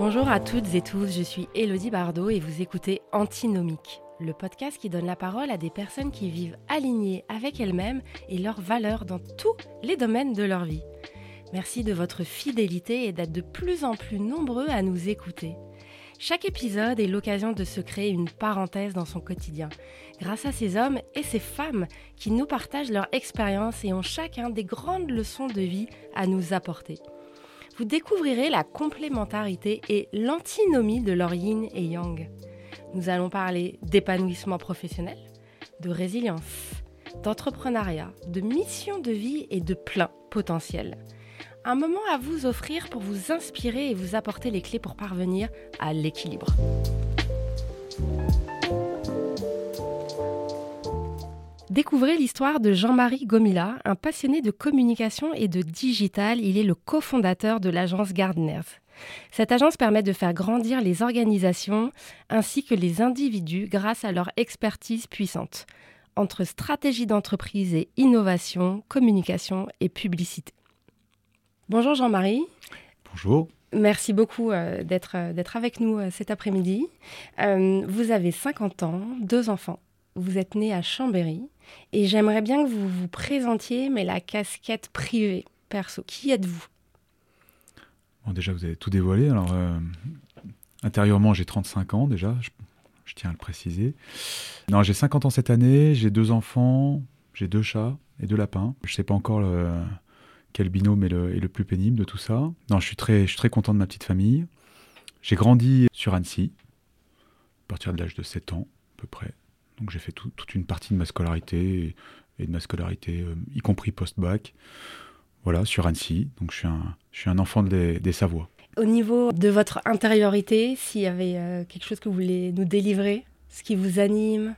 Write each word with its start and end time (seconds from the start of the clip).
Bonjour 0.00 0.30
à 0.30 0.40
toutes 0.40 0.74
et 0.74 0.80
tous, 0.80 1.14
je 1.14 1.22
suis 1.22 1.46
Elodie 1.54 1.90
Bardot 1.90 2.30
et 2.30 2.40
vous 2.40 2.62
écoutez 2.62 3.02
Antinomique, 3.12 4.00
le 4.18 4.32
podcast 4.32 4.78
qui 4.78 4.88
donne 4.88 5.04
la 5.04 5.14
parole 5.14 5.50
à 5.50 5.58
des 5.58 5.68
personnes 5.68 6.10
qui 6.10 6.30
vivent 6.30 6.56
alignées 6.68 7.22
avec 7.28 7.60
elles-mêmes 7.60 8.00
et 8.30 8.38
leurs 8.38 8.62
valeurs 8.62 9.04
dans 9.04 9.18
tous 9.18 9.58
les 9.82 9.98
domaines 9.98 10.32
de 10.32 10.42
leur 10.42 10.64
vie. 10.64 10.82
Merci 11.52 11.84
de 11.84 11.92
votre 11.92 12.24
fidélité 12.24 13.04
et 13.04 13.12
d'être 13.12 13.30
de 13.30 13.42
plus 13.42 13.84
en 13.84 13.94
plus 13.94 14.18
nombreux 14.18 14.70
à 14.70 14.80
nous 14.80 15.10
écouter. 15.10 15.54
Chaque 16.18 16.46
épisode 16.46 16.98
est 16.98 17.06
l'occasion 17.06 17.52
de 17.52 17.64
se 17.64 17.82
créer 17.82 18.08
une 18.08 18.30
parenthèse 18.30 18.94
dans 18.94 19.04
son 19.04 19.20
quotidien, 19.20 19.68
grâce 20.18 20.46
à 20.46 20.52
ces 20.52 20.78
hommes 20.78 20.98
et 21.14 21.22
ces 21.22 21.38
femmes 21.38 21.86
qui 22.16 22.30
nous 22.30 22.46
partagent 22.46 22.90
leur 22.90 23.08
expérience 23.12 23.84
et 23.84 23.92
ont 23.92 24.00
chacun 24.00 24.48
des 24.48 24.64
grandes 24.64 25.10
leçons 25.10 25.48
de 25.48 25.60
vie 25.60 25.88
à 26.14 26.26
nous 26.26 26.54
apporter. 26.54 26.96
Vous 27.76 27.84
découvrirez 27.84 28.50
la 28.50 28.64
complémentarité 28.64 29.80
et 29.88 30.08
l'antinomie 30.12 31.00
de 31.00 31.12
leur 31.12 31.34
yin 31.34 31.68
et 31.74 31.84
yang. 31.84 32.28
Nous 32.94 33.08
allons 33.08 33.30
parler 33.30 33.78
d'épanouissement 33.82 34.58
professionnel, 34.58 35.18
de 35.80 35.90
résilience, 35.90 36.72
d'entrepreneuriat, 37.22 38.12
de 38.26 38.40
mission 38.40 38.98
de 38.98 39.12
vie 39.12 39.46
et 39.50 39.60
de 39.60 39.74
plein 39.74 40.10
potentiel 40.30 40.98
un 41.64 41.74
moment 41.74 42.00
à 42.10 42.16
vous 42.16 42.46
offrir 42.46 42.88
pour 42.88 43.02
vous 43.02 43.32
inspirer 43.32 43.90
et 43.90 43.94
vous 43.94 44.14
apporter 44.14 44.50
les 44.50 44.62
clés 44.62 44.78
pour 44.78 44.96
parvenir 44.96 45.48
à 45.78 45.92
l'équilibre. 45.92 46.46
Découvrez 51.70 52.16
l'histoire 52.16 52.58
de 52.58 52.72
Jean-Marie 52.72 53.26
Gomila, 53.26 53.76
un 53.84 53.94
passionné 53.94 54.42
de 54.42 54.50
communication 54.50 55.32
et 55.34 55.46
de 55.46 55.62
digital. 55.62 56.40
Il 56.40 56.58
est 56.58 56.64
le 56.64 56.74
cofondateur 56.74 57.60
de 57.60 57.70
l'agence 57.70 58.12
Gardeners. 58.12 58.80
Cette 59.30 59.52
agence 59.52 59.76
permet 59.76 60.02
de 60.02 60.12
faire 60.12 60.34
grandir 60.34 60.80
les 60.80 61.00
organisations 61.02 61.92
ainsi 62.28 62.64
que 62.64 62.74
les 62.74 63.00
individus 63.02 63.68
grâce 63.70 64.04
à 64.04 64.10
leur 64.10 64.30
expertise 64.36 65.06
puissante 65.06 65.66
entre 66.16 66.42
stratégie 66.42 67.06
d'entreprise 67.06 67.72
et 67.72 67.88
innovation, 67.96 68.82
communication 68.88 69.68
et 69.78 69.88
publicité. 69.88 70.52
Bonjour 71.68 71.94
Jean-Marie. 71.94 72.42
Bonjour. 73.08 73.46
Merci 73.72 74.12
beaucoup 74.12 74.50
euh, 74.50 74.82
d'être, 74.82 75.12
euh, 75.14 75.32
d'être 75.32 75.56
avec 75.56 75.78
nous 75.78 75.98
euh, 75.98 76.10
cet 76.10 76.32
après-midi. 76.32 76.88
vous 77.38 78.10
avez 78.10 78.32
50 78.32 78.82
ans, 78.82 79.02
deux 79.20 79.48
enfants. 79.48 79.78
Vous 80.16 80.38
êtes 80.38 80.56
né 80.56 80.74
à 80.74 80.82
Chambéry 80.82 81.42
et 81.92 82.06
j'aimerais 82.06 82.42
bien 82.42 82.64
que 82.64 82.70
vous 82.70 82.88
vous 82.88 83.08
présentiez, 83.08 83.88
mais 83.88 84.04
la 84.04 84.20
casquette 84.20 84.88
privée, 84.88 85.44
perso. 85.68 86.02
Qui 86.06 86.30
êtes-vous? 86.30 86.66
Bon, 88.26 88.32
Déjà, 88.32 88.52
vous 88.52 88.64
avez 88.64 88.76
tout 88.76 88.90
dévoilé. 88.90 89.28
Alors, 89.28 89.54
intérieurement, 90.82 91.34
j'ai 91.34 91.44
35 91.44 91.94
ans 91.94 92.06
déjà, 92.06 92.36
je, 92.40 93.14
tiens 93.14 93.30
à 93.30 93.32
le 93.32 93.38
préciser. 93.38 93.94
Non, 94.70 94.82
j'ai 94.82 94.94
50 94.94 95.24
ans 95.24 95.30
cette 95.30 95.50
année, 95.50 95.94
j'ai 95.94 96.10
deux 96.10 96.30
enfants, 96.30 97.02
j'ai 97.34 97.48
deux 97.48 97.62
chats 97.62 97.96
et 98.22 98.26
deux 98.26 98.36
lapins. 98.36 98.74
Je 98.84 98.92
ne 98.92 98.94
sais 98.94 99.02
pas 99.02 99.14
encore 99.14 99.40
le 99.40 99.72
quel 100.52 100.68
binôme 100.68 101.04
est 101.04 101.08
le, 101.08 101.34
est 101.34 101.40
le, 101.40 101.48
plus 101.48 101.64
pénible 101.64 101.96
de 101.96 102.04
tout 102.04 102.18
ça. 102.18 102.50
Non, 102.70 102.80
je 102.80 102.86
suis 102.86 102.96
très, 102.96 103.22
je 103.22 103.26
suis 103.26 103.36
très 103.36 103.50
content 103.50 103.72
de 103.72 103.78
ma 103.78 103.86
petite 103.86 104.04
famille. 104.04 104.46
J'ai 105.22 105.36
grandi 105.36 105.86
sur 105.92 106.14
Annecy, 106.14 106.52
à 107.66 107.68
partir 107.68 107.92
de 107.92 107.98
l'âge 107.98 108.14
de 108.14 108.22
7 108.22 108.52
ans, 108.52 108.66
à 108.96 109.00
peu 109.00 109.06
près. 109.06 109.32
Donc 109.80 109.90
j'ai 109.90 109.98
fait 109.98 110.12
toute 110.12 110.54
une 110.54 110.64
partie 110.64 110.92
de 110.92 110.98
ma 110.98 111.06
scolarité 111.06 111.94
et, 112.38 112.46
de 112.46 112.50
ma 112.50 112.60
scolarité, 112.60 113.20
euh, 113.20 113.34
y 113.54 113.60
compris 113.60 113.92
post-bac, 113.92 114.54
voilà, 115.44 115.64
sur 115.64 115.86
Annecy. 115.86 116.28
Donc 116.40 116.52
je 116.52 116.58
suis 116.58 116.68
un, 116.68 116.96
je 117.12 117.20
suis 117.20 117.30
un 117.30 117.38
enfant 117.38 117.62
des, 117.62 117.98
des 117.98 118.12
Savoies. 118.12 118.48
Au 118.76 118.84
niveau 118.84 119.32
de 119.32 119.48
votre 119.48 119.80
intériorité, 119.84 120.76
s'il 120.76 121.02
y 121.02 121.06
avait 121.06 121.36
euh, 121.36 121.64
quelque 121.64 121.84
chose 121.84 121.98
que 121.98 122.08
vous 122.08 122.14
voulez 122.14 122.52
nous 122.52 122.64
délivrer, 122.64 123.24
ce 123.48 123.62
qui 123.62 123.74
vous 123.74 123.98
anime? 123.98 124.54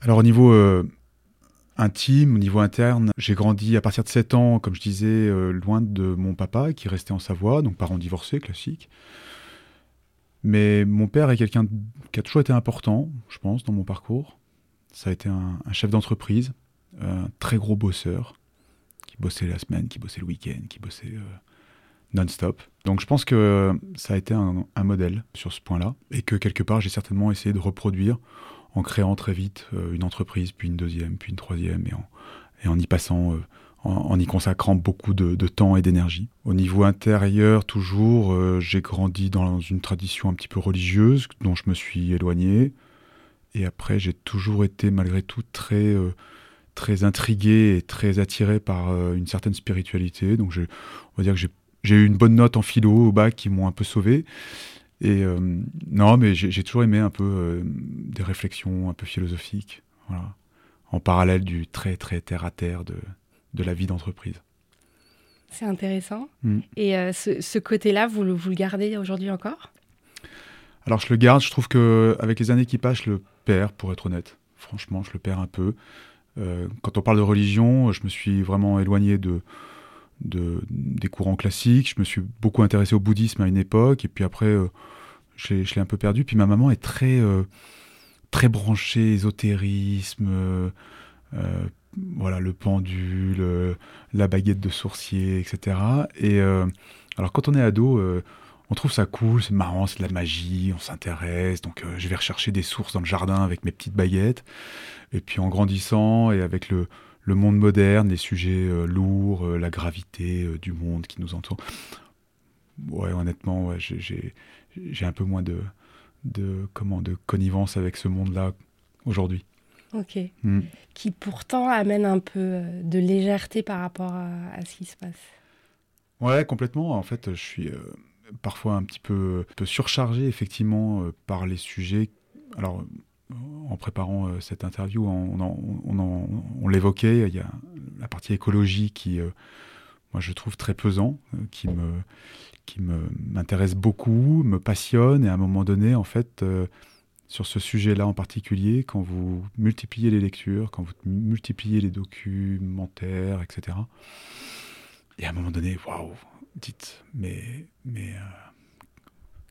Alors 0.00 0.18
au 0.18 0.22
niveau 0.22 0.52
euh, 0.52 0.88
intime, 1.76 2.36
au 2.36 2.38
niveau 2.38 2.60
interne. 2.60 3.10
J'ai 3.16 3.34
grandi 3.34 3.76
à 3.76 3.80
partir 3.80 4.04
de 4.04 4.08
7 4.08 4.34
ans, 4.34 4.60
comme 4.60 4.74
je 4.74 4.80
disais, 4.80 5.30
loin 5.52 5.80
de 5.80 6.14
mon 6.14 6.34
papa 6.34 6.72
qui 6.72 6.88
restait 6.88 7.12
en 7.12 7.18
Savoie, 7.18 7.62
donc 7.62 7.76
parents 7.76 7.98
divorcés, 7.98 8.38
classique. 8.38 8.88
Mais 10.42 10.84
mon 10.84 11.08
père 11.08 11.30
est 11.30 11.36
quelqu'un 11.36 11.66
qui 12.12 12.20
a 12.20 12.22
toujours 12.22 12.40
été 12.40 12.52
important, 12.52 13.10
je 13.28 13.38
pense, 13.38 13.64
dans 13.64 13.72
mon 13.72 13.84
parcours. 13.84 14.38
Ça 14.92 15.10
a 15.10 15.12
été 15.12 15.28
un, 15.28 15.58
chef 15.72 15.90
d'entreprise, 15.90 16.52
un 17.00 17.28
très 17.38 17.56
gros 17.56 17.76
bosseur, 17.76 18.34
qui 19.06 19.16
bossait 19.18 19.46
la 19.46 19.58
semaine, 19.58 19.88
qui 19.88 19.98
bossait 19.98 20.20
le 20.20 20.26
week-end, 20.26 20.60
qui 20.68 20.78
bossait 20.78 21.12
euh, 21.14 21.20
non-stop. 22.14 22.62
Donc 22.84 23.00
je 23.00 23.06
pense 23.06 23.24
que 23.24 23.78
ça 23.96 24.14
a 24.14 24.16
été 24.16 24.34
un, 24.34 24.64
modèle 24.82 25.24
sur 25.34 25.52
ce 25.52 25.60
point-là, 25.60 25.94
et 26.10 26.22
que 26.22 26.36
quelque 26.36 26.62
part 26.62 26.80
j'ai 26.80 26.88
certainement 26.88 27.30
essayé 27.30 27.52
de 27.52 27.58
reproduire 27.58 28.18
en 28.74 28.82
créant 28.82 29.16
très 29.16 29.32
vite 29.32 29.66
euh, 29.74 29.92
une 29.92 30.04
entreprise, 30.04 30.52
puis 30.52 30.68
une 30.68 30.76
deuxième, 30.76 31.18
puis 31.18 31.30
une 31.30 31.36
troisième, 31.36 31.84
et 32.62 32.68
en, 32.68 32.78
y 32.78 32.86
passant, 32.86 33.34
euh, 33.34 33.44
en, 33.84 34.18
y 34.18 34.26
consacrant 34.26 34.74
beaucoup 34.74 35.14
de, 35.14 35.34
temps 35.46 35.76
et 35.76 35.82
d'énergie. 35.82 36.28
Au 36.44 36.54
niveau 36.54 36.84
intérieur, 36.84 37.64
toujours, 37.64 38.32
euh, 38.32 38.60
j'ai 38.60 38.80
grandi 38.80 39.30
dans 39.30 39.60
une 39.60 39.80
tradition 39.80 40.28
un 40.28 40.34
petit 40.34 40.48
peu 40.48 40.60
religieuse, 40.60 41.28
dont 41.40 41.54
je 41.54 41.64
me 41.66 41.74
suis 41.74 42.12
éloigné. 42.12 42.72
Et 43.54 43.64
après, 43.64 43.98
j'ai 43.98 44.12
toujours 44.12 44.64
été, 44.64 44.90
malgré 44.90 45.22
tout, 45.22 45.42
très, 45.52 45.94
très 46.74 47.02
intrigué 47.04 47.76
et 47.76 47.82
très 47.82 48.18
attiré 48.18 48.60
par 48.60 48.92
une 49.14 49.26
certaine 49.26 49.54
spiritualité. 49.54 50.36
Donc, 50.36 50.52
on 50.58 51.16
va 51.16 51.22
dire 51.22 51.34
que 51.34 51.48
j'ai 51.82 51.96
eu 51.96 52.04
une 52.04 52.16
bonne 52.16 52.34
note 52.34 52.56
en 52.56 52.62
philo 52.62 52.92
au 52.92 53.12
bac 53.12 53.34
qui 53.34 53.48
m'ont 53.48 53.66
un 53.66 53.72
peu 53.72 53.84
sauvé. 53.84 54.24
Et 55.00 55.22
euh, 55.22 55.38
non, 55.90 56.16
mais 56.16 56.34
j'ai 56.34 56.64
toujours 56.64 56.82
aimé 56.82 56.98
un 56.98 57.10
peu 57.10 57.24
euh, 57.24 57.62
des 57.64 58.22
réflexions 58.22 58.90
un 58.90 58.94
peu 58.94 59.06
philosophiques, 59.06 59.82
en 60.90 61.00
parallèle 61.00 61.44
du 61.44 61.66
très 61.66 61.96
très 61.96 62.20
terre 62.20 62.44
à 62.44 62.50
terre 62.50 62.84
de, 62.84 62.96
de 63.54 63.62
la 63.62 63.74
vie 63.74 63.86
d'entreprise. 63.86 64.40
C'est 65.50 65.64
intéressant. 65.64 66.28
Mm. 66.42 66.60
Et 66.76 66.96
euh, 66.96 67.12
ce, 67.12 67.40
ce 67.40 67.58
côté-là, 67.58 68.06
vous, 68.06 68.36
vous, 68.36 68.48
le 68.50 68.54
gardez 68.54 68.96
aujourd'hui 68.96 69.30
encore? 69.30 69.72
Alors 70.86 71.00
je 71.00 71.08
le 71.10 71.16
garde. 71.16 71.42
Je 71.42 71.50
trouve 71.50 71.68
que 71.68 72.16
avec 72.20 72.38
les 72.40 72.50
années 72.50 72.66
qui 72.66 72.78
passent, 72.78 73.02
je 73.02 73.10
le 73.10 73.22
perds, 73.44 73.72
pour 73.72 73.92
être 73.92 74.06
honnête. 74.06 74.36
Franchement, 74.56 75.02
je 75.02 75.12
le 75.12 75.18
perds 75.18 75.38
un 75.38 75.46
peu. 75.46 75.74
quand 76.82 76.98
on 76.98 77.02
parle 77.02 77.16
de 77.16 77.22
religion, 77.22 77.92
je 77.92 78.02
me 78.04 78.08
suis 78.08 78.42
vraiment 78.42 78.80
éloigné 78.80 79.18
de 79.18 79.40
de, 80.20 80.60
des 80.70 81.08
courants 81.08 81.36
classiques. 81.36 81.90
Je 81.94 82.00
me 82.00 82.04
suis 82.04 82.22
beaucoup 82.40 82.62
intéressé 82.62 82.94
au 82.94 83.00
bouddhisme 83.00 83.42
à 83.42 83.48
une 83.48 83.56
époque, 83.56 84.04
et 84.04 84.08
puis 84.08 84.24
après, 84.24 84.46
euh, 84.46 84.68
je 85.36 85.54
l'ai 85.54 85.80
un 85.80 85.86
peu 85.86 85.96
perdu. 85.96 86.24
Puis 86.24 86.36
ma 86.36 86.46
maman 86.46 86.70
est 86.70 86.82
très, 86.82 87.18
euh, 87.20 87.42
très 88.30 88.48
branchée 88.48 89.14
ésotérisme, 89.14 90.28
euh, 90.28 90.70
voilà, 91.96 92.40
le 92.40 92.52
pendule, 92.52 93.76
la 94.12 94.28
baguette 94.28 94.60
de 94.60 94.68
sourcier, 94.68 95.40
etc. 95.40 95.76
Et 96.16 96.40
alors, 96.40 97.32
quand 97.32 97.48
on 97.48 97.54
est 97.54 97.62
ado, 97.62 98.00
on 98.70 98.74
trouve 98.74 98.92
ça 98.92 99.06
cool, 99.06 99.42
c'est 99.42 99.54
marrant, 99.54 99.86
c'est 99.86 99.98
de 99.98 100.02
la 100.02 100.12
magie, 100.12 100.72
on 100.74 100.78
s'intéresse. 100.78 101.60
Donc, 101.62 101.84
je 101.96 102.08
vais 102.08 102.16
rechercher 102.16 102.52
des 102.52 102.62
sources 102.62 102.92
dans 102.92 103.00
le 103.00 103.06
jardin 103.06 103.42
avec 103.42 103.64
mes 103.64 103.72
petites 103.72 103.94
baguettes. 103.94 104.44
Et 105.12 105.20
puis, 105.20 105.40
en 105.40 105.48
grandissant 105.48 106.30
et 106.30 106.42
avec 106.42 106.68
le 106.68 106.86
le 107.28 107.34
monde 107.34 107.58
moderne, 107.58 108.08
les 108.08 108.16
sujets 108.16 108.66
euh, 108.66 108.86
lourds, 108.86 109.46
euh, 109.46 109.58
la 109.58 109.68
gravité 109.68 110.44
euh, 110.44 110.58
du 110.58 110.72
monde 110.72 111.06
qui 111.06 111.20
nous 111.20 111.34
entoure. 111.34 111.58
Ouais, 112.88 113.12
honnêtement, 113.12 113.72
j'ai 113.78 115.04
un 115.04 115.12
peu 115.12 115.24
moins 115.24 115.42
de, 115.42 115.58
de, 116.24 116.66
comment, 116.72 117.02
de 117.02 117.16
connivence 117.26 117.76
avec 117.76 117.96
ce 117.98 118.08
monde-là 118.08 118.52
aujourd'hui. 119.04 119.44
Ok. 119.92 120.18
Hmm. 120.42 120.60
Qui 120.94 121.10
pourtant 121.10 121.68
amène 121.68 122.04
un 122.04 122.18
peu 122.18 122.62
de 122.82 122.98
légèreté 122.98 123.62
par 123.62 123.80
rapport 123.80 124.12
à, 124.12 124.64
ce 124.64 124.76
qui 124.76 124.84
se 124.84 124.96
passe. 124.96 125.20
Ouais, 126.20 126.44
complètement. 126.44 126.92
En 126.92 127.02
fait, 127.02 127.30
je 127.30 127.40
suis 127.40 127.70
parfois 128.42 128.74
un 128.74 128.82
petit 128.82 129.00
peu, 129.00 129.46
peu 129.56 129.64
surchargé, 129.64 130.26
effectivement, 130.26 131.04
par 131.26 131.46
les 131.46 131.56
sujets. 131.56 132.10
Alors, 132.56 132.84
en 133.68 133.76
préparant 133.76 134.28
euh, 134.28 134.40
cette 134.40 134.64
interview, 134.64 135.06
on, 135.06 136.68
l'évoquait, 136.68 137.28
il 137.28 137.34
y 137.34 137.40
a 137.40 137.50
la 137.98 138.08
partie 138.08 138.32
écologie 138.32 138.90
qui, 138.90 139.20
euh, 139.20 139.28
moi, 140.12 140.20
je 140.20 140.32
trouve 140.32 140.56
très 140.56 140.74
pesant, 140.74 141.18
euh, 141.34 141.38
qui 141.50 141.68
me 141.68 141.92
qui 142.66 142.82
m'intéresse 142.82 143.74
beaucoup, 143.74 144.42
me 144.42 144.60
passionne, 144.60 145.24
et 145.24 145.28
à 145.28 145.32
un 145.32 145.38
moment 145.38 145.64
donné, 145.64 145.94
en 145.94 146.04
fait, 146.04 146.44
sur 147.28 147.46
ce 147.46 147.60
sujet-là 147.60 148.06
en 148.06 148.14
particulier, 148.14 148.84
quand 148.84 149.02
vous 149.02 149.44
multipliez 149.56 150.10
les 150.10 150.20
lectures, 150.20 150.70
quand 150.70 150.82
vous 150.82 150.94
multipliez 151.04 151.80
les 151.80 151.90
documentaires, 151.90 153.42
etc., 153.42 153.76
et 155.18 155.26
à 155.26 155.30
un 155.30 155.32
moment 155.32 155.50
donné, 155.50 155.76
waouh, 155.86 156.12
dites, 156.56 157.04
mais, 157.12 157.66
mais 157.84 158.14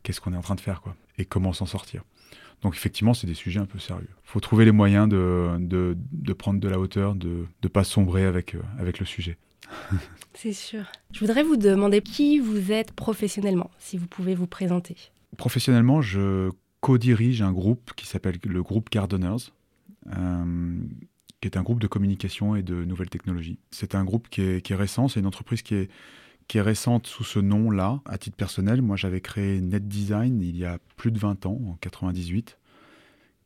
qu'est-ce 0.02 0.22
qu'on 0.22 0.34
est 0.34 0.38
en 0.38 0.42
train 0.42 0.56
de 0.56 0.62
faire, 0.62 0.82
quoi 0.82 0.96
Et 1.18 1.26
comment 1.26 1.54
s'en 1.54 1.66
sortir 1.66 2.04
donc 2.64 2.74
effectivement, 2.76 3.14
c'est 3.14 3.28
des 3.28 3.36
sujets 3.36 3.60
un 3.60 3.68
peu 3.68 3.78
sérieux. 3.78 4.10
Il 4.10 4.30
faut 4.30 4.40
trouver 4.40 4.66
les 4.66 4.72
moyens 4.72 5.08
de, 5.08 5.60
de, 5.60 6.34
prendre 6.34 6.60
de 6.60 6.68
la 6.68 6.80
hauteur, 6.80 7.14
de 7.14 7.46
ne 7.64 7.68
pas 7.68 7.84
sombrer 7.84 8.26
avec, 8.26 8.56
euh, 8.56 8.62
avec 8.80 9.00
le 9.00 9.06
sujet. 9.06 9.38
C'est 10.34 10.54
sûr. 10.54 10.86
Je 11.12 11.20
voudrais 11.20 11.44
vous 11.44 11.56
demander 11.56 12.02
qui 12.02 12.40
vous 12.40 12.72
êtes 12.72 12.94
professionnellement, 12.94 13.70
si 13.78 13.98
vous 13.98 14.08
pouvez 14.08 14.34
vous 14.34 14.48
présenter. 14.48 14.96
Professionnellement, 15.38 16.02
je 16.02 16.50
co-dirige 16.82 17.42
un 17.42 17.52
groupe 17.52 17.94
qui 17.96 18.06
s'appelle 18.06 18.38
le 18.44 18.64
groupe 18.64 18.90
Gardeners, 18.90 19.52
euh, 20.16 20.80
qui 21.42 21.48
est 21.48 21.58
un 21.58 21.64
groupe 21.64 21.80
de 21.80 21.88
communication 21.88 22.56
et 22.56 22.64
de 22.64 22.86
nouvelles 22.86 23.10
technologies. 23.10 23.60
C'est 23.72 23.96
un 23.96 24.04
groupe 24.04 24.28
qui 24.30 24.42
est, 24.42 24.76
récent, 24.76 25.08
c'est 25.08 25.20
une 25.20 25.26
entreprise 25.26 25.62
qui 25.62 25.76
est, 25.76 25.92
qui 26.48 26.58
est 26.58 26.62
récente 26.62 27.08
sous 27.08 27.24
ce 27.24 27.40
nom-là. 27.40 28.02
À 28.06 28.18
titre 28.18 28.38
personnel, 28.38 28.82
moi 28.82 28.96
j'avais 28.96 29.22
créé 29.22 29.62
Net 29.62 29.88
Design 29.88 30.42
il 30.42 30.58
y 30.58 30.66
a 30.66 30.80
plus 30.96 31.12
de 31.12 31.20
20 31.20 31.46
ans, 31.46 31.60
en 31.68 31.74
98, 31.82 32.58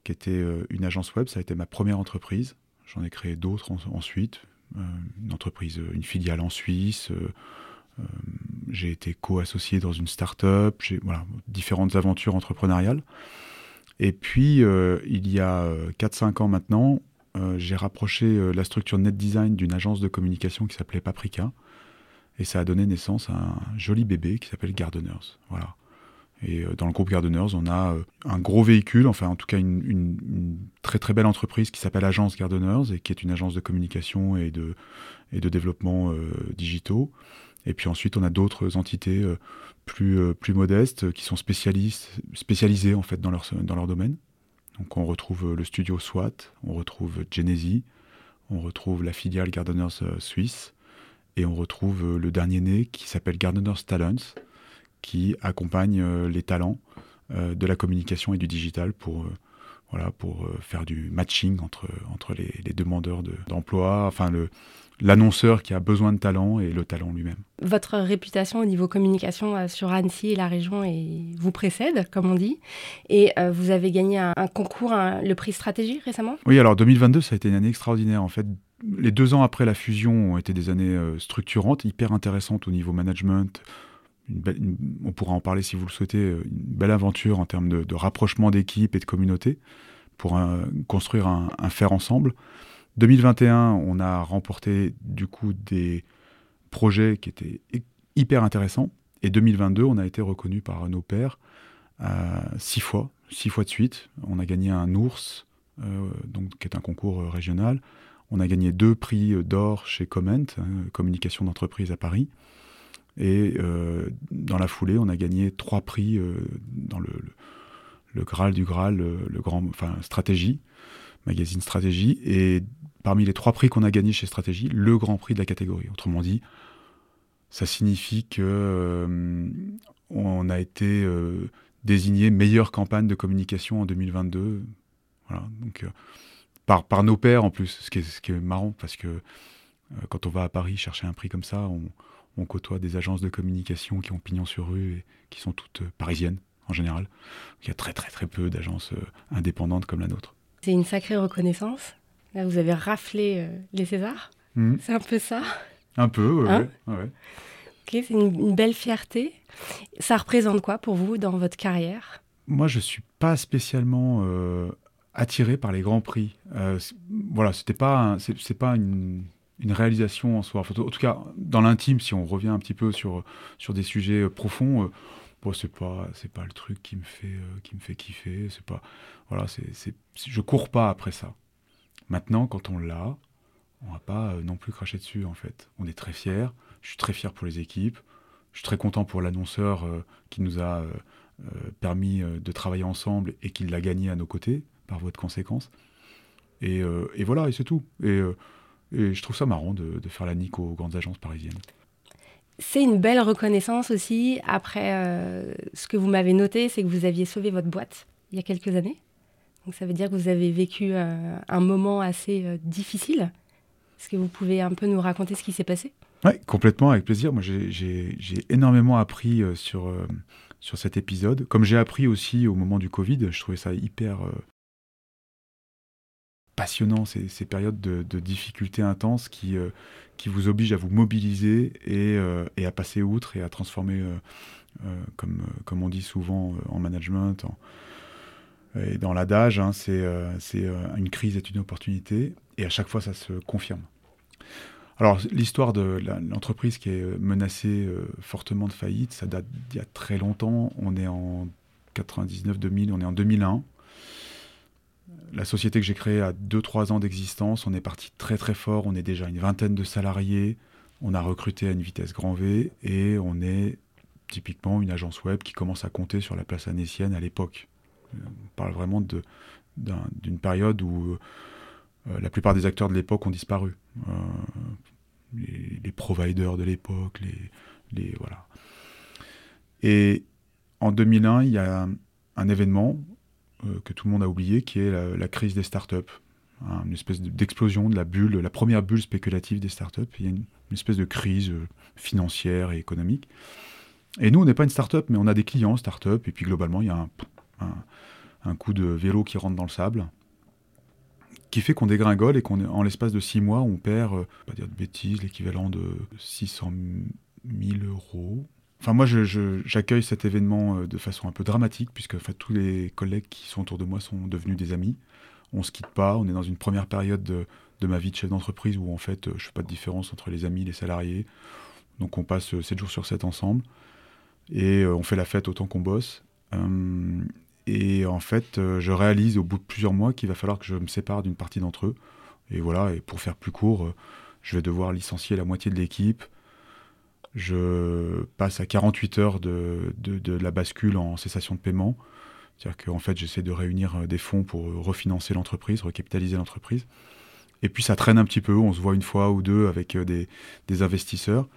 qui 0.03 0.11
était 0.11 0.31
euh, 0.31 0.65
une 0.69 0.85
agence 0.85 1.13
web, 1.15 1.27
ça 1.27 1.39
a 1.39 1.41
été 1.41 1.55
ma 1.55 1.65
première 1.65 1.99
entreprise. 1.99 2.55
J'en 2.85 3.03
ai 3.03 3.09
créé 3.09 3.35
d'autres 3.35 3.71
ensuite, 3.71 4.41
euh, 4.77 4.81
une 5.23 5.33
entreprise, 5.33 5.81
une 5.93 6.03
filiale 6.03 6.41
en 6.41 6.49
Suisse. 6.49 7.11
J'ai 8.69 8.91
été 8.91 9.15
co-associé 9.19 9.79
dans 9.79 9.91
une 9.91 10.07
start-up, 10.07 10.81
j'ai 10.81 10.99
différentes 11.47 11.95
aventures 11.95 12.35
entrepreneuriales. 12.35 13.01
Et 13.99 14.11
puis, 14.11 14.63
euh, 14.63 14.97
il 15.05 15.31
y 15.31 15.39
a 15.39 15.67
4-5 15.99 16.41
euh, 16.41 16.43
ans 16.43 16.47
maintenant, 16.47 17.01
euh, 17.37 17.57
j'ai 17.59 17.75
rapproché 17.75 18.51
la 18.53 18.63
structure 18.63 18.97
Net 18.97 19.15
Design 19.15 19.55
d'une 19.55 19.73
agence 19.73 19.99
de 19.99 20.07
communication 20.07 20.65
qui 20.65 20.75
s'appelait 20.75 21.01
Paprika. 21.01 21.51
Et 22.39 22.43
ça 22.43 22.59
a 22.59 22.65
donné 22.65 22.87
naissance 22.87 23.29
à 23.29 23.33
un 23.33 23.77
joli 23.77 24.03
bébé 24.03 24.39
qui 24.39 24.49
s'appelle 24.49 24.73
Gardeners. 24.73 25.37
Voilà. 25.49 25.75
Et 26.43 26.65
dans 26.75 26.87
le 26.87 26.91
groupe 26.91 27.11
Gardeners, 27.11 27.53
on 27.53 27.67
a 27.67 27.95
un 28.25 28.39
gros 28.39 28.63
véhicule, 28.63 29.05
enfin 29.05 29.27
en 29.27 29.35
tout 29.35 29.45
cas 29.45 29.59
une, 29.59 30.57
très 30.81 30.97
très 30.97 31.13
belle 31.13 31.27
entreprise 31.27 31.69
qui 31.69 31.79
s'appelle 31.79 32.03
Agence 32.03 32.35
Gardeners 32.35 32.91
et 32.91 32.99
qui 32.99 33.11
est 33.11 33.21
une 33.21 33.29
agence 33.29 33.53
de 33.53 33.59
communication 33.59 34.37
et 34.37 34.49
de 34.49 35.49
développement 35.49 36.11
digitaux. 36.57 37.11
Et 37.65 37.73
puis 37.73 37.89
ensuite, 37.89 38.17
on 38.17 38.23
a 38.23 38.29
d'autres 38.29 38.75
entités 38.75 39.23
plus, 39.85 40.19
euh, 40.19 40.33
plus 40.33 40.53
modestes 40.53 41.11
qui 41.11 41.23
sont 41.23 41.35
spécialisés 41.35 42.93
en 42.93 43.01
fait 43.01 43.19
dans 43.19 43.31
leur, 43.31 43.45
dans 43.61 43.75
leur 43.75 43.87
domaine. 43.87 44.15
Donc 44.79 44.97
on 44.97 45.05
retrouve 45.05 45.51
euh, 45.51 45.55
le 45.55 45.63
studio 45.63 45.99
SWAT, 45.99 46.31
on 46.63 46.73
retrouve 46.73 47.25
Genesi, 47.31 47.83
on 48.49 48.59
retrouve 48.61 49.03
la 49.03 49.13
filiale 49.13 49.49
Gardeners 49.49 50.01
euh, 50.01 50.19
Suisse 50.19 50.73
et 51.35 51.45
on 51.45 51.55
retrouve 51.55 52.17
le 52.17 52.31
dernier 52.31 52.59
né 52.59 52.85
qui 52.85 53.07
s'appelle 53.07 53.37
Gardeners 53.37 53.83
Talents 53.85 54.35
qui 55.01 55.35
accompagne 55.41 56.27
les 56.27 56.43
talents 56.43 56.77
de 57.29 57.65
la 57.65 57.77
communication 57.77 58.33
et 58.33 58.37
du 58.37 58.47
digital 58.47 58.91
pour 58.91 59.25
voilà, 59.89 60.11
pour 60.11 60.47
faire 60.59 60.83
du 60.83 61.09
matching 61.09 61.61
entre, 61.61 61.87
entre 62.13 62.33
les, 62.33 62.53
les 62.65 62.73
demandeurs 62.73 63.23
d'emploi, 63.47 64.05
enfin 64.05 64.29
le, 64.29 64.49
l'annonceur 65.01 65.63
qui 65.63 65.73
a 65.73 65.79
besoin 65.79 66.13
de 66.13 66.19
talent 66.19 66.59
et 66.59 66.71
le 66.71 66.85
talent 66.85 67.11
lui-même. 67.11 67.37
Votre 67.61 67.97
réputation 67.97 68.59
au 68.59 68.65
niveau 68.65 68.87
communication 68.87 69.55
euh, 69.55 69.67
sur 69.67 69.91
Annecy 69.91 70.29
et 70.29 70.35
la 70.35 70.47
région 70.47 70.83
vous 71.37 71.51
précède, 71.51 72.09
comme 72.09 72.31
on 72.31 72.35
dit, 72.35 72.59
et 73.09 73.31
euh, 73.37 73.51
vous 73.51 73.71
avez 73.71 73.91
gagné 73.91 74.19
un, 74.19 74.33
concours, 74.53 74.93
le 74.93 75.33
prix 75.33 75.51
stratégie 75.51 76.01
récemment? 76.05 76.37
Oui, 76.45 76.59
alors 76.59 76.75
2022, 76.75 77.21
ça 77.21 77.33
a 77.33 77.35
été 77.35 77.49
une 77.49 77.55
année 77.55 77.69
extraordinaire. 77.69 78.23
En 78.23 78.27
fait, 78.27 78.45
les 78.97 79.11
deux 79.11 79.33
ans 79.33 79.43
après 79.43 79.65
la 79.65 79.73
fusion 79.73 80.33
ont 80.33 80.37
été 80.37 80.53
des 80.53 80.69
années 80.69 80.95
euh, 80.95 81.19
structurantes, 81.19 81.85
hyper 81.85 82.11
intéressantes 82.11 82.67
au 82.67 82.71
niveau 82.71 82.93
management. 82.93 83.61
on 85.03 85.11
pourra 85.11 85.33
en 85.33 85.41
parler 85.41 85.61
si 85.61 85.75
vous 85.75 85.85
le 85.85 85.91
souhaitez, 85.91 86.21
une 86.21 86.43
belle 86.45 86.91
aventure 86.91 87.39
en 87.39 87.45
termes 87.45 87.69
de, 87.69 87.95
rapprochement 87.95 88.51
d'équipe 88.51 88.95
et 88.95 88.99
de 88.99 89.05
communauté 89.05 89.59
pour 90.17 90.39
construire 90.87 91.25
un, 91.25 91.49
un 91.57 91.69
faire 91.69 91.91
ensemble. 91.93 92.33
2021, 92.97 93.71
on 93.85 93.99
a 93.99 94.21
remporté 94.21 94.93
du 95.01 95.27
coup 95.27 95.53
des 95.53 96.03
projets 96.71 97.17
qui 97.17 97.29
étaient 97.29 97.61
hyper 98.15 98.43
intéressants. 98.43 98.89
Et 99.23 99.29
2022, 99.29 99.83
on 99.83 99.97
a 99.97 100.05
été 100.05 100.21
reconnu 100.21 100.61
par 100.61 100.87
nos 100.89 101.01
pairs 101.01 101.37
euh, 102.01 102.41
six 102.57 102.79
fois, 102.79 103.11
six 103.29 103.49
fois 103.49 103.63
de 103.63 103.69
suite. 103.69 104.09
On 104.27 104.39
a 104.39 104.45
gagné 104.45 104.71
un 104.71 104.95
ours, 104.95 105.45
euh, 105.83 106.09
donc, 106.25 106.57
qui 106.57 106.67
est 106.67 106.75
un 106.75 106.79
concours 106.81 107.21
euh, 107.21 107.29
régional. 107.29 107.81
On 108.31 108.39
a 108.39 108.47
gagné 108.47 108.71
deux 108.71 108.95
prix 108.95 109.43
d'or 109.43 109.85
chez 109.85 110.05
Comment, 110.05 110.31
hein, 110.57 110.65
communication 110.93 111.45
d'entreprise 111.45 111.91
à 111.91 111.97
Paris. 111.97 112.29
Et 113.17 113.57
dans 114.31 114.57
la 114.57 114.69
foulée, 114.69 114.97
on 114.97 115.09
a 115.09 115.17
gagné 115.17 115.51
trois 115.51 115.81
prix 115.81 116.17
dans 116.71 116.97
le, 116.97 117.09
le, 118.13 118.23
Graal 118.23 118.53
du 118.53 118.63
Graal, 118.63 118.95
le, 118.95 119.41
grand, 119.41 119.61
enfin 119.67 119.97
stratégie, 120.01 120.61
magazine 121.27 121.59
stratégie. 121.59 122.21
Et 122.23 122.63
parmi 123.01 123.25
les 123.25 123.33
trois 123.33 123.53
prix 123.53 123.69
qu'on 123.69 123.83
a 123.83 123.91
gagnés 123.91 124.13
chez 124.13 124.27
Stratégie, 124.27 124.69
le 124.69 124.97
grand 124.97 125.17
prix 125.17 125.33
de 125.33 125.39
la 125.39 125.45
catégorie. 125.45 125.87
Autrement 125.91 126.21
dit, 126.21 126.41
ça 127.51 127.65
signifie 127.65 128.23
que 128.23 128.41
euh, 128.41 129.49
on 130.09 130.49
a 130.49 130.59
été 130.59 131.03
euh, 131.03 131.49
désigné 131.83 132.31
meilleure 132.31 132.71
campagne 132.71 133.07
de 133.07 133.15
communication 133.15 133.81
en 133.81 133.85
2022. 133.85 134.63
Voilà, 135.27 135.45
donc 135.59 135.83
euh, 135.83 135.89
par, 136.65 137.03
nos 137.03 137.17
pairs 137.17 137.43
en 137.43 137.49
plus, 137.49 137.67
ce 137.67 137.89
qui 137.89 137.99
est, 137.99 138.39
marrant 138.39 138.73
parce 138.79 138.95
que 138.95 139.21
quand 140.07 140.25
on 140.25 140.29
va 140.29 140.43
à 140.43 140.49
Paris 140.49 140.77
chercher 140.77 141.05
un 141.05 141.13
prix 141.13 141.27
comme 141.27 141.43
ça, 141.43 141.59
on, 141.59 141.81
on, 142.37 142.45
côtoie 142.45 142.79
des 142.79 142.95
agences 142.95 143.19
de 143.19 143.27
communication 143.27 143.99
qui 143.99 144.13
ont 144.13 144.19
pignon 144.19 144.45
sur 144.45 144.69
rue 144.69 144.93
et 144.93 145.05
qui 145.29 145.41
sont 145.41 145.51
toutes 145.51 145.81
parisiennes 145.97 146.37
en 146.69 146.73
général. 146.73 147.09
Il 147.61 147.67
y 147.67 147.71
a 147.71 147.73
très 147.73 147.91
très 147.91 148.09
très 148.09 148.27
peu 148.27 148.49
d'agences 148.49 148.93
indépendantes 149.31 149.85
comme 149.85 149.99
la 149.99 150.07
nôtre. 150.07 150.33
C'est 150.61 150.71
une 150.71 150.85
sacrée 150.85 151.17
reconnaissance 151.17 151.95
Là, 152.33 152.45
vous 152.45 152.57
avez 152.57 152.73
raflé 152.73 153.35
euh, 153.39 153.59
les 153.73 153.85
Césars. 153.85 154.31
Hmm. 154.55 154.75
C'est 154.79 154.93
un 154.93 154.99
peu 154.99 155.19
ça 155.19 155.41
Un 155.97 156.09
peu, 156.09 156.43
oui. 156.43 156.49
Hein 156.49 156.67
ok, 156.87 157.09
c'est 157.89 158.09
une, 158.09 158.55
belle 158.55 158.73
fierté. 158.73 159.33
Ça 159.99 160.17
représente 160.17 160.61
quoi 160.61 160.77
pour 160.77 160.95
vous 160.95 161.17
dans 161.17 161.31
votre 161.31 161.57
carrière? 161.57 162.23
Moi, 162.47 162.67
je 162.67 162.77
ne 162.77 162.81
suis 162.81 163.03
pas 163.19 163.35
spécialement 163.35 164.23
euh, 164.23 164.69
attiré 165.13 165.57
par 165.57 165.71
les 165.71 165.81
grands 165.81 166.01
prix. 166.01 166.35
Euh, 166.55 166.79
voilà, 167.31 167.53
c'était 167.53 167.73
pas, 167.73 168.17
c'est, 168.19 168.53
pas 168.53 168.75
une, 168.75 169.23
réalisation 169.69 170.39
en 170.39 170.41
soi. 170.41 170.61
En 170.61 170.73
tout 170.73 170.99
cas, 170.99 171.19
dans 171.35 171.61
l'intime, 171.61 171.99
si 171.99 172.13
on 172.13 172.25
revient 172.25 172.49
un 172.49 172.59
petit 172.59 172.73
peu 172.73 172.91
sur, 172.91 173.23
sur 173.57 173.73
des 173.73 173.83
sujets 173.83 174.29
profonds, 174.29 174.89
bon, 175.43 175.53
c'est 175.53 175.71
pas, 175.71 176.07
c'est 176.13 176.31
pas 176.31 176.43
le 176.43 176.51
truc 176.51 176.81
qui 176.81 176.95
me 176.95 177.03
fait, 177.03 177.37
qui 177.63 177.75
me 177.75 177.81
fait 177.81 177.95
kiffer. 177.95 178.47
C'est 178.49 178.63
pas, 178.63 178.81
voilà, 179.29 179.47
c'est, 179.47 179.93
je 180.15 180.41
cours 180.41 180.69
pas 180.69 180.89
après 180.89 181.11
ça. 181.11 181.33
Maintenant, 182.11 182.45
quand 182.45 182.69
on 182.69 182.77
l'a, 182.77 183.15
on 183.87 183.93
va 183.93 183.99
pas 183.99 184.33
euh, 184.33 184.41
non 184.41 184.57
plus 184.57 184.73
cracher 184.73 184.97
dessus 184.97 185.23
en 185.23 185.33
fait. 185.33 185.69
On 185.79 185.87
est 185.87 185.97
très 185.97 186.11
fiers. 186.11 186.47
Je 186.81 186.89
suis 186.89 186.97
très 186.97 187.13
fier 187.13 187.31
pour 187.31 187.47
les 187.47 187.59
équipes. 187.59 187.97
Je 188.51 188.57
suis 188.57 188.65
très 188.65 188.75
content 188.75 189.05
pour 189.05 189.21
l'annonceur 189.21 189.85
euh, 189.85 190.03
qui 190.29 190.41
nous 190.41 190.59
a 190.59 190.81
euh, 190.81 190.91
permis 191.79 192.21
de 192.21 192.51
travailler 192.51 192.83
ensemble 192.83 193.33
et 193.41 193.49
qui 193.49 193.65
l'a 193.65 193.79
gagné 193.79 194.09
à 194.09 194.17
nos 194.17 194.25
côtés 194.25 194.61
par 194.87 194.99
voie 194.99 195.11
de 195.11 195.17
conséquence. 195.17 195.71
Et, 196.61 196.83
voilà, 197.23 197.47
et 197.47 197.53
c'est 197.53 197.63
tout. 197.63 197.81
Et, 198.03 198.21
je 198.91 199.21
trouve 199.23 199.35
ça 199.35 199.47
marrant 199.47 199.73
de, 199.73 199.99
de, 199.99 200.09
faire 200.09 200.27
la 200.27 200.35
nique 200.35 200.59
aux 200.59 200.73
grandes 200.73 200.95
agences 200.95 201.17
parisiennes. 201.17 201.57
C'est 202.59 202.83
une 202.83 202.99
belle 202.99 203.21
reconnaissance 203.21 203.89
aussi. 203.89 204.39
Après, 204.45 205.55
ce 205.73 205.87
que 205.87 205.97
vous 205.97 206.07
m'avez 206.07 206.33
noté, 206.33 206.69
c'est 206.69 206.83
que 206.83 206.87
vous 206.87 207.05
aviez 207.05 207.25
sauvé 207.25 207.49
votre 207.49 207.69
boîte 207.69 208.05
il 208.31 208.35
y 208.35 208.39
a 208.39 208.43
quelques 208.43 208.75
années. 208.75 209.01
Donc 209.65 209.75
ça 209.75 209.85
veut 209.85 209.93
dire 209.93 210.09
que 210.09 210.15
vous 210.15 210.27
avez 210.27 210.51
vécu 210.51 210.93
euh, 210.93 211.37
un 211.47 211.59
moment 211.59 212.01
assez 212.01 212.43
euh, 212.45 212.57
difficile. 212.63 213.31
Est-ce 213.99 214.09
que 214.09 214.17
vous 214.17 214.27
pouvez 214.27 214.61
un 214.61 214.71
peu 214.71 214.87
nous 214.87 214.99
raconter 214.99 215.35
ce 215.35 215.43
qui 215.43 215.51
s'est 215.51 215.63
passé? 215.63 215.93
Oui, 216.25 216.33
complètement, 216.47 216.91
avec 216.91 217.05
plaisir. 217.05 217.33
Moi, 217.33 217.41
j'ai 217.41 218.17
énormément 218.49 218.97
appris 218.97 219.43
euh, 219.43 219.53
sur, 219.55 219.93
sur 220.59 220.77
cet 220.77 220.97
épisode. 220.97 221.47
Comme 221.47 221.63
j'ai 221.63 221.77
appris 221.77 222.07
aussi 222.07 222.47
au 222.47 222.55
moment 222.55 222.79
du 222.79 222.89
Covid, 222.89 223.27
je 223.29 223.39
trouvais 223.39 223.57
ça 223.57 223.73
hyper 223.73 224.19
passionnant, 226.55 227.05
ces, 227.05 227.27
ces, 227.27 227.45
périodes 227.45 227.79
de, 227.79 228.03
de 228.03 228.19
difficultés 228.19 228.81
intenses 228.81 229.29
qui, 229.29 229.55
qui 230.17 230.29
vous 230.29 230.47
obligent 230.47 230.73
à 230.73 230.77
vous 230.77 230.89
mobiliser 230.89 231.73
et, 231.85 232.19
et, 232.57 232.65
à 232.65 232.71
passer 232.71 233.01
outre 233.01 233.37
et 233.37 233.41
à 233.41 233.49
transformer, 233.49 234.03
comme, 235.15 235.41
comme 235.65 235.81
on 235.81 235.89
dit 235.89 236.03
souvent 236.03 236.55
en 236.69 236.77
management, 236.77 237.45
en, 237.45 237.57
et 238.75 238.97
dans 238.97 239.13
l'adage, 239.13 239.59
hein, 239.59 239.71
c'est 239.73 239.91
euh, 239.91 240.31
euh, 240.55 240.95
une 240.95 241.09
crise 241.09 241.35
est 241.35 241.49
une 241.49 241.59
opportunité, 241.59 242.33
et 242.57 242.65
à 242.65 242.69
chaque 242.69 242.87
fois, 242.87 243.01
ça 243.01 243.13
se 243.13 243.33
confirme. 243.45 243.81
Alors, 244.97 245.19
l'histoire 245.31 245.73
de 245.73 245.99
l'entreprise 246.29 246.77
qui 246.77 246.89
est 246.89 247.19
menacée 247.19 247.85
euh, 247.85 248.07
fortement 248.19 248.67
de 248.67 248.73
faillite, 248.73 249.13
ça 249.13 249.25
date 249.25 249.45
d'il 249.69 249.79
y 249.79 249.81
a 249.81 249.85
très 249.93 250.17
longtemps. 250.17 250.71
On 250.77 250.95
est 250.95 251.07
en 251.07 251.47
99-2000, 251.95 252.91
on 252.91 253.01
est 253.01 253.05
en 253.05 253.11
2001. 253.11 253.63
La 255.33 255.43
société 255.43 255.79
que 255.79 255.85
j'ai 255.85 255.95
créée 255.95 256.21
a 256.21 256.33
2-3 256.33 256.91
ans 256.91 256.99
d'existence. 256.99 257.65
On 257.65 257.73
est 257.73 257.81
parti 257.81 258.11
très 258.17 258.37
très 258.37 258.53
fort. 258.53 258.85
On 258.85 258.93
est 258.93 259.01
déjà 259.01 259.27
une 259.27 259.39
vingtaine 259.39 259.73
de 259.73 259.83
salariés. 259.83 260.57
On 261.01 261.13
a 261.13 261.21
recruté 261.21 261.67
à 261.67 261.71
une 261.71 261.81
vitesse 261.81 262.13
grand 262.13 262.33
V 262.33 262.71
et 262.83 263.17
on 263.17 263.41
est 263.41 263.79
typiquement 264.29 264.81
une 264.81 264.91
agence 264.91 265.23
web 265.23 265.41
qui 265.41 265.53
commence 265.53 265.83
à 265.83 265.89
compter 265.89 266.21
sur 266.21 266.35
la 266.35 266.43
place 266.43 266.67
anécienne 266.67 267.13
à 267.13 267.19
l'époque. 267.19 267.69
On 268.13 268.49
parle 268.55 268.73
vraiment 268.73 269.01
d'une 269.01 270.39
période 270.39 270.81
où 270.81 271.17
euh, 272.09 272.19
la 272.19 272.29
plupart 272.29 272.53
des 272.53 272.65
acteurs 272.65 272.89
de 272.89 272.93
l'époque 272.93 273.25
ont 273.25 273.31
disparu. 273.31 273.77
Euh, 274.07 274.11
les, 275.83 275.91
providers 275.91 276.57
de 276.57 276.63
l'époque, 276.63 277.21
les, 277.93 278.15
voilà. 278.19 278.45
Et 279.81 280.23
en 280.79 280.91
2001, 280.91 281.43
il 281.43 281.51
y 281.51 281.57
a 281.57 281.87
un, 282.35 282.49
événement 282.49 282.97
que 283.85 283.93
tout 283.93 284.07
le 284.07 284.11
monde 284.11 284.23
a 284.23 284.27
oublié, 284.27 284.63
qui 284.63 284.79
est 284.79 285.17
la, 285.17 285.27
crise 285.27 285.53
des 285.53 285.63
startups. 285.63 285.95
Une 286.85 286.93
espèce 286.93 287.21
d'explosion 287.21 287.89
de 287.89 287.95
la 287.95 288.03
bulle, 288.03 288.37
la 288.39 288.49
première 288.49 288.83
bulle 288.83 289.01
spéculative 289.01 289.59
des 289.59 289.69
startups. 289.69 290.01
Il 290.19 290.25
y 290.25 290.27
a 290.27 290.31
une, 290.31 290.43
espèce 290.71 290.97
de 290.97 291.05
crise 291.05 291.53
financière 291.95 292.71
et 292.71 292.77
économique. 292.77 293.27
Et 294.19 294.31
nous, 294.31 294.41
on 294.41 294.45
n'est 294.45 294.53
pas 294.53 294.63
une 294.63 294.69
start-up, 294.69 295.05
mais 295.09 295.17
on 295.17 295.27
a 295.27 295.33
des 295.33 295.43
clients 295.43 295.77
start-up. 295.77 296.27
Et 296.27 296.31
puis 296.31 296.45
globalement, 296.45 296.81
il 296.81 296.87
y 296.87 296.89
a 296.89 296.97
un, 296.97 297.09
coup 298.57 298.73
de 298.73 298.85
vélo 298.85 299.23
qui 299.23 299.37
rentre 299.37 299.55
dans 299.55 299.63
le 299.63 299.69
sable, 299.69 300.07
qui 301.51 301.61
fait 301.61 301.73
qu'on 301.73 301.85
dégringole 301.85 302.37
et 302.37 302.41
qu'on, 302.41 302.63
en 302.65 302.81
l'espace 302.81 303.11
de 303.11 303.19
six 303.19 303.41
mois, 303.41 303.59
on 303.59 303.77
perd, 303.77 304.13
euh, 304.13 304.23
pas 304.45 304.53
dire 304.53 304.67
de 304.67 304.73
bêtises, 304.73 305.21
l'équivalent 305.21 305.69
de 305.69 305.81
600 306.17 306.71
000 307.45 307.85
euros. 307.85 308.47
Enfin, 308.79 308.93
moi, 308.93 309.05
j'accueille 309.05 310.01
cet 310.01 310.25
événement 310.25 310.77
euh, 310.77 310.87
de 310.87 310.97
façon 310.97 311.27
un 311.27 311.31
peu 311.31 311.43
dramatique, 311.43 311.89
puisque 311.93 312.17
tous 312.37 312.53
les 312.53 312.89
collègues 312.89 313.27
qui 313.29 313.47
sont 313.47 313.61
autour 313.61 313.77
de 313.77 313.83
moi 313.83 313.99
sont 313.99 314.27
devenus 314.27 314.57
des 314.57 314.73
amis. 314.73 314.95
On 315.53 315.61
se 315.61 315.71
quitte 315.71 315.87
pas. 315.87 316.17
On 316.17 316.27
est 316.27 316.33
dans 316.33 316.41
une 316.41 316.57
première 316.57 316.87
période 316.87 317.21
de, 317.21 317.45
de 317.81 317.87
ma 317.87 317.99
vie 317.99 318.11
de 318.11 318.15
chef 318.15 318.29
d'entreprise 318.29 318.77
où, 318.77 318.91
en 318.91 318.97
fait, 318.97 319.27
euh, 319.27 319.33
je 319.35 319.45
fais 319.45 319.51
pas 319.51 319.61
de 319.61 319.67
différence 319.67 320.13
entre 320.13 320.29
les 320.29 320.45
amis 320.45 320.61
et 320.61 320.65
les 320.65 320.73
salariés. 320.73 321.25
Donc, 321.99 322.17
on 322.17 322.23
passe 322.23 322.59
7 322.59 322.79
jours 322.79 322.89
sur 322.89 323.05
7 323.05 323.25
ensemble 323.25 323.63
et 324.49 324.85
on 324.85 325.03
fait 325.03 325.15
la 325.15 325.25
fête 325.25 325.47
autant 325.47 325.67
qu'on 325.67 325.81
bosse. 325.81 326.23
Euh, 326.53 327.23
et 327.67 328.05
en 328.05 328.19
fait, 328.19 328.57
euh, 328.57 328.79
je 328.79 328.91
réalise 328.91 329.37
au 329.37 329.43
bout 329.43 329.57
de 329.57 329.63
plusieurs 329.63 329.93
mois 329.93 330.13
qu'il 330.13 330.29
va 330.29 330.35
falloir 330.35 330.59
que 330.59 330.65
je 330.65 330.75
me 330.75 330.87
sépare 330.87 331.23
d'une 331.23 331.35
partie 331.35 331.59
d'entre 331.59 331.87
eux. 331.87 331.95
Et 332.49 332.59
voilà, 332.59 332.93
et 332.93 332.99
pour 332.99 333.21
faire 333.21 333.35
plus 333.35 333.51
court, 333.51 333.93
je 334.41 334.57
vais 334.57 334.61
devoir 334.61 334.91
licencier 334.91 335.37
la 335.37 335.45
moitié 335.45 335.71
de 335.71 335.77
l'équipe. 335.77 336.23
Je 337.33 338.23
passe 338.37 338.59
à 338.59 338.65
48 338.65 339.19
heures 339.19 339.39
de, 339.39 339.93
la 340.27 340.51
bascule 340.51 340.97
en 340.97 341.15
cessation 341.15 341.55
de 341.55 341.59
paiement. 341.61 341.95
C'est-à-dire 342.57 342.85
qu'en 342.85 342.99
fait, 342.99 343.17
j'essaie 343.17 343.41
de 343.41 343.51
réunir 343.51 344.05
des 344.05 344.17
fonds 344.17 344.43
pour 344.43 344.65
refinancer 344.83 345.33
l'entreprise, 345.33 345.81
recapitaliser 345.81 346.35
l'entreprise. 346.35 346.85
Et 347.61 347.69
puis 347.69 347.83
ça 347.83 347.95
traîne 347.95 348.17
un 348.17 348.25
petit 348.25 348.41
peu, 348.41 348.55
on 348.55 348.73
se 348.73 348.81
voit 348.81 348.95
une 348.95 349.01
fois 349.01 349.31
ou 349.31 349.41
deux 349.41 349.67
avec 349.67 349.95
des, 349.95 350.27
des 350.67 350.81
investisseurs. 350.81 351.47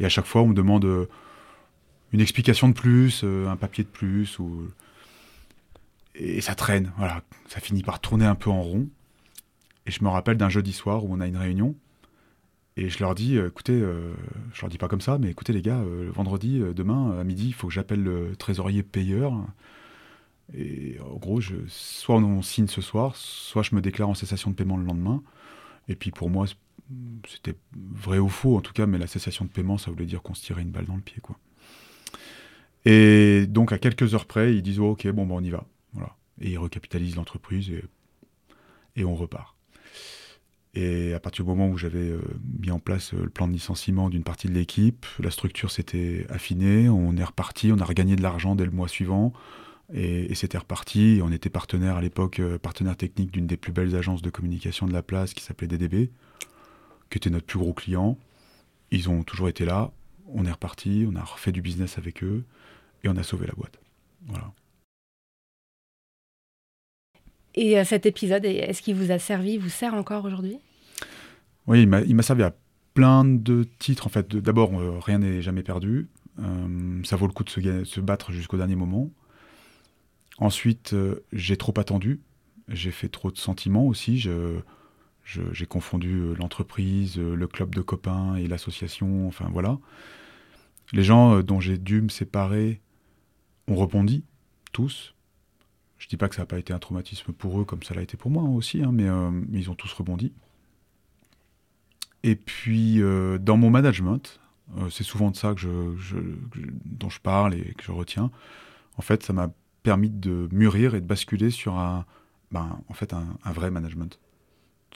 Et 0.00 0.06
à 0.06 0.08
chaque 0.08 0.26
fois, 0.26 0.40
on 0.42 0.46
me 0.46 0.54
demande 0.54 1.08
une 2.12 2.20
explication 2.20 2.68
de 2.68 2.74
plus, 2.74 3.22
euh, 3.24 3.48
un 3.48 3.56
papier 3.56 3.84
de 3.84 3.88
plus, 3.88 4.38
ou... 4.38 4.68
et 6.18 6.40
ça 6.40 6.54
traîne, 6.54 6.92
voilà, 6.98 7.22
ça 7.46 7.60
finit 7.60 7.82
par 7.82 8.00
tourner 8.00 8.26
un 8.26 8.34
peu 8.34 8.50
en 8.50 8.62
rond. 8.62 8.88
Et 9.86 9.90
je 9.90 10.04
me 10.04 10.08
rappelle 10.08 10.36
d'un 10.36 10.50
jeudi 10.50 10.72
soir 10.72 11.04
où 11.04 11.08
on 11.10 11.20
a 11.20 11.26
une 11.26 11.36
réunion, 11.36 11.74
et 12.76 12.90
je 12.90 13.00
leur 13.00 13.14
dis, 13.14 13.36
euh, 13.36 13.48
écoutez, 13.48 13.72
euh, 13.72 14.14
je 14.52 14.60
leur 14.60 14.70
dis 14.70 14.78
pas 14.78 14.88
comme 14.88 15.00
ça, 15.00 15.18
mais 15.18 15.30
écoutez 15.30 15.52
les 15.52 15.62
gars, 15.62 15.82
vendredi, 16.12 16.60
demain, 16.74 17.18
à 17.18 17.24
midi, 17.24 17.48
il 17.48 17.54
faut 17.54 17.68
que 17.68 17.72
j'appelle 17.72 18.02
le 18.02 18.36
trésorier 18.36 18.82
payeur. 18.82 19.34
Et 20.54 20.96
en 21.00 21.16
gros, 21.16 21.40
je, 21.40 21.56
soit 21.68 22.16
on 22.16 22.42
signe 22.42 22.68
ce 22.68 22.80
soir, 22.80 23.16
soit 23.16 23.62
je 23.62 23.74
me 23.74 23.80
déclare 23.80 24.08
en 24.08 24.14
cessation 24.14 24.50
de 24.50 24.56
paiement 24.56 24.76
le 24.76 24.84
lendemain. 24.84 25.22
Et 25.88 25.96
puis 25.96 26.10
pour 26.10 26.30
moi, 26.30 26.46
c'était 27.28 27.54
vrai 27.76 28.18
ou 28.18 28.28
faux 28.28 28.56
en 28.56 28.60
tout 28.60 28.72
cas, 28.72 28.86
mais 28.86 28.98
la 28.98 29.06
cessation 29.06 29.44
de 29.44 29.50
paiement, 29.50 29.78
ça 29.78 29.90
voulait 29.90 30.06
dire 30.06 30.22
qu'on 30.22 30.34
se 30.34 30.44
tirait 30.44 30.62
une 30.62 30.70
balle 30.70 30.86
dans 30.86 30.96
le 30.96 31.02
pied, 31.02 31.20
quoi. 31.20 31.36
Et 32.84 33.46
donc, 33.48 33.72
à 33.72 33.78
quelques 33.78 34.14
heures 34.14 34.26
près, 34.26 34.54
ils 34.54 34.62
disent 34.62 34.80
Ok, 34.80 35.06
bon, 35.08 35.26
ben, 35.26 35.34
on 35.34 35.42
y 35.42 35.50
va. 35.50 35.66
Et 36.40 36.50
ils 36.50 36.58
recapitalisent 36.58 37.16
l'entreprise 37.16 37.68
et, 37.70 37.84
et 38.94 39.04
on 39.04 39.14
repart. 39.14 39.58
Et 40.74 41.14
à 41.14 41.20
partir 41.20 41.44
du 41.44 41.50
moment 41.50 41.68
où 41.68 41.78
j'avais 41.78 42.10
euh, 42.10 42.20
mis 42.60 42.70
en 42.70 42.78
place 42.78 43.14
euh, 43.14 43.24
le 43.24 43.30
plan 43.30 43.48
de 43.48 43.52
licenciement 43.52 44.10
d'une 44.10 44.22
partie 44.22 44.48
de 44.48 44.52
l'équipe, 44.52 45.06
la 45.18 45.30
structure 45.30 45.70
s'était 45.70 46.26
affinée, 46.28 46.88
on 46.88 47.16
est 47.16 47.24
reparti, 47.24 47.72
on 47.72 47.78
a 47.78 47.84
regagné 47.84 48.16
de 48.16 48.22
l'argent 48.22 48.54
dès 48.54 48.64
le 48.64 48.70
mois 48.70 48.86
suivant, 48.86 49.32
et, 49.92 50.34
c'était 50.34 50.58
reparti. 50.58 51.20
On 51.22 51.32
était 51.32 51.48
partenaire 51.48 51.96
à 51.96 52.02
l'époque, 52.02 52.40
euh, 52.40 52.58
partenaire 52.58 52.96
technique 52.96 53.32
d'une 53.32 53.46
des 53.46 53.56
plus 53.56 53.72
belles 53.72 53.96
agences 53.96 54.22
de 54.22 54.30
communication 54.30 54.86
de 54.86 54.92
la 54.92 55.02
place 55.02 55.32
qui 55.34 55.42
s'appelait 55.42 55.66
DDB, 55.66 56.10
qui 57.10 57.18
était 57.18 57.30
notre 57.30 57.46
plus 57.46 57.58
gros 57.58 57.72
client. 57.72 58.18
Ils 58.90 59.08
ont 59.08 59.22
toujours 59.22 59.48
été 59.48 59.64
là, 59.64 59.90
on 60.28 60.44
est 60.44 60.52
reparti, 60.52 61.06
on 61.10 61.16
a 61.16 61.24
refait 61.24 61.52
du 61.52 61.62
business 61.62 61.98
avec 61.98 62.22
eux, 62.22 62.44
et 63.02 63.08
on 63.08 63.16
a 63.16 63.22
sauvé 63.22 63.46
la 63.46 63.54
boîte. 63.54 63.80
Voilà. 64.26 64.52
Et 67.58 67.76
euh, 67.76 67.82
cet 67.82 68.06
épisode, 68.06 68.44
est-ce 68.44 68.82
qu'il 68.82 68.94
vous 68.94 69.10
a 69.10 69.18
servi, 69.18 69.58
vous 69.58 69.68
sert 69.68 69.92
encore 69.94 70.24
aujourd'hui? 70.24 70.58
Oui, 71.66 71.82
il 71.82 72.14
m'a 72.14 72.22
servi 72.22 72.44
à 72.44 72.54
plein 72.94 73.24
de 73.24 73.66
titres. 73.80 74.06
En 74.06 74.10
fait, 74.10 74.36
d'abord, 74.36 74.78
euh, 74.78 75.00
rien 75.00 75.18
n'est 75.18 75.42
jamais 75.42 75.64
perdu. 75.64 76.08
Euh, 76.38 77.02
ça 77.02 77.16
vaut 77.16 77.26
le 77.26 77.32
coup 77.32 77.42
de 77.42 77.50
se, 77.50 78.00
battre 78.00 78.30
jusqu'au 78.30 78.58
dernier 78.58 78.76
moment. 78.76 79.10
Ensuite, 80.38 80.94
j'ai 81.32 81.56
trop 81.56 81.74
attendu. 81.78 82.20
J'ai 82.68 82.92
fait 82.92 83.08
trop 83.08 83.32
de 83.32 83.38
sentiments 83.38 83.86
aussi. 83.86 84.24
J'ai 85.24 85.66
confondu 85.66 86.36
l'entreprise, 86.36 87.18
le 87.18 87.46
club 87.48 87.74
de 87.74 87.80
copains 87.80 88.36
et 88.36 88.46
l'association. 88.46 89.26
Enfin, 89.26 89.48
voilà. 89.52 89.80
Les 90.92 91.02
gens 91.02 91.40
dont 91.40 91.58
j'ai 91.58 91.76
dû 91.76 92.02
me 92.02 92.08
séparer 92.08 92.80
on 93.66 93.74
rebondit, 93.74 94.24
tous. 94.72 95.14
Je 95.98 96.06
dis 96.06 96.16
pas 96.16 96.28
que 96.28 96.36
ça 96.36 96.42
n'a 96.42 96.46
pas 96.46 96.58
été 96.58 96.72
un 96.72 96.78
traumatisme 96.78 97.32
pour 97.32 97.60
eux 97.60 97.64
comme 97.64 97.82
ça 97.82 97.92
l'a 97.94 98.02
été 98.02 98.16
pour 98.16 98.30
moi 98.30 98.44
aussi, 98.44 98.82
hein, 98.82 98.94
euh, 99.00 99.30
mais, 99.30 99.60
ils 99.60 99.70
ont 99.70 99.74
tous 99.74 99.92
rebondi. 99.92 100.32
Et 102.22 102.36
puis, 102.36 103.02
euh, 103.02 103.38
dans 103.38 103.56
mon 103.56 103.70
management, 103.70 104.40
euh, 104.76 104.90
c'est 104.90 105.04
souvent 105.04 105.30
de 105.30 105.36
ça 105.36 105.54
que 105.54 105.60
je, 105.60 106.16
dont 106.84 107.10
je 107.10 107.20
parle 107.20 107.54
et 107.54 107.74
que 107.74 107.82
je 107.82 107.92
retiens. 107.92 108.30
En 108.96 109.02
fait, 109.02 109.24
ça 109.24 109.32
m'a 109.32 109.50
permis 109.82 110.10
de 110.10 110.48
mûrir 110.52 110.94
et 110.94 111.00
de 111.00 111.06
basculer 111.06 111.50
sur 111.50 111.78
un, 111.78 112.06
ben, 112.52 112.80
en 112.88 112.94
fait, 112.94 113.12
un, 113.12 113.52
vrai 113.52 113.70
management. 113.70 114.18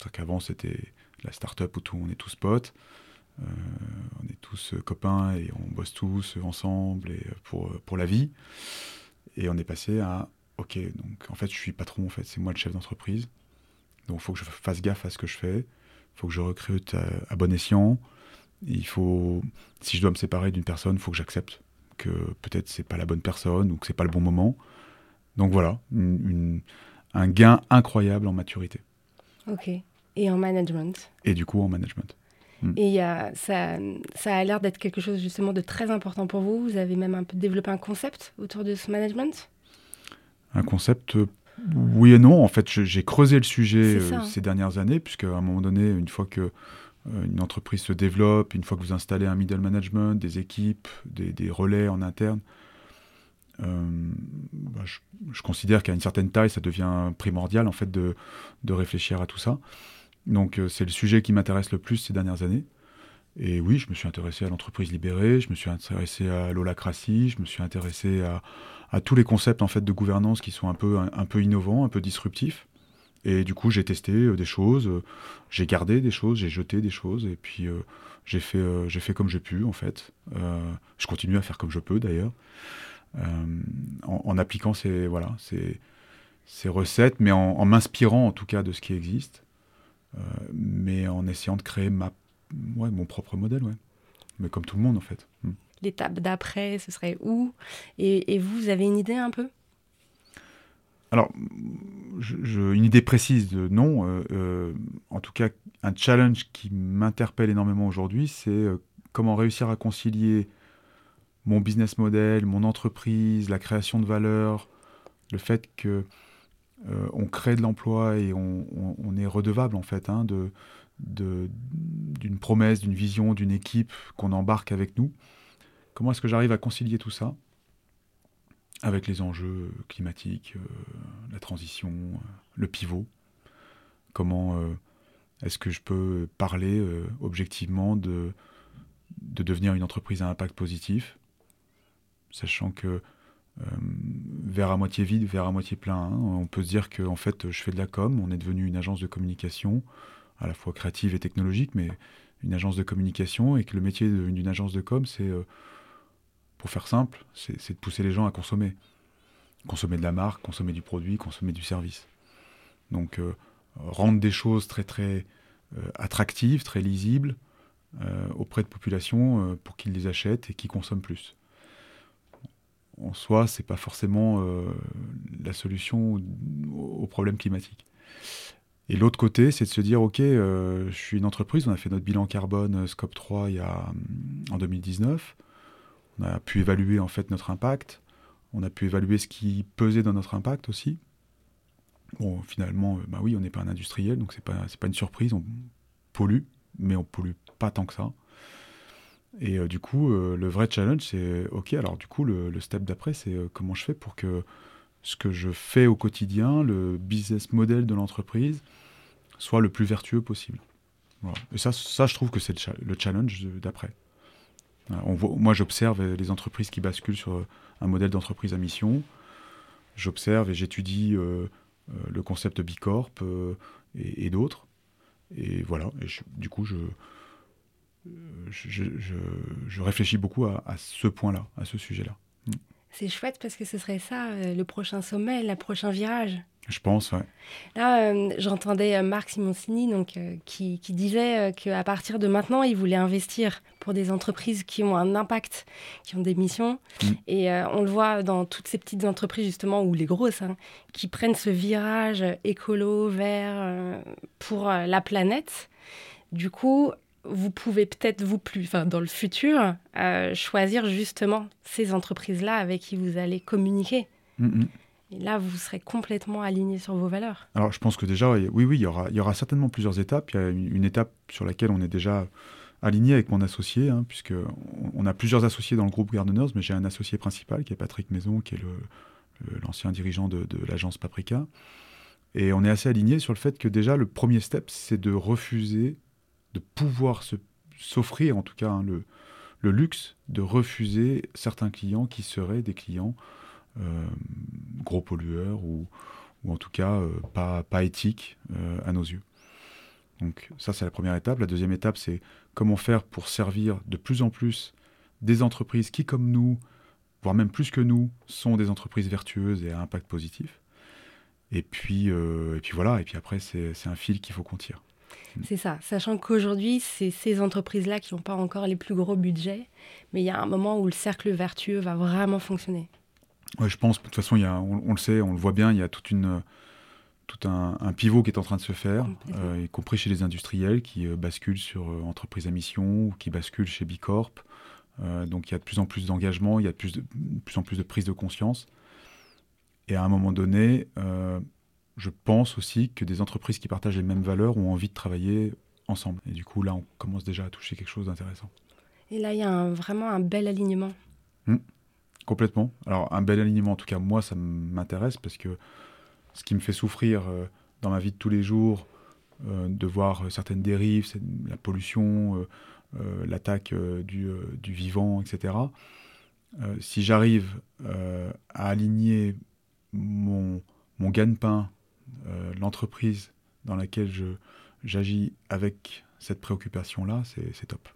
C'est 0.01 0.11
qu'avant, 0.11 0.39
c'était 0.39 0.93
la 1.23 1.31
start-up 1.31 1.75
où 1.77 1.81
tout, 1.81 1.99
on 2.01 2.09
est 2.09 2.15
tous 2.15 2.35
potes. 2.35 2.73
On 3.39 4.27
est 4.29 4.39
tous 4.41 4.75
copains 4.85 5.33
et 5.33 5.49
on 5.55 5.73
bosse 5.73 5.93
tous 5.93 6.37
ensemble 6.43 7.11
et 7.11 7.25
pour, 7.43 7.71
pour 7.81 7.97
la 7.97 8.05
vie. 8.05 8.29
Et 9.37 9.49
on 9.49 9.57
est 9.57 9.63
passé 9.63 9.99
à, 9.99 10.29
ok, 10.57 10.77
donc 10.95 11.25
en 11.29 11.35
fait 11.35 11.47
je 11.47 11.57
suis 11.57 11.71
patron, 11.71 12.05
en 12.05 12.09
fait 12.09 12.23
c'est 12.23 12.39
moi 12.39 12.53
le 12.53 12.57
chef 12.57 12.73
d'entreprise. 12.73 13.27
Donc 14.07 14.19
il 14.19 14.23
faut 14.23 14.33
que 14.33 14.39
je 14.39 14.43
fasse 14.43 14.81
gaffe 14.81 15.05
à 15.05 15.09
ce 15.09 15.17
que 15.17 15.27
je 15.27 15.37
fais. 15.37 15.59
Il 15.59 16.19
faut 16.19 16.27
que 16.27 16.33
je 16.33 16.41
recrute 16.41 16.95
à, 17.29 17.35
bon 17.35 17.51
escient. 17.51 17.97
Il 18.65 18.85
faut, 18.85 19.41
si 19.81 19.97
je 19.97 20.01
dois 20.01 20.11
me 20.11 20.15
séparer 20.15 20.51
d'une 20.51 20.63
personne, 20.63 20.95
il 20.95 20.99
faut 20.99 21.11
que 21.11 21.17
j'accepte 21.17 21.61
que 21.97 22.09
peut-être 22.41 22.69
c'est 22.69 22.83
pas 22.83 22.97
la 22.97 23.05
bonne 23.05 23.21
personne 23.21 23.71
ou 23.71 23.77
que 23.77 23.87
c'est 23.87 23.93
pas 23.93 24.03
le 24.03 24.09
bon 24.09 24.21
moment. 24.21 24.55
Donc 25.37 25.51
voilà, 25.51 25.79
un 25.93 27.27
gain 27.27 27.61
incroyable 27.69 28.27
en 28.27 28.33
maturité. 28.33 28.81
Ok. 29.47 29.69
Et 30.15 30.29
en 30.29 30.37
management? 30.37 31.11
Et 31.25 31.33
du 31.33 31.45
coup 31.45 31.61
en 31.61 31.67
management. 31.67 32.15
Mm. 32.61 32.73
Et 32.77 32.97
ça, 33.35 33.77
ça 34.15 34.35
a 34.35 34.43
l'air 34.43 34.61
d'être 34.61 34.77
quelque 34.77 35.01
chose 35.01 35.19
justement 35.19 35.53
de 35.53 35.61
très 35.61 35.89
important 35.89 36.27
pour 36.27 36.41
vous. 36.41 36.63
Vous 36.63 36.77
avez 36.77 36.95
même 36.95 37.15
un 37.15 37.23
peu 37.23 37.35
développé 37.35 37.71
un 37.71 37.77
concept 37.77 38.33
autour 38.37 38.63
de 38.63 38.75
ce 38.75 38.91
management? 38.91 39.49
Un 40.53 40.63
concept 40.63 41.15
euh, 41.15 41.27
oui 41.75 42.13
et 42.13 42.19
non. 42.19 42.43
En 42.43 42.47
fait, 42.47 42.69
j'ai 42.69 43.03
creusé 43.03 43.37
le 43.37 43.43
sujet 43.43 43.97
euh, 43.99 44.21
ces 44.23 44.41
dernières 44.41 44.77
années, 44.77 44.99
puisque 44.99 45.23
à 45.23 45.35
un 45.35 45.41
moment 45.41 45.61
donné, 45.61 45.89
une 45.89 46.07
fois 46.07 46.25
que 46.25 46.41
euh, 46.41 46.49
une 47.25 47.41
entreprise 47.41 47.81
se 47.81 47.93
développe, 47.93 48.53
une 48.53 48.63
fois 48.63 48.77
que 48.77 48.83
vous 48.83 48.93
installez 48.93 49.25
un 49.25 49.35
middle 49.35 49.59
management, 49.59 50.15
des 50.15 50.39
équipes, 50.39 50.87
des, 51.05 51.49
relais 51.49 51.87
en 51.87 52.01
interne, 52.01 52.39
bah, 53.59 54.81
je, 54.83 55.41
considère 55.41 55.83
qu'à 55.83 55.93
une 55.93 56.01
certaine 56.01 56.31
taille, 56.31 56.49
ça 56.49 56.59
devient 56.59 57.11
primordial 57.17 57.67
en 57.67 57.71
fait 57.71 57.89
de, 57.89 58.15
de 58.63 58.73
réfléchir 58.73 59.21
à 59.21 59.27
tout 59.27 59.37
ça. 59.37 59.59
Donc 60.25 60.59
c'est 60.69 60.85
le 60.85 60.91
sujet 60.91 61.21
qui 61.21 61.33
m'intéresse 61.33 61.71
le 61.71 61.77
plus 61.77 61.97
ces 61.97 62.13
dernières 62.13 62.41
années. 62.43 62.65
Et 63.39 63.59
oui, 63.59 63.79
je 63.79 63.89
me 63.89 63.95
suis 63.95 64.07
intéressé 64.07 64.45
à 64.45 64.49
l'entreprise 64.49 64.91
libérée, 64.91 65.41
je 65.41 65.49
me 65.49 65.55
suis 65.55 65.69
intéressé 65.69 66.29
à 66.29 66.53
l'holacratie, 66.53 67.29
je 67.29 67.41
me 67.41 67.45
suis 67.45 67.63
intéressé 67.63 68.21
à, 68.21 69.01
tous 69.01 69.15
les 69.15 69.23
concepts 69.23 69.63
en 69.63 69.67
fait 69.67 69.83
de 69.83 69.91
gouvernance 69.91 70.39
qui 70.39 70.51
sont 70.51 70.69
un 70.69 70.75
peu, 70.75 70.99
un, 70.99 71.25
peu 71.25 71.41
innovants, 71.41 71.83
un 71.83 71.89
peu 71.89 71.99
disruptifs. 71.99 72.67
Et 73.25 73.43
du 73.43 73.55
coup, 73.55 73.71
j'ai 73.71 73.83
testé 73.83 74.11
euh, 74.11 74.35
des 74.35 74.45
choses, 74.45 74.87
euh, 74.87 75.01
j'ai 75.49 75.65
gardé 75.65 76.01
des 76.01 76.11
choses, 76.11 76.37
j'ai 76.37 76.49
jeté 76.49 76.81
des 76.81 76.89
choses, 76.89 77.25
et 77.25 77.37
puis 77.41 77.67
j'ai 78.25 78.39
fait, 78.39 78.89
fait 78.89 79.13
comme 79.13 79.29
j'ai 79.29 79.39
pu 79.39 79.63
en 79.63 79.71
fait. 79.71 80.11
je 80.97 81.07
continue 81.07 81.37
à 81.37 81.41
faire 81.41 81.57
comme 81.57 81.71
je 81.71 81.79
peux 81.79 81.99
d'ailleurs, 81.99 82.31
en, 84.03 84.37
appliquant 84.37 84.73
ces, 84.73 85.07
voilà, 85.07 85.35
ces, 85.39 85.79
ces 86.45 86.69
recettes, 86.69 87.19
mais 87.19 87.31
en 87.31 87.65
m'inspirant 87.65 88.27
en 88.27 88.31
tout 88.31 88.45
cas 88.45 88.61
de 88.61 88.71
ce 88.71 88.81
qui 88.81 88.93
existe. 88.93 89.43
Euh, 90.15 90.21
mais 90.53 91.07
en 91.07 91.27
essayant 91.27 91.57
de 91.57 91.61
créer 91.61 91.89
ma, 91.89 92.11
ouais, 92.75 92.91
mon 92.91 93.05
propre 93.05 93.37
modèle, 93.37 93.63
ouais. 93.63 93.73
Mais 94.39 94.49
comme 94.49 94.65
tout 94.65 94.77
le 94.77 94.83
monde, 94.83 94.97
en 94.97 95.01
fait. 95.01 95.27
Hmm. 95.43 95.51
L'étape 95.81 96.19
d'après, 96.19 96.79
ce 96.79 96.91
serait 96.91 97.17
où? 97.21 97.53
Et, 97.97 98.39
vous, 98.39 98.61
vous 98.61 98.69
avez 98.69 98.85
une 98.85 98.97
idée 98.97 99.15
un 99.15 99.31
peu? 99.31 99.49
Alors, 101.11 101.31
une 101.35 102.85
idée 102.85 103.01
précise 103.01 103.49
de 103.49 103.67
non. 103.67 104.23
en 105.09 105.19
tout 105.19 105.33
cas, 105.33 105.49
un 105.83 105.93
challenge 105.93 106.47
qui 106.53 106.69
m'interpelle 106.71 107.49
énormément 107.49 107.85
aujourd'hui, 107.85 108.27
c'est 108.27 108.65
comment 109.11 109.35
réussir 109.35 109.69
à 109.69 109.75
concilier 109.75 110.47
mon 111.45 111.61
business 111.61 111.97
model, 111.97 112.45
mon 112.45 112.63
entreprise, 112.63 113.49
la 113.49 113.59
création 113.59 113.99
de 113.99 114.05
valeur, 114.05 114.67
le 115.31 115.37
fait 115.37 115.69
que 115.75 116.05
euh, 116.89 117.07
on 117.13 117.25
crée 117.25 117.55
de 117.55 117.61
l'emploi 117.61 118.17
et 118.17 118.33
on, 118.33 118.65
est 119.15 119.25
redevable 119.25 119.75
en 119.75 119.83
fait 119.83 120.09
hein, 120.09 120.25
de, 120.25 120.49
d'une 120.99 122.39
promesse, 122.39 122.81
d'une 122.81 122.93
vision, 122.93 123.33
d'une 123.33 123.51
équipe 123.51 123.91
qu'on 124.15 124.31
embarque 124.31 124.71
avec 124.71 124.97
nous. 124.97 125.11
Comment 125.93 126.11
est-ce 126.11 126.21
que 126.21 126.27
j'arrive 126.27 126.51
à 126.51 126.57
concilier 126.57 126.97
tout 126.97 127.11
ça 127.11 127.35
avec 128.81 129.07
les 129.07 129.21
enjeux 129.21 129.71
climatiques, 129.87 130.55
euh, 130.57 130.59
la 131.31 131.39
transition, 131.39 131.89
euh, 131.89 132.17
le 132.55 132.67
pivot? 132.67 133.05
Comment 134.13 134.59
est-ce 135.41 135.57
que 135.57 135.71
je 135.71 135.81
peux 135.81 136.27
parler 136.37 136.85
objectivement 137.19 137.95
de, 137.95 138.31
de 139.21 139.43
devenir 139.43 139.73
une 139.73 139.83
entreprise 139.83 140.21
à 140.21 140.29
impact 140.29 140.53
positif, 140.53 141.17
sachant 142.31 142.71
que 142.71 143.01
euh, 143.61 143.65
vers 144.43 144.71
à 144.71 144.77
moitié 144.77 145.03
vide, 145.03 145.25
vers 145.25 145.45
à 145.45 145.51
moitié 145.51 145.77
plein. 145.77 145.95
Hein. 145.95 146.11
On 146.11 146.47
peut 146.47 146.63
se 146.63 146.69
dire 146.69 146.89
que 146.89 147.03
en 147.03 147.15
fait, 147.15 147.49
je 147.51 147.61
fais 147.61 147.71
de 147.71 147.77
la 147.77 147.87
com, 147.87 148.19
on 148.19 148.31
est 148.31 148.37
devenu 148.37 148.65
une 148.65 148.75
agence 148.75 148.99
de 148.99 149.07
communication, 149.07 149.83
à 150.39 150.47
la 150.47 150.53
fois 150.53 150.73
créative 150.73 151.15
et 151.15 151.19
technologique, 151.19 151.75
mais 151.75 151.89
une 152.43 152.53
agence 152.53 152.75
de 152.75 152.83
communication, 152.83 153.57
et 153.57 153.63
que 153.63 153.75
le 153.75 153.81
métier 153.81 154.07
d'une 154.07 154.47
agence 154.47 154.73
de 154.73 154.81
com, 154.81 155.05
c'est, 155.05 155.27
euh, 155.27 155.45
pour 156.57 156.69
faire 156.69 156.87
simple, 156.87 157.25
c'est 157.33 157.73
de 157.73 157.77
pousser 157.77 158.03
les 158.03 158.11
gens 158.11 158.25
à 158.25 158.31
consommer. 158.31 158.75
Consommer 159.67 159.97
de 159.97 160.03
la 160.03 160.11
marque, 160.11 160.41
consommer 160.41 160.73
du 160.73 160.81
produit, 160.81 161.17
consommer 161.17 161.53
du 161.53 161.61
service. 161.61 162.07
Donc, 162.91 163.19
euh, 163.19 163.33
rendre 163.77 164.19
des 164.19 164.31
choses 164.31 164.67
très 164.67 164.83
très 164.83 165.25
attractives, 165.95 166.61
très 166.61 166.81
lisibles, 166.81 167.35
auprès 168.35 168.61
de 168.61 168.67
populations 168.67 169.57
pour 169.63 169.75
qu'ils 169.75 169.91
les 169.91 170.05
achètent 170.05 170.51
et 170.51 170.53
qu'ils 170.53 170.69
consomment 170.69 171.01
plus 171.01 171.35
en 173.01 173.13
soi, 173.13 173.47
c'est 173.47 173.63
pas 173.63 173.77
forcément 173.77 174.41
euh, 174.41 174.65
la 175.43 175.53
solution 175.53 176.21
au 176.73 177.07
problème 177.07 177.37
climatique. 177.37 177.85
Et 178.89 178.97
l'autre 178.97 179.17
côté, 179.17 179.51
c'est 179.51 179.65
de 179.65 179.69
se 179.69 179.81
dire, 179.81 180.01
OK, 180.01 180.19
euh, 180.19 180.89
je 180.89 180.95
suis 180.95 181.17
une 181.17 181.25
entreprise, 181.25 181.67
on 181.67 181.71
a 181.71 181.77
fait 181.77 181.89
notre 181.89 182.03
bilan 182.03 182.25
carbone 182.25 182.75
euh, 182.75 182.87
Scope 182.87 183.15
3 183.15 183.49
il 183.49 183.55
y 183.55 183.59
a, 183.59 183.91
en 184.51 184.57
2019. 184.57 185.35
On 186.19 186.23
a 186.23 186.39
pu 186.39 186.59
évaluer 186.59 186.99
en 186.99 187.07
fait 187.07 187.31
notre 187.31 187.49
impact. 187.49 188.01
On 188.53 188.61
a 188.61 188.69
pu 188.69 188.85
évaluer 188.85 189.17
ce 189.17 189.27
qui 189.27 189.65
pesait 189.75 190.03
dans 190.03 190.13
notre 190.13 190.35
impact 190.35 190.69
aussi. 190.69 190.99
Bon, 192.19 192.41
finalement, 192.43 192.99
bah 193.07 193.19
oui, 193.21 193.35
on 193.35 193.39
n'est 193.39 193.49
pas 193.49 193.61
un 193.61 193.67
industriel, 193.67 194.19
donc 194.19 194.33
c'est 194.33 194.43
pas, 194.43 194.65
pas 194.79 194.87
une 194.87 194.93
surprise. 194.93 195.33
On 195.33 195.43
pollue, 196.11 196.43
mais 196.77 196.95
on 196.95 197.03
pollue 197.03 197.31
pas 197.57 197.71
tant 197.71 197.85
que 197.85 197.93
ça. 197.93 198.11
Et 199.39 199.57
euh, 199.57 199.67
du 199.67 199.79
coup, 199.79 200.11
euh, 200.11 200.37
le 200.37 200.47
vrai 200.47 200.67
challenge, 200.69 201.01
c'est 201.01 201.47
OK, 201.49 201.73
alors 201.73 201.97
du 201.97 202.07
coup, 202.07 202.23
le, 202.23 202.59
step 202.59 202.83
d'après, 202.83 203.13
c'est 203.13 203.33
euh, 203.33 203.49
comment 203.51 203.73
je 203.73 203.83
fais 203.83 203.93
pour 203.93 204.15
que 204.15 204.43
ce 205.03 205.15
que 205.15 205.31
je 205.31 205.51
fais 205.51 205.85
au 205.85 205.95
quotidien, 205.95 206.63
le 206.63 206.97
business 206.97 207.51
model 207.53 207.85
de 207.85 207.93
l'entreprise, 207.93 208.61
soit 209.37 209.61
le 209.61 209.69
plus 209.69 209.85
vertueux 209.85 210.21
possible. 210.21 210.59
Et 211.53 211.57
ça, 211.57 211.71
ça, 211.71 212.05
je 212.05 212.13
trouve 212.15 212.31
que 212.31 212.39
c'est 212.39 212.67
le, 212.81 212.95
challenge 212.99 213.45
d'après. 213.61 213.91
moi, 214.89 215.53
j'observe 215.53 216.03
les 216.15 216.31
entreprises 216.31 216.69
qui 216.69 216.81
basculent 216.81 217.15
sur 217.15 217.45
un 217.79 217.87
modèle 217.87 218.09
d'entreprise 218.09 218.53
à 218.53 218.57
mission. 218.57 219.01
J'observe 219.95 220.49
et 220.49 220.53
j'étudie 220.53 221.11
le 221.11 222.23
concept 222.23 222.59
Bicorp 222.59 223.11
et, 223.97 224.25
et 224.25 224.29
d'autres. 224.29 224.67
Et 225.37 225.63
voilà, 225.63 225.91
du 226.37 226.49
coup, 226.49 226.65
je, 226.65 226.75
je, 228.49 229.81
réfléchis 229.81 230.17
beaucoup 230.17 230.45
à, 230.45 230.75
ce 230.77 231.07
point-là, 231.07 231.47
à 231.57 231.65
ce 231.65 231.77
sujet-là. 231.77 232.15
C'est 232.93 233.07
chouette 233.07 233.39
parce 233.41 233.55
que 233.55 233.65
ce 233.65 233.79
serait 233.79 233.97
ça, 233.97 234.27
euh, 234.27 234.53
le 234.53 234.63
prochain 234.63 235.01
sommet, 235.01 235.41
le 235.41 235.55
prochain 235.55 235.89
virage. 235.89 236.39
Je 236.69 236.79
pense, 236.79 237.11
ouais. 237.11 237.23
Là, 237.75 238.13
euh, 238.13 238.29
j'entendais 238.37 238.95
euh, 238.95 239.01
Marc 239.01 239.31
Simoncini 239.31 239.89
donc, 239.89 240.17
qui, 240.45 240.79
disait 240.89 241.51
qu'à 241.57 241.83
partir 241.83 242.19
de 242.19 242.27
maintenant, 242.27 242.61
il 242.61 242.77
voulait 242.77 242.95
investir 242.95 243.63
pour 243.79 243.93
des 243.93 244.11
entreprises 244.11 244.63
qui 244.63 244.83
ont 244.83 244.95
un 244.95 245.15
impact, 245.15 245.65
qui 246.03 246.15
ont 246.15 246.21
des 246.21 246.35
missions. 246.35 246.79
Mm. 247.01 247.07
Et 247.27 247.51
on 247.51 247.81
le 247.81 247.89
voit 247.89 248.23
dans 248.23 248.45
toutes 248.45 248.67
ces 248.67 248.77
petites 248.77 249.03
entreprises, 249.03 249.47
justement, 249.47 249.81
ou 249.81 249.93
les 249.93 250.05
grosses, 250.05 250.41
hein, 250.41 250.55
qui 250.93 251.07
prennent 251.07 251.35
ce 251.35 251.49
virage 251.49 252.23
écolo, 252.45 253.09
vert, 253.09 253.99
pour 254.39 254.65
la 254.69 255.01
planète. 255.01 255.69
Du 256.31 256.49
coup, 256.49 256.93
vous 257.25 257.51
pouvez 257.51 257.85
peut-être 257.85 258.23
vous 258.23 258.37
plus, 258.37 258.63
enfin 258.63 258.85
dans 258.85 258.99
le 258.99 259.05
futur, 259.05 259.75
euh, 259.97 260.33
choisir 260.35 260.85
justement 260.87 261.47
ces 261.63 261.93
entreprises-là 261.93 262.55
avec 262.55 262.81
qui 262.81 262.95
vous 262.95 263.17
allez 263.17 263.39
communiquer. 263.39 264.07
Mm, 264.39 264.61
mm. 264.61 264.67
Et 265.11 265.19
là, 265.19 265.37
vous 265.37 265.55
serez 265.57 265.79
complètement 265.79 266.41
aligné 266.41 266.79
sur 266.79 266.95
vos 266.95 267.07
valeurs. 267.07 267.47
Alors, 267.53 267.71
je 267.71 267.79
pense 267.79 267.97
que 267.97 268.05
déjà, 268.05 268.31
oui, 268.31 268.65
oui, 268.65 268.77
il 268.77 268.81
y 268.81 268.85
aura, 268.85 269.09
il 269.09 269.15
y 269.15 269.19
aura 269.19 269.33
certainement 269.35 269.69
plusieurs 269.69 269.99
étapes. 269.99 270.31
Il 270.31 270.39
y 270.39 270.43
a 270.43 270.49
une, 270.49 270.83
étape 270.83 271.11
sur 271.29 271.45
laquelle 271.45 271.69
on 271.69 271.81
est 271.81 271.87
déjà 271.87 272.27
aligné 272.81 273.13
avec 273.13 273.29
mon 273.29 273.41
associé, 273.41 273.89
hein, 273.89 274.05
puisque 274.07 274.33
on, 274.93 275.05
a 275.05 275.13
plusieurs 275.13 275.45
associés 275.45 275.77
dans 275.77 275.85
le 275.85 275.91
groupe 275.91 276.11
Gardeners, 276.11 276.47
mais 276.55 276.63
j'ai 276.63 276.73
un 276.73 276.83
associé 276.83 277.19
principal 277.19 277.63
qui 277.63 277.73
est 277.73 277.75
Patrick 277.75 278.09
Maison, 278.09 278.41
qui 278.41 278.55
est 278.55 278.59
l'ancien 279.61 279.91
dirigeant 279.91 280.27
de, 280.27 280.45
de 280.45 280.65
l'agence 280.67 280.97
Paprika. 280.97 281.45
Et 282.33 282.51
on 282.51 282.63
est 282.63 282.69
assez 282.69 282.89
aligné 282.89 283.19
sur 283.19 283.33
le 283.33 283.37
fait 283.37 283.59
que 283.59 283.67
déjà, 283.67 283.95
le 283.95 284.07
premier 284.07 284.39
step, 284.39 284.71
c'est 284.71 284.99
de 284.99 285.11
refuser 285.11 285.95
de 286.53 286.59
pouvoir 286.59 287.23
s'offrir, 287.77 288.37
en 288.37 288.43
tout 288.43 288.55
cas, 288.55 288.69
hein, 288.69 288.83
le, 288.83 289.03
luxe 289.71 290.17
de 290.27 290.41
refuser 290.41 291.29
certains 291.35 291.69
clients 291.69 292.05
qui 292.05 292.21
seraient 292.21 292.61
des 292.61 292.73
clients 292.73 293.15
euh, 293.79 294.05
gros 294.83 295.01
pollueurs 295.01 295.63
ou, 295.63 295.87
ou 296.43 296.51
en 296.51 296.57
tout 296.57 296.69
cas 296.69 296.95
euh, 296.95 297.09
pas, 297.33 297.63
pas 297.63 297.83
éthiques 297.83 298.37
euh, 298.53 298.79
à 298.85 298.91
nos 298.91 299.03
yeux. 299.03 299.21
Donc 300.19 300.51
ça, 300.57 300.73
c'est 300.73 300.83
la 300.83 300.91
première 300.91 301.15
étape. 301.15 301.39
La 301.39 301.47
deuxième 301.47 301.71
étape, 301.71 301.97
c'est 301.97 302.21
comment 302.53 302.75
faire 302.75 303.03
pour 303.03 303.29
servir 303.29 303.79
de 303.87 303.95
plus 303.95 304.21
en 304.21 304.29
plus 304.29 304.73
des 305.21 305.41
entreprises 305.43 305.91
qui, 305.91 306.03
comme 306.03 306.29
nous, 306.29 306.59
voire 307.21 307.33
même 307.33 307.49
plus 307.49 307.71
que 307.71 307.81
nous, 307.81 308.11
sont 308.27 308.57
des 308.57 308.69
entreprises 308.69 309.07
vertueuses 309.07 309.63
et 309.63 309.71
à 309.71 309.79
impact 309.79 310.07
positif. 310.07 310.59
Et 311.53 311.61
puis, 311.61 312.07
et 312.07 312.59
puis 312.61 312.73
voilà, 312.73 312.99
et 312.99 313.03
puis 313.03 313.15
après, 313.15 313.39
c'est 313.39 313.87
un 313.87 313.95
fil 313.95 314.19
qu'il 314.19 314.35
faut 314.35 314.43
qu'on 314.43 314.57
tire. 314.57 314.81
C'est 315.43 315.57
ça, 315.57 315.77
sachant 315.81 316.17
qu'aujourd'hui, 316.17 316.79
c'est 316.79 317.11
ces 317.11 317.41
entreprises-là 317.41 317.99
qui 317.99 318.13
n'ont 318.13 318.21
pas 318.21 318.35
encore 318.35 318.67
les 318.67 318.75
plus 318.75 318.95
gros 318.95 319.15
budgets, 319.15 319.67
mais 320.13 320.21
il 320.21 320.25
y 320.25 320.29
a 320.29 320.39
un 320.39 320.45
moment 320.45 320.79
où 320.79 320.85
le 320.85 320.91
cercle 320.91 321.31
vertueux 321.31 321.79
va 321.79 321.95
vraiment 321.95 322.39
fonctionner. 322.39 322.87
Ouais, 323.59 323.69
je 323.69 323.77
pense, 323.77 323.97
de 323.97 324.03
toute 324.03 324.15
façon, 324.15 324.35
y 324.35 324.45
a, 324.45 324.59
on, 324.59 324.91
le 324.91 324.97
sait, 324.97 325.21
on 325.21 325.33
le 325.33 325.39
voit 325.39 325.51
bien, 325.51 325.71
il 325.71 325.77
y 325.77 325.83
a 325.83 325.87
toute 325.87 326.11
une, 326.11 326.41
tout 327.27 327.47
un, 327.47 327.93
pivot 327.93 328.23
qui 328.23 328.31
est 328.31 328.37
en 328.37 328.43
train 328.43 328.57
de 328.57 328.61
se 328.61 328.73
faire, 328.73 329.07
euh, 329.35 329.61
y 329.63 329.69
compris 329.69 329.97
chez 329.97 330.09
les 330.09 330.23
industriels 330.23 330.81
qui 330.81 331.07
euh, 331.07 331.15
basculent 331.15 331.57
sur 331.57 331.89
euh, 331.89 332.01
entreprises 332.03 332.47
à 332.47 332.51
mission 332.51 332.83
ou 332.83 333.13
qui 333.19 333.29
basculent 333.29 333.67
chez 333.67 333.85
Bicorp. 333.85 334.31
donc 335.27 335.49
il 335.49 335.53
y 335.53 335.55
a 335.55 335.59
de 335.59 335.63
plus 335.63 335.79
en 335.79 335.85
plus 335.85 336.05
d'engagement, 336.05 336.59
il 336.59 336.65
y 336.65 336.67
a 336.67 336.71
de 336.71 336.77
plus, 336.77 336.91
de, 336.91 337.03
plus 337.45 337.57
en 337.57 337.63
plus 337.63 337.77
de 337.77 337.83
prise 337.83 338.05
de 338.05 338.11
conscience. 338.11 338.67
Et 339.87 339.95
à 339.95 340.03
un 340.03 340.09
moment 340.09 340.31
donné, 340.31 340.87
je 341.97 342.09
pense 342.09 342.57
aussi 342.57 342.89
que 342.89 343.05
des 343.05 343.21
entreprises 343.21 343.59
qui 343.59 343.67
partagent 343.67 343.97
les 343.97 344.03
mêmes 344.03 344.23
valeurs 344.23 344.57
ont 344.57 344.71
envie 344.71 344.89
de 344.89 344.93
travailler 344.93 345.53
ensemble. 345.87 346.21
Et 346.27 346.31
du 346.31 346.43
coup, 346.43 346.63
là, 346.63 346.73
on 346.73 346.85
commence 346.97 347.23
déjà 347.23 347.45
à 347.45 347.49
toucher 347.49 347.75
quelque 347.75 347.89
chose 347.89 348.07
d'intéressant. 348.07 348.49
Et 349.11 349.19
là, 349.19 349.33
il 349.33 349.39
y 349.39 349.43
a 349.43 349.69
vraiment 349.69 350.09
un 350.09 350.19
bel 350.19 350.47
alignement. 350.47 350.91
Mmh. 351.45 351.57
complètement. 352.25 352.71
Alors, 352.85 353.11
un 353.13 353.21
bel 353.21 353.39
alignement, 353.39 353.73
en 353.73 353.75
tout 353.75 353.85
cas, 353.85 353.99
moi, 353.99 354.21
ça 354.21 354.33
m'intéresse 354.33 355.17
parce 355.17 355.37
que 355.37 355.57
ce 356.33 356.43
qui 356.43 356.55
me 356.55 356.61
fait 356.61 356.73
souffrir 356.73 357.27
euh, 357.27 357.45
dans 357.81 357.89
ma 357.89 357.99
vie 357.99 358.11
de 358.11 358.17
tous 358.17 358.29
les 358.29 358.41
jours, 358.41 358.87
euh, 359.45 359.67
de 359.67 359.85
voir 359.85 360.31
certaines 360.31 360.61
dérives, 360.61 361.13
la 361.47 361.57
pollution, 361.57 362.47
euh, 362.97 363.25
l'attaque 363.25 363.73
du, 363.73 364.29
du, 364.61 364.71
vivant, 364.71 365.21
etc. 365.21 365.53
si 366.79 367.01
j'arrive 367.01 367.59
à 367.83 368.69
aligner 368.69 369.35
mon, 369.91 370.61
mon 370.99 371.09
gagne-pain 371.09 371.71
euh, 372.27 372.53
l'entreprise 372.59 373.31
dans 373.65 373.75
laquelle 373.75 374.09
j'agis 374.83 375.33
avec 375.49 376.03
cette 376.19 376.41
préoccupation-là, 376.41 377.23
c'est 377.25 377.65
top. 377.65 377.87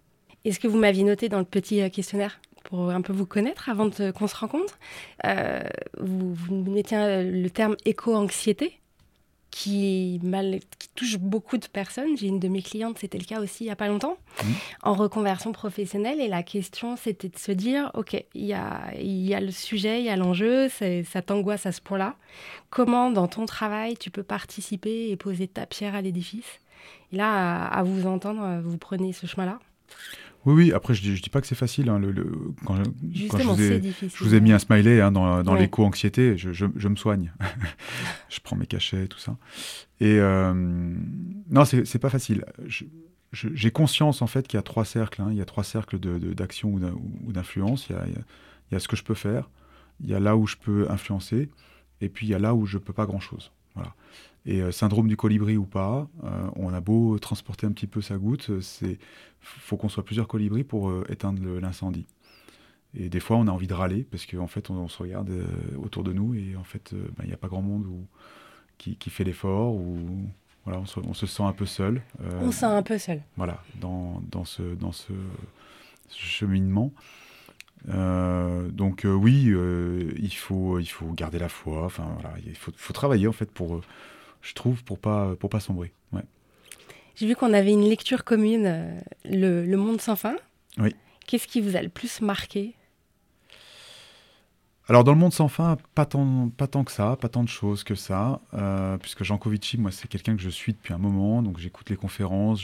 Est-ce 0.44 0.60
que 0.60 0.68
vous 0.68 0.78
m'aviez 0.78 1.04
noté 1.04 1.28
dans 1.28 1.38
le 1.38 1.44
petit 1.44 1.80
euh, 1.82 1.88
questionnaire 1.88 2.40
pour 2.64 2.90
un 2.90 3.00
peu 3.00 3.12
vous 3.12 3.26
connaître 3.26 3.68
avant 3.68 3.90
qu'on 3.90 4.26
se 4.26 4.36
rencontre 4.36 4.78
euh, 5.24 5.62
vous, 5.98 6.34
vous 6.34 6.54
mettiez 6.70 7.24
le 7.24 7.48
terme 7.48 7.76
éco-anxiété? 7.84 8.80
Qui, 9.50 10.20
mal, 10.22 10.60
qui 10.78 10.88
touche 10.94 11.18
beaucoup 11.18 11.56
de 11.56 11.66
personnes. 11.66 12.16
J'ai 12.16 12.26
une 12.28 12.38
de 12.38 12.48
mes 12.48 12.62
clientes, 12.62 12.98
c'était 12.98 13.18
le 13.18 13.24
cas 13.24 13.40
aussi 13.40 13.64
il 13.64 13.66
n'y 13.68 13.72
a 13.72 13.76
pas 13.76 13.88
longtemps, 13.88 14.16
Mhm. 14.44 14.52
en 14.82 14.94
reconversion 14.94 15.52
professionnelle. 15.52 16.20
Et 16.20 16.28
la 16.28 16.42
question, 16.42 16.96
c'était 16.96 17.28
de 17.28 17.38
se 17.38 17.52
dire, 17.52 17.90
OK, 17.94 18.14
il 18.34 18.44
y 18.44 18.52
a, 18.52 18.92
il 19.00 19.26
y 19.26 19.34
a 19.34 19.40
le 19.40 19.50
sujet, 19.50 20.00
il 20.00 20.04
y 20.06 20.10
a 20.10 20.16
l'enjeu, 20.16 20.68
ça 20.68 21.22
t'angoisse 21.22 21.66
à 21.66 21.72
ce 21.72 21.80
point-là. 21.80 22.16
Comment, 22.70 23.10
dans 23.10 23.26
ton 23.28 23.46
travail, 23.46 23.96
tu 23.96 24.10
peux 24.10 24.22
participer 24.22 25.10
et 25.10 25.16
poser 25.16 25.48
ta 25.48 25.66
pierre 25.66 25.94
à 25.94 26.02
l'édifice? 26.02 26.60
Et 27.12 27.16
là, 27.16 27.64
à, 27.66 27.78
à 27.78 27.82
vous 27.82 28.06
entendre, 28.06 28.60
vous 28.64 28.76
prenez 28.78 29.12
ce 29.12 29.26
chemin-là? 29.26 29.58
Oui, 30.44 30.54
oui, 30.54 30.72
après, 30.72 30.94
je 30.94 31.02
dis, 31.02 31.16
je 31.16 31.20
dis 31.22 31.30
pas 31.30 31.40
que 31.40 31.46
c'est 31.48 31.56
facile. 31.56 31.88
hein, 31.88 31.98
le, 31.98 32.10
le- 32.12 32.32
quand, 32.64 32.76
je- 32.76 33.26
quand 33.26 33.38
je, 33.38 33.42
vous 33.44 33.60
ai, 33.60 33.68
c'est 33.68 33.78
difficile. 33.80 34.10
je 34.18 34.24
vous 34.24 34.34
ai 34.34 34.40
mis 34.40 34.52
un 34.52 34.58
smiley 34.58 35.00
hein, 35.00 35.10
dans, 35.10 35.42
dans 35.42 35.54
Ouais. 35.54 35.60
l'éco-anxiété, 35.60 36.36
je, 36.38 36.52
je- 36.52 36.66
je 36.76 36.88
me 36.88 36.94
soigne. 36.96 37.32
je 38.28 38.40
prends 38.40 38.56
mes 38.56 38.66
cachets, 38.66 39.08
tout 39.08 39.18
ça. 39.18 39.36
Et 40.00 40.18
euh, 40.20 40.52
non, 40.54 41.64
c'est 41.64 41.98
pas 41.98 42.10
facile. 42.10 42.44
J'ai 43.32 43.70
conscience, 43.70 44.22
en 44.22 44.26
fait, 44.26 44.48
qu'il 44.48 44.56
y 44.56 44.60
a 44.60 44.62
trois 44.62 44.84
cercles. 44.84 45.20
hein. 45.22 45.28
Il 45.30 45.36
y 45.36 45.42
a 45.42 45.44
trois 45.44 45.64
cercles 45.64 45.98
de- 45.98 46.18
de- 46.18 46.32
d'action 46.32 46.70
ou 46.72 46.78
d'in- 46.80 46.94
ou 47.26 47.32
d'influence. 47.32 47.88
Il, 47.90 47.96
y 48.72 48.74
a- 48.76 48.80
ce 48.80 48.88
que 48.88 48.96
je 48.96 49.04
peux 49.04 49.14
faire, 49.14 49.50
il 50.00 50.08
y 50.08 50.14
a 50.14 50.20
là 50.20 50.36
où 50.36 50.46
je 50.46 50.56
peux 50.56 50.90
influencer, 50.90 51.50
et 52.00 52.08
puis 52.08 52.26
il 52.26 52.30
y 52.30 52.34
a 52.34 52.38
là 52.38 52.54
où 52.54 52.64
je 52.66 52.78
peux 52.78 52.92
pas 52.92 53.06
grand-chose. 53.06 53.50
Voilà. 53.74 53.94
Et 54.46 54.62
euh, 54.62 54.72
syndrome 54.72 55.08
du 55.08 55.16
colibri 55.16 55.56
ou 55.58 55.66
pas, 55.66 56.08
euh, 56.24 56.28
on 56.56 56.72
a 56.72 56.80
beau 56.80 57.18
transporter 57.18 57.66
un 57.66 57.72
petit 57.72 57.86
peu 57.86 58.00
sa 58.00 58.16
goutte, 58.16 58.60
c'est 58.60 58.98
faut 59.40 59.76
qu'on 59.76 59.88
soit 59.90 60.04
plusieurs 60.04 60.26
colibris 60.26 60.64
pour 60.64 60.92
éteindre 61.08 61.42
l'incendie. 61.60 62.06
Et 62.94 63.08
des 63.08 63.20
fois, 63.20 63.36
on 63.36 63.46
a 63.46 63.50
envie 63.50 63.66
de 63.66 63.74
râler 63.74 64.02
parce 64.10 64.24
qu'en 64.26 64.46
fait, 64.46 64.70
on, 64.70 64.74
on 64.74 64.88
se 64.88 64.98
regarde 65.02 65.30
euh, 65.30 65.44
autour 65.82 66.04
de 66.04 66.12
nous 66.12 66.34
et 66.34 66.56
en 66.56 66.64
fait, 66.64 66.92
euh, 66.94 67.06
ben, 67.16 67.24
il 67.24 67.28
n'y 67.28 67.34
a 67.34 67.36
pas 67.38 67.48
grand 67.48 67.62
monde 67.62 67.86
où- 67.86 68.06
qui, 68.78 68.96
qui 68.96 69.10
fait 69.10 69.24
l'effort 69.24 69.74
ou 69.74 69.98
voilà, 70.64 70.80
on 70.80 70.86
se, 70.86 71.00
on 71.00 71.14
se 71.14 71.26
sent 71.26 71.42
un 71.42 71.52
peu 71.52 71.66
seul. 71.66 72.02
euh, 72.22 72.40
On 72.42 72.50
se 72.52 72.58
sent 72.60 72.66
un 72.66 72.82
peu 72.82 72.96
seul. 72.98 73.22
voilà, 73.36 73.62
dans, 73.80 74.22
dans, 74.30 74.44
ce, 74.44 74.62
dans 74.74 74.92
ce, 74.92 75.12
ce 76.08 76.18
cheminement. 76.18 76.92
Euh, 77.88 78.68
donc 78.70 79.04
euh, 79.04 79.12
oui, 79.12 79.46
euh, 79.48 80.12
il, 80.18 80.34
faut, 80.34 80.78
il 80.78 80.86
faut 80.86 81.12
garder 81.12 81.38
la 81.38 81.48
foi. 81.48 81.84
Enfin 81.84 82.08
voilà, 82.20 82.34
il 82.44 82.56
faut, 82.56 82.72
faut 82.76 82.92
travailler 82.92 83.28
en 83.28 83.32
fait 83.32 83.50
pour, 83.50 83.80
je 84.42 84.54
trouve, 84.54 84.82
pour 84.84 84.98
pas 84.98 85.36
pour 85.36 85.48
pas 85.50 85.60
sombrer. 85.60 85.92
Ouais. 86.12 86.22
J'ai 87.14 87.26
vu 87.26 87.36
qu'on 87.36 87.52
avait 87.52 87.72
une 87.72 87.88
lecture 87.88 88.24
commune, 88.24 89.00
le, 89.24 89.64
le 89.64 89.76
Monde 89.76 90.00
sans 90.00 90.16
fin. 90.16 90.36
Oui. 90.78 90.94
Qu'est-ce 91.26 91.46
qui 91.46 91.60
vous 91.60 91.76
a 91.76 91.82
le 91.82 91.88
plus 91.88 92.20
marqué? 92.20 92.74
Alors 94.88 95.04
dans 95.04 95.12
le 95.12 95.18
monde 95.18 95.34
sans 95.34 95.48
fin, 95.48 95.76
pas 95.94 96.06
tant, 96.06 96.48
pas 96.48 96.66
tant 96.66 96.82
que 96.82 96.92
ça, 96.92 97.16
pas 97.20 97.28
tant 97.28 97.44
de 97.44 97.48
choses 97.48 97.84
que 97.84 97.94
ça, 97.94 98.40
euh, 98.54 98.96
puisque 98.96 99.22
Jean 99.22 99.36
Covici, 99.36 99.76
moi 99.76 99.90
c'est 99.90 100.08
quelqu'un 100.08 100.34
que 100.34 100.40
je 100.42 100.48
suis 100.48 100.72
depuis 100.72 100.94
un 100.94 100.98
moment, 100.98 101.42
donc 101.42 101.58
j'écoute 101.58 101.90
les 101.90 101.96
conférences, 101.96 102.62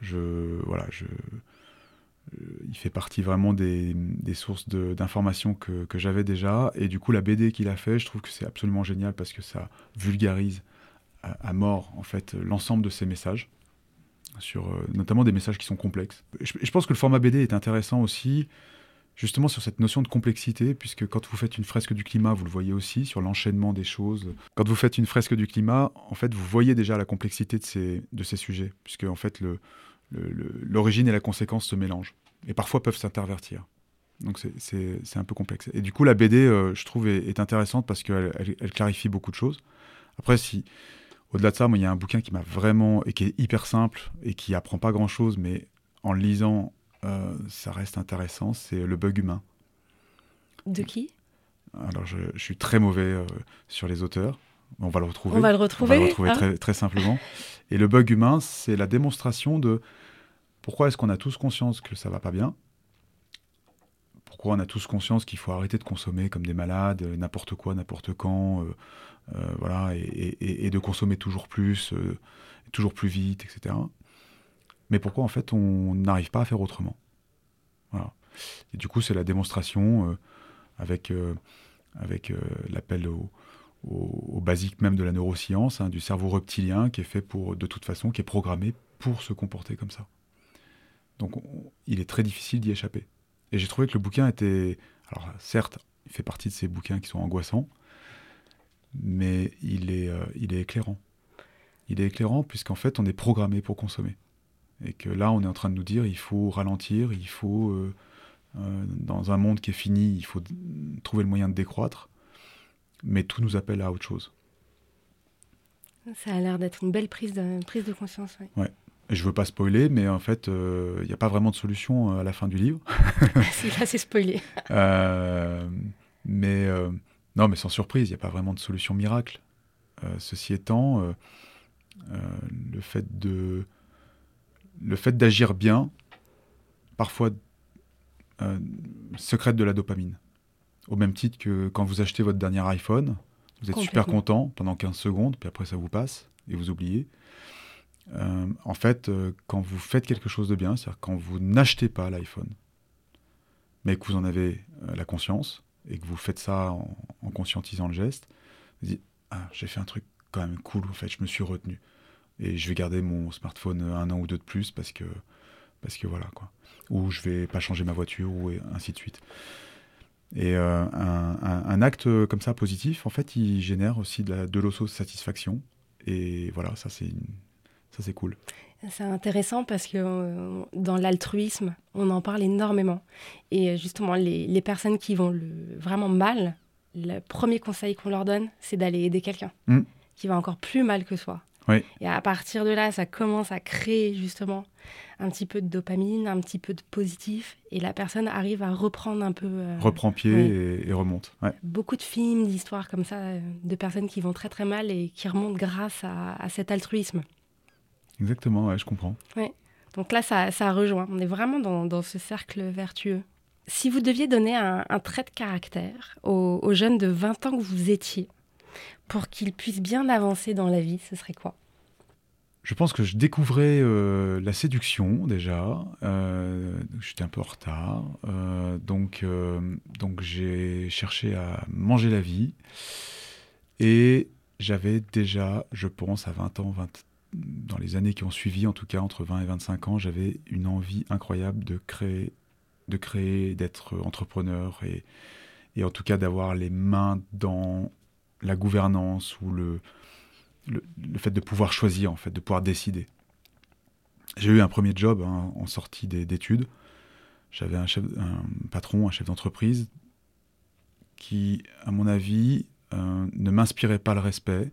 je, 0.00 0.60
voilà, 0.64 0.86
euh, 1.02 2.38
il 2.66 2.76
fait 2.76 2.88
partie 2.88 3.20
vraiment 3.20 3.52
des, 3.52 3.92
des 3.94 4.32
sources 4.32 4.66
d'informations 4.70 5.52
que, 5.52 5.84
que 5.84 5.98
j'avais 5.98 6.24
déjà, 6.24 6.72
et 6.76 6.88
du 6.88 6.98
coup 6.98 7.12
la 7.12 7.20
BD 7.20 7.52
qu'il 7.52 7.68
a 7.68 7.76
fait, 7.76 7.98
je 7.98 8.06
trouve 8.06 8.22
que 8.22 8.30
c'est 8.30 8.46
absolument 8.46 8.82
génial 8.82 9.12
parce 9.12 9.34
que 9.34 9.42
ça 9.42 9.68
vulgarise 9.98 10.62
à, 11.22 11.52
mort 11.52 11.92
en 11.96 12.02
fait 12.02 12.34
l'ensemble 12.34 12.82
de 12.82 12.90
ses 12.90 13.04
messages, 13.04 13.50
sur 14.38 14.66
euh, 14.66 14.86
notamment 14.94 15.24
des 15.24 15.32
messages 15.32 15.58
qui 15.58 15.66
sont 15.66 15.76
complexes. 15.76 16.24
Je 16.40 16.70
pense 16.70 16.86
que 16.86 16.92
le 16.94 16.98
format 16.98 17.18
BD 17.18 17.42
est 17.42 17.52
intéressant 17.52 18.00
aussi 18.00 18.48
justement 19.16 19.48
sur 19.48 19.62
cette 19.62 19.80
notion 19.80 20.02
de 20.02 20.08
complexité, 20.08 20.74
puisque 20.74 21.06
quand 21.06 21.26
vous 21.26 21.36
faites 21.36 21.58
une 21.58 21.64
fresque 21.64 21.92
du 21.92 22.04
climat, 22.04 22.34
vous 22.34 22.44
le 22.44 22.50
voyez 22.50 22.72
aussi 22.72 23.06
sur 23.06 23.20
l'enchaînement 23.20 23.72
des 23.72 23.84
choses. 23.84 24.34
Quand 24.54 24.66
vous 24.66 24.74
faites 24.74 24.98
une 24.98 25.06
fresque 25.06 25.34
du 25.34 25.46
climat, 25.46 25.92
en 25.94 26.14
fait, 26.14 26.34
vous 26.34 26.44
voyez 26.44 26.74
déjà 26.74 26.98
la 26.98 27.04
complexité 27.04 27.58
de 27.58 27.64
ces, 27.64 28.02
de 28.12 28.22
ces 28.22 28.36
sujets, 28.36 28.72
puisque 28.82 29.04
en 29.04 29.14
fait, 29.14 29.40
l'origine 30.10 31.08
et 31.08 31.12
la 31.12 31.20
conséquence 31.20 31.66
se 31.66 31.76
mélangent, 31.76 32.14
et 32.46 32.54
parfois 32.54 32.82
peuvent 32.82 32.96
s'intervertir. 32.96 33.64
Donc 34.20 34.38
c'est, 34.58 35.16
un 35.16 35.24
peu 35.24 35.34
complexe. 35.34 35.70
Et 35.74 35.80
du 35.80 35.92
coup, 35.92 36.04
la 36.04 36.14
BD, 36.14 36.36
euh, 36.36 36.74
je 36.74 36.84
trouve, 36.84 37.08
est, 37.08 37.40
intéressante 37.40 37.86
parce 37.86 38.02
qu'elle 38.02 38.32
elle- 38.60 38.70
clarifie 38.70 39.08
beaucoup 39.08 39.30
de 39.30 39.36
choses. 39.36 39.60
Après, 40.18 40.38
si 40.38 40.64
au-delà 41.32 41.50
de 41.50 41.56
ça, 41.56 41.66
moi, 41.66 41.78
il 41.78 41.80
y 41.80 41.84
a 41.84 41.90
un 41.90 41.96
bouquin 41.96 42.20
qui 42.20 42.32
m'a 42.32 42.42
vraiment 42.42 43.04
et 43.04 43.12
qui 43.12 43.24
est 43.24 43.34
hyper 43.38 43.66
simple 43.66 44.12
et 44.22 44.34
qui 44.34 44.54
apprend 44.54 44.78
pas 44.78 44.92
grand-chose, 44.92 45.36
mais 45.36 45.66
en 46.04 46.12
le 46.12 46.20
lisant, 46.20 46.72
ça 47.48 47.72
reste 47.72 47.98
intéressant. 47.98 48.52
C'est 48.52 48.80
le 48.84 48.96
bug 48.96 49.18
humain. 49.18 49.42
De 50.66 50.82
qui? 50.82 51.10
Alors, 51.88 52.06
je, 52.06 52.16
je 52.34 52.42
suis 52.42 52.56
très 52.56 52.78
mauvais 52.78 53.02
euh, 53.02 53.24
sur 53.68 53.88
les 53.88 54.02
auteurs. 54.02 54.38
On 54.80 54.88
va 54.88 55.00
le 55.00 55.06
retrouver. 55.06 55.36
On 55.36 55.40
va 55.40 55.50
le 55.50 55.56
On 55.56 55.58
va 55.58 55.64
retrouver. 55.64 55.98
le 55.98 56.04
retrouver 56.04 56.30
hein 56.30 56.34
très, 56.34 56.56
très 56.56 56.74
simplement. 56.74 57.18
Et 57.70 57.78
le 57.78 57.86
bug 57.88 58.10
humain, 58.10 58.40
c'est 58.40 58.76
la 58.76 58.86
démonstration 58.86 59.58
de 59.58 59.80
pourquoi 60.62 60.88
est-ce 60.88 60.96
qu'on 60.96 61.10
a 61.10 61.16
tous 61.16 61.36
conscience 61.36 61.80
que 61.80 61.94
ça 61.94 62.08
va 62.10 62.20
pas 62.20 62.30
bien. 62.30 62.54
Pourquoi 64.24 64.54
on 64.54 64.58
a 64.58 64.66
tous 64.66 64.86
conscience 64.86 65.24
qu'il 65.24 65.38
faut 65.38 65.52
arrêter 65.52 65.78
de 65.78 65.84
consommer 65.84 66.28
comme 66.28 66.44
des 66.46 66.54
malades, 66.54 67.02
euh, 67.02 67.16
n'importe 67.16 67.54
quoi, 67.54 67.74
n'importe 67.74 68.12
quand, 68.14 68.62
euh, 68.62 68.74
euh, 69.36 69.46
voilà, 69.58 69.94
et, 69.94 69.98
et- 70.00 70.66
et 70.66 70.70
de 70.70 70.78
consommer 70.78 71.16
toujours 71.16 71.48
plus, 71.48 71.92
euh, 71.92 72.18
toujours 72.72 72.94
plus 72.94 73.08
vite, 73.08 73.44
etc. 73.44 73.74
Mais 74.90 74.98
pourquoi 74.98 75.24
en 75.24 75.28
fait 75.28 75.52
on 75.52 75.94
n'arrive 75.94 76.30
pas 76.30 76.42
à 76.42 76.44
faire 76.44 76.60
autrement? 76.60 76.96
Et 78.72 78.76
du 78.76 78.88
coup, 78.88 79.00
c'est 79.00 79.14
la 79.14 79.24
démonstration 79.24 80.10
euh, 80.10 80.18
avec, 80.78 81.10
euh, 81.10 81.34
avec 81.94 82.30
euh, 82.30 82.40
l'appel 82.68 83.08
au, 83.08 83.30
au, 83.84 84.40
basique 84.40 84.80
même 84.80 84.96
de 84.96 85.04
la 85.04 85.12
neuroscience, 85.12 85.80
hein, 85.80 85.88
du 85.88 86.00
cerveau 86.00 86.28
reptilien 86.28 86.90
qui 86.90 87.00
est 87.00 87.04
fait 87.04 87.22
pour, 87.22 87.56
de 87.56 87.66
toute 87.66 87.84
façon, 87.84 88.10
qui 88.10 88.20
est 88.20 88.24
programmé 88.24 88.74
pour 88.98 89.22
se 89.22 89.32
comporter 89.32 89.76
comme 89.76 89.90
ça. 89.90 90.06
Donc 91.18 91.36
on- 91.36 91.72
il 91.86 92.00
est 92.00 92.08
très 92.08 92.22
difficile 92.22 92.60
d'y 92.60 92.70
échapper. 92.70 93.06
Et 93.52 93.58
j'ai 93.58 93.68
trouvé 93.68 93.86
que 93.86 93.94
le 93.94 94.00
bouquin 94.00 94.26
était... 94.26 94.78
Alors 95.08 95.28
certes, 95.38 95.78
il 96.06 96.12
fait 96.12 96.22
partie 96.22 96.48
de 96.48 96.54
ces 96.54 96.66
bouquins 96.66 96.98
qui 96.98 97.08
sont 97.08 97.18
angoissants, 97.18 97.68
mais 98.94 99.52
il 99.62 99.90
est, 99.90 100.10
il 100.34 100.52
est 100.54 100.62
éclairant. 100.62 100.98
Il 101.88 102.00
est 102.00 102.06
éclairant 102.06 102.42
puisqu'en 102.42 102.74
fait 102.74 102.98
on 102.98 103.04
est 103.06 103.12
programmé 103.12 103.60
pour 103.60 103.76
consommer. 103.76 104.16
Et 104.84 104.92
que 104.92 105.08
là 105.08 105.32
on 105.32 105.40
est 105.42 105.46
en 105.46 105.52
train 105.52 105.70
de 105.70 105.74
nous 105.74 105.84
dire 105.84 106.04
il 106.06 106.18
faut 106.18 106.50
ralentir, 106.50 107.12
il 107.12 107.28
faut... 107.28 107.70
euh, 107.70 107.94
euh, 108.56 108.84
dans 108.86 109.32
un 109.32 109.36
monde 109.36 109.60
qui 109.60 109.70
est 109.70 109.74
fini, 109.74 110.14
il 110.16 110.24
faut 110.24 110.40
trouver 111.02 111.24
le 111.24 111.28
moyen 111.28 111.48
de 111.48 111.54
décroître, 111.54 112.08
mais 113.02 113.24
tout 113.24 113.42
nous 113.42 113.56
appelle 113.56 113.82
à 113.82 113.90
autre 113.90 114.04
chose. 114.04 114.32
Ça 116.24 116.34
a 116.34 116.40
l'air 116.40 116.58
d'être 116.58 116.84
une 116.84 116.92
belle 116.92 117.08
prise 117.08 117.32
de, 117.32 117.58
prise 117.64 117.84
de 117.84 117.92
conscience. 117.92 118.38
ouais. 118.56 118.70
Je 119.10 119.22
veux 119.24 119.32
pas 119.34 119.44
spoiler, 119.44 119.90
mais 119.90 120.08
en 120.08 120.18
fait, 120.18 120.48
euh, 120.48 120.98
il 121.02 121.08
n'y 121.08 121.12
a 121.12 121.16
pas 121.18 121.28
vraiment 121.28 121.50
de 121.50 121.56
solution 121.56 122.12
euh, 122.12 122.20
à 122.20 122.24
la 122.24 122.32
fin 122.32 122.48
du 122.48 122.56
livre. 122.56 122.80
Si, 123.52 123.68
là, 123.78 123.86
c'est 123.86 123.98
spoilé. 123.98 124.40
Euh, 124.70 125.68
mais 126.24 126.64
euh, 126.66 126.90
non, 127.36 127.48
mais 127.48 127.56
sans 127.56 127.68
surprise, 127.68 128.08
il 128.08 128.12
n'y 128.12 128.18
a 128.18 128.22
pas 128.22 128.30
vraiment 128.30 128.54
de 128.54 128.58
solution 128.58 128.94
miracle. 128.94 129.40
Euh, 130.04 130.08
ceci 130.18 130.54
étant, 130.54 131.02
euh, 131.02 131.12
euh, 132.12 132.18
le 132.72 132.80
fait 132.80 133.04
de 133.18 133.66
le 134.82 134.96
fait 134.96 135.16
d'agir 135.16 135.54
bien, 135.54 135.90
parfois 136.96 137.30
euh, 138.42 138.58
secrète 139.16 139.56
de 139.56 139.64
la 139.64 139.72
dopamine. 139.72 140.18
Au 140.88 140.96
même 140.96 141.14
titre 141.14 141.38
que 141.38 141.68
quand 141.68 141.84
vous 141.84 142.00
achetez 142.00 142.22
votre 142.22 142.38
dernier 142.38 142.60
iPhone, 142.60 143.16
vous 143.62 143.70
êtes 143.70 143.78
super 143.78 144.06
content 144.06 144.52
pendant 144.56 144.76
15 144.76 144.94
secondes, 144.96 145.36
puis 145.38 145.48
après 145.48 145.64
ça 145.64 145.76
vous 145.76 145.88
passe 145.88 146.28
et 146.48 146.56
vous 146.56 146.70
oubliez. 146.70 147.08
Euh, 148.12 148.46
en 148.64 148.74
fait, 148.74 149.08
euh, 149.08 149.32
quand 149.46 149.60
vous 149.60 149.78
faites 149.78 150.06
quelque 150.06 150.28
chose 150.28 150.48
de 150.48 150.54
bien, 150.54 150.76
c'est-à-dire 150.76 150.98
quand 151.00 151.16
vous 151.16 151.38
n'achetez 151.38 151.88
pas 151.88 152.10
l'iPhone, 152.10 152.50
mais 153.84 153.96
que 153.96 154.06
vous 154.06 154.16
en 154.16 154.24
avez 154.24 154.64
euh, 154.82 154.94
la 154.94 155.04
conscience 155.04 155.62
et 155.88 155.98
que 155.98 156.04
vous 156.06 156.16
faites 156.16 156.38
ça 156.38 156.72
en, 156.72 156.96
en 157.22 157.30
conscientisant 157.30 157.88
le 157.88 157.94
geste, 157.94 158.28
vous 158.82 158.88
dites 158.88 159.02
ah 159.30 159.48
j'ai 159.52 159.66
fait 159.66 159.80
un 159.80 159.84
truc 159.84 160.04
quand 160.32 160.40
même 160.40 160.58
cool 160.58 160.84
en 160.88 160.92
fait, 160.92 161.08
je 161.08 161.18
me 161.20 161.26
suis 161.26 161.42
retenu 161.42 161.80
et 162.40 162.56
je 162.56 162.68
vais 162.68 162.74
garder 162.74 163.00
mon 163.02 163.30
smartphone 163.30 163.82
un 163.82 164.10
an 164.10 164.18
ou 164.18 164.26
deux 164.26 164.38
de 164.38 164.42
plus 164.42 164.70
parce 164.70 164.92
que 164.92 165.04
parce 165.80 165.96
que 165.98 166.06
voilà 166.06 166.26
quoi, 166.34 166.50
ou 166.90 167.10
je 167.10 167.20
vais 167.22 167.46
pas 167.46 167.60
changer 167.60 167.84
ma 167.84 167.92
voiture 167.92 168.30
ou 168.30 168.50
et 168.50 168.60
ainsi 168.74 168.92
de 168.92 168.98
suite. 168.98 169.20
Et 170.34 170.56
euh, 170.56 170.82
un, 170.92 171.38
un- 171.42 171.64
un 171.66 171.82
acte 171.82 172.08
comme 172.26 172.40
ça 172.40 172.54
positif, 172.54 173.06
en 173.06 173.10
fait, 173.10 173.36
il 173.36 173.60
génère 173.60 173.98
aussi 173.98 174.24
de, 174.24 174.34
la- 174.34 174.46
de 174.46 174.60
l'auto-satisfaction. 174.60 175.60
Et 176.06 176.50
voilà, 176.52 176.74
ça 176.74 176.88
c'est 176.88 177.04
une- 177.04 177.20
ça 177.92 178.02
c'est 178.02 178.12
cool. 178.14 178.36
C'est 178.90 179.04
intéressant 179.04 179.64
parce 179.64 179.86
que 179.86 179.96
euh, 179.98 180.62
dans 180.74 180.96
l'altruisme, 180.96 181.74
on 181.94 182.10
en 182.10 182.20
parle 182.20 182.42
énormément. 182.42 183.02
Et 183.50 183.70
euh, 183.70 183.76
justement, 183.76 184.14
les, 184.14 184.46
les 184.46 184.60
personnes 184.60 184.98
qui 184.98 185.14
vont 185.14 185.30
le, 185.30 185.76
vraiment 185.78 186.08
mal, 186.08 186.56
le 186.94 187.20
premier 187.20 187.60
conseil 187.60 187.94
qu'on 187.94 188.10
leur 188.10 188.24
donne, 188.24 188.48
c'est 188.60 188.76
d'aller 188.76 189.02
aider 189.04 189.20
quelqu'un 189.20 189.52
Mm. 189.68 189.80
qui 190.16 190.26
va 190.26 190.36
encore 190.36 190.56
plus 190.56 190.82
mal 190.82 191.04
que 191.04 191.16
soi. 191.16 191.40
Et 192.00 192.08
à 192.08 192.20
partir 192.20 192.64
de 192.64 192.70
là, 192.70 192.92
ça 192.92 193.06
commence 193.06 193.52
à 193.52 193.60
créer 193.60 194.14
justement 194.14 194.64
un 195.18 195.30
petit 195.30 195.46
peu 195.46 195.62
de 195.62 195.68
dopamine, 195.68 196.28
un 196.28 196.40
petit 196.40 196.58
peu 196.58 196.74
de 196.74 196.82
positif, 196.90 197.56
et 197.70 197.80
la 197.80 197.92
personne 197.92 198.28
arrive 198.28 198.62
à 198.62 198.70
reprendre 198.72 199.24
un 199.24 199.32
peu. 199.32 199.46
Euh, 199.46 199.78
Reprend 199.80 200.12
pied 200.12 200.86
et, 200.86 200.92
remonte. 200.92 201.32
Beaucoup 201.62 201.96
de 201.96 202.02
films, 202.02 202.46
d'histoires 202.46 202.88
comme 202.88 203.04
ça, 203.04 203.16
euh, 203.16 203.40
de 203.62 203.76
personnes 203.76 204.08
qui 204.08 204.20
vont 204.20 204.32
très 204.32 204.48
très 204.48 204.64
mal 204.64 204.90
et 204.90 205.10
qui 205.14 205.28
remontent 205.28 205.56
grâce 205.56 206.04
à, 206.04 206.48
cet 206.48 206.70
altruisme. 206.70 207.22
Exactement, 208.20 208.66
ouais, 208.66 208.78
je 208.78 208.84
comprends. 208.84 209.16
Donc 209.94 210.12
là, 210.12 210.22
ça, 210.22 210.50
ça 210.50 210.72
rejoint. 210.72 211.06
On 211.10 211.18
est 211.18 211.26
vraiment 211.26 211.58
dans, 211.60 212.02
ce 212.02 212.18
cercle 212.18 212.62
vertueux. 212.62 213.22
Si 213.66 213.88
vous 213.88 214.00
deviez 214.00 214.26
donner 214.26 214.54
un, 214.54 214.84
trait 215.02 215.22
de 215.22 215.30
caractère 215.30 216.16
aux, 216.22 216.58
aux 216.62 216.74
jeunes 216.74 216.98
de 216.98 217.06
20 217.06 217.46
ans 217.46 217.56
que 217.56 217.62
vous 217.62 217.90
étiez, 217.90 218.28
pour 219.08 219.28
qu'ils 219.28 219.52
puissent 219.52 219.82
bien 219.82 220.08
avancer 220.08 220.54
dans 220.54 220.68
la 220.68 220.80
vie, 220.80 221.00
ce 221.10 221.16
serait 221.16 221.34
quoi? 221.34 221.54
Je 222.64 222.72
pense 222.72 222.94
que 222.94 223.02
je 223.04 223.18
découvrais 223.18 223.78
euh, 223.82 224.40
la 224.40 224.54
séduction 224.54 225.26
déjà. 225.26 225.84
Euh, 226.02 226.80
j'étais 226.98 227.22
un 227.22 227.28
peu 227.28 227.42
en 227.42 227.44
retard. 227.44 228.04
Euh, 228.26 228.78
donc 228.78 229.24
donc 229.98 230.22
j'ai 230.22 230.88
cherché 230.88 231.34
à 231.34 231.64
manger 231.68 232.08
la 232.08 232.22
vie. 232.22 232.54
Et 233.80 234.28
j'avais 234.60 235.00
déjà, 235.12 235.66
je 235.72 235.88
pense, 235.88 236.26
à 236.26 236.32
20 236.32 236.60
ans, 236.60 236.70
20, 236.70 237.04
dans 237.34 237.76
les 237.76 237.96
années 237.96 238.14
qui 238.14 238.24
ont 238.24 238.30
suivi, 238.30 238.66
en 238.66 238.72
tout 238.72 238.86
cas 238.86 239.00
entre 239.00 239.24
20 239.24 239.42
et 239.42 239.44
25 239.44 239.88
ans, 239.88 239.98
j'avais 239.98 240.40
une 240.46 240.66
envie 240.66 241.04
incroyable 241.10 241.64
de 241.64 241.78
créer, 241.86 242.32
de 242.88 242.96
créer, 242.96 243.54
d'être 243.54 243.98
entrepreneur 243.98 244.80
et, 244.84 245.04
et 245.76 245.84
en 245.84 245.90
tout 245.90 246.04
cas 246.04 246.16
d'avoir 246.16 246.54
les 246.54 246.70
mains 246.70 247.20
dans 247.32 247.92
la 248.44 248.56
gouvernance 248.56 249.40
ou 249.40 249.50
le, 249.50 249.80
le, 250.66 250.82
fait 251.18 251.30
de 251.30 251.40
pouvoir 251.40 251.72
choisir, 251.72 252.12
en 252.12 252.16
fait, 252.16 252.30
de 252.30 252.40
pouvoir 252.40 252.62
décider. 252.62 253.06
J'ai 254.36 254.50
eu 254.50 254.60
un 254.60 254.68
premier 254.68 254.92
job 254.94 255.22
hein, 255.22 255.52
en 255.54 255.66
sortie 255.66 256.06
d'études. 256.06 256.66
J'avais 257.50 257.76
un, 257.76 257.86
un 258.18 258.42
patron, 258.70 259.06
un 259.06 259.10
chef 259.10 259.26
d'entreprise 259.26 259.88
qui, 261.16 261.62
à 261.82 261.90
mon 261.90 262.06
avis, 262.06 262.66
euh, 262.92 263.26
ne 263.32 263.50
m'inspirait 263.50 263.98
pas 263.98 264.14
le 264.14 264.20
respect 264.20 264.70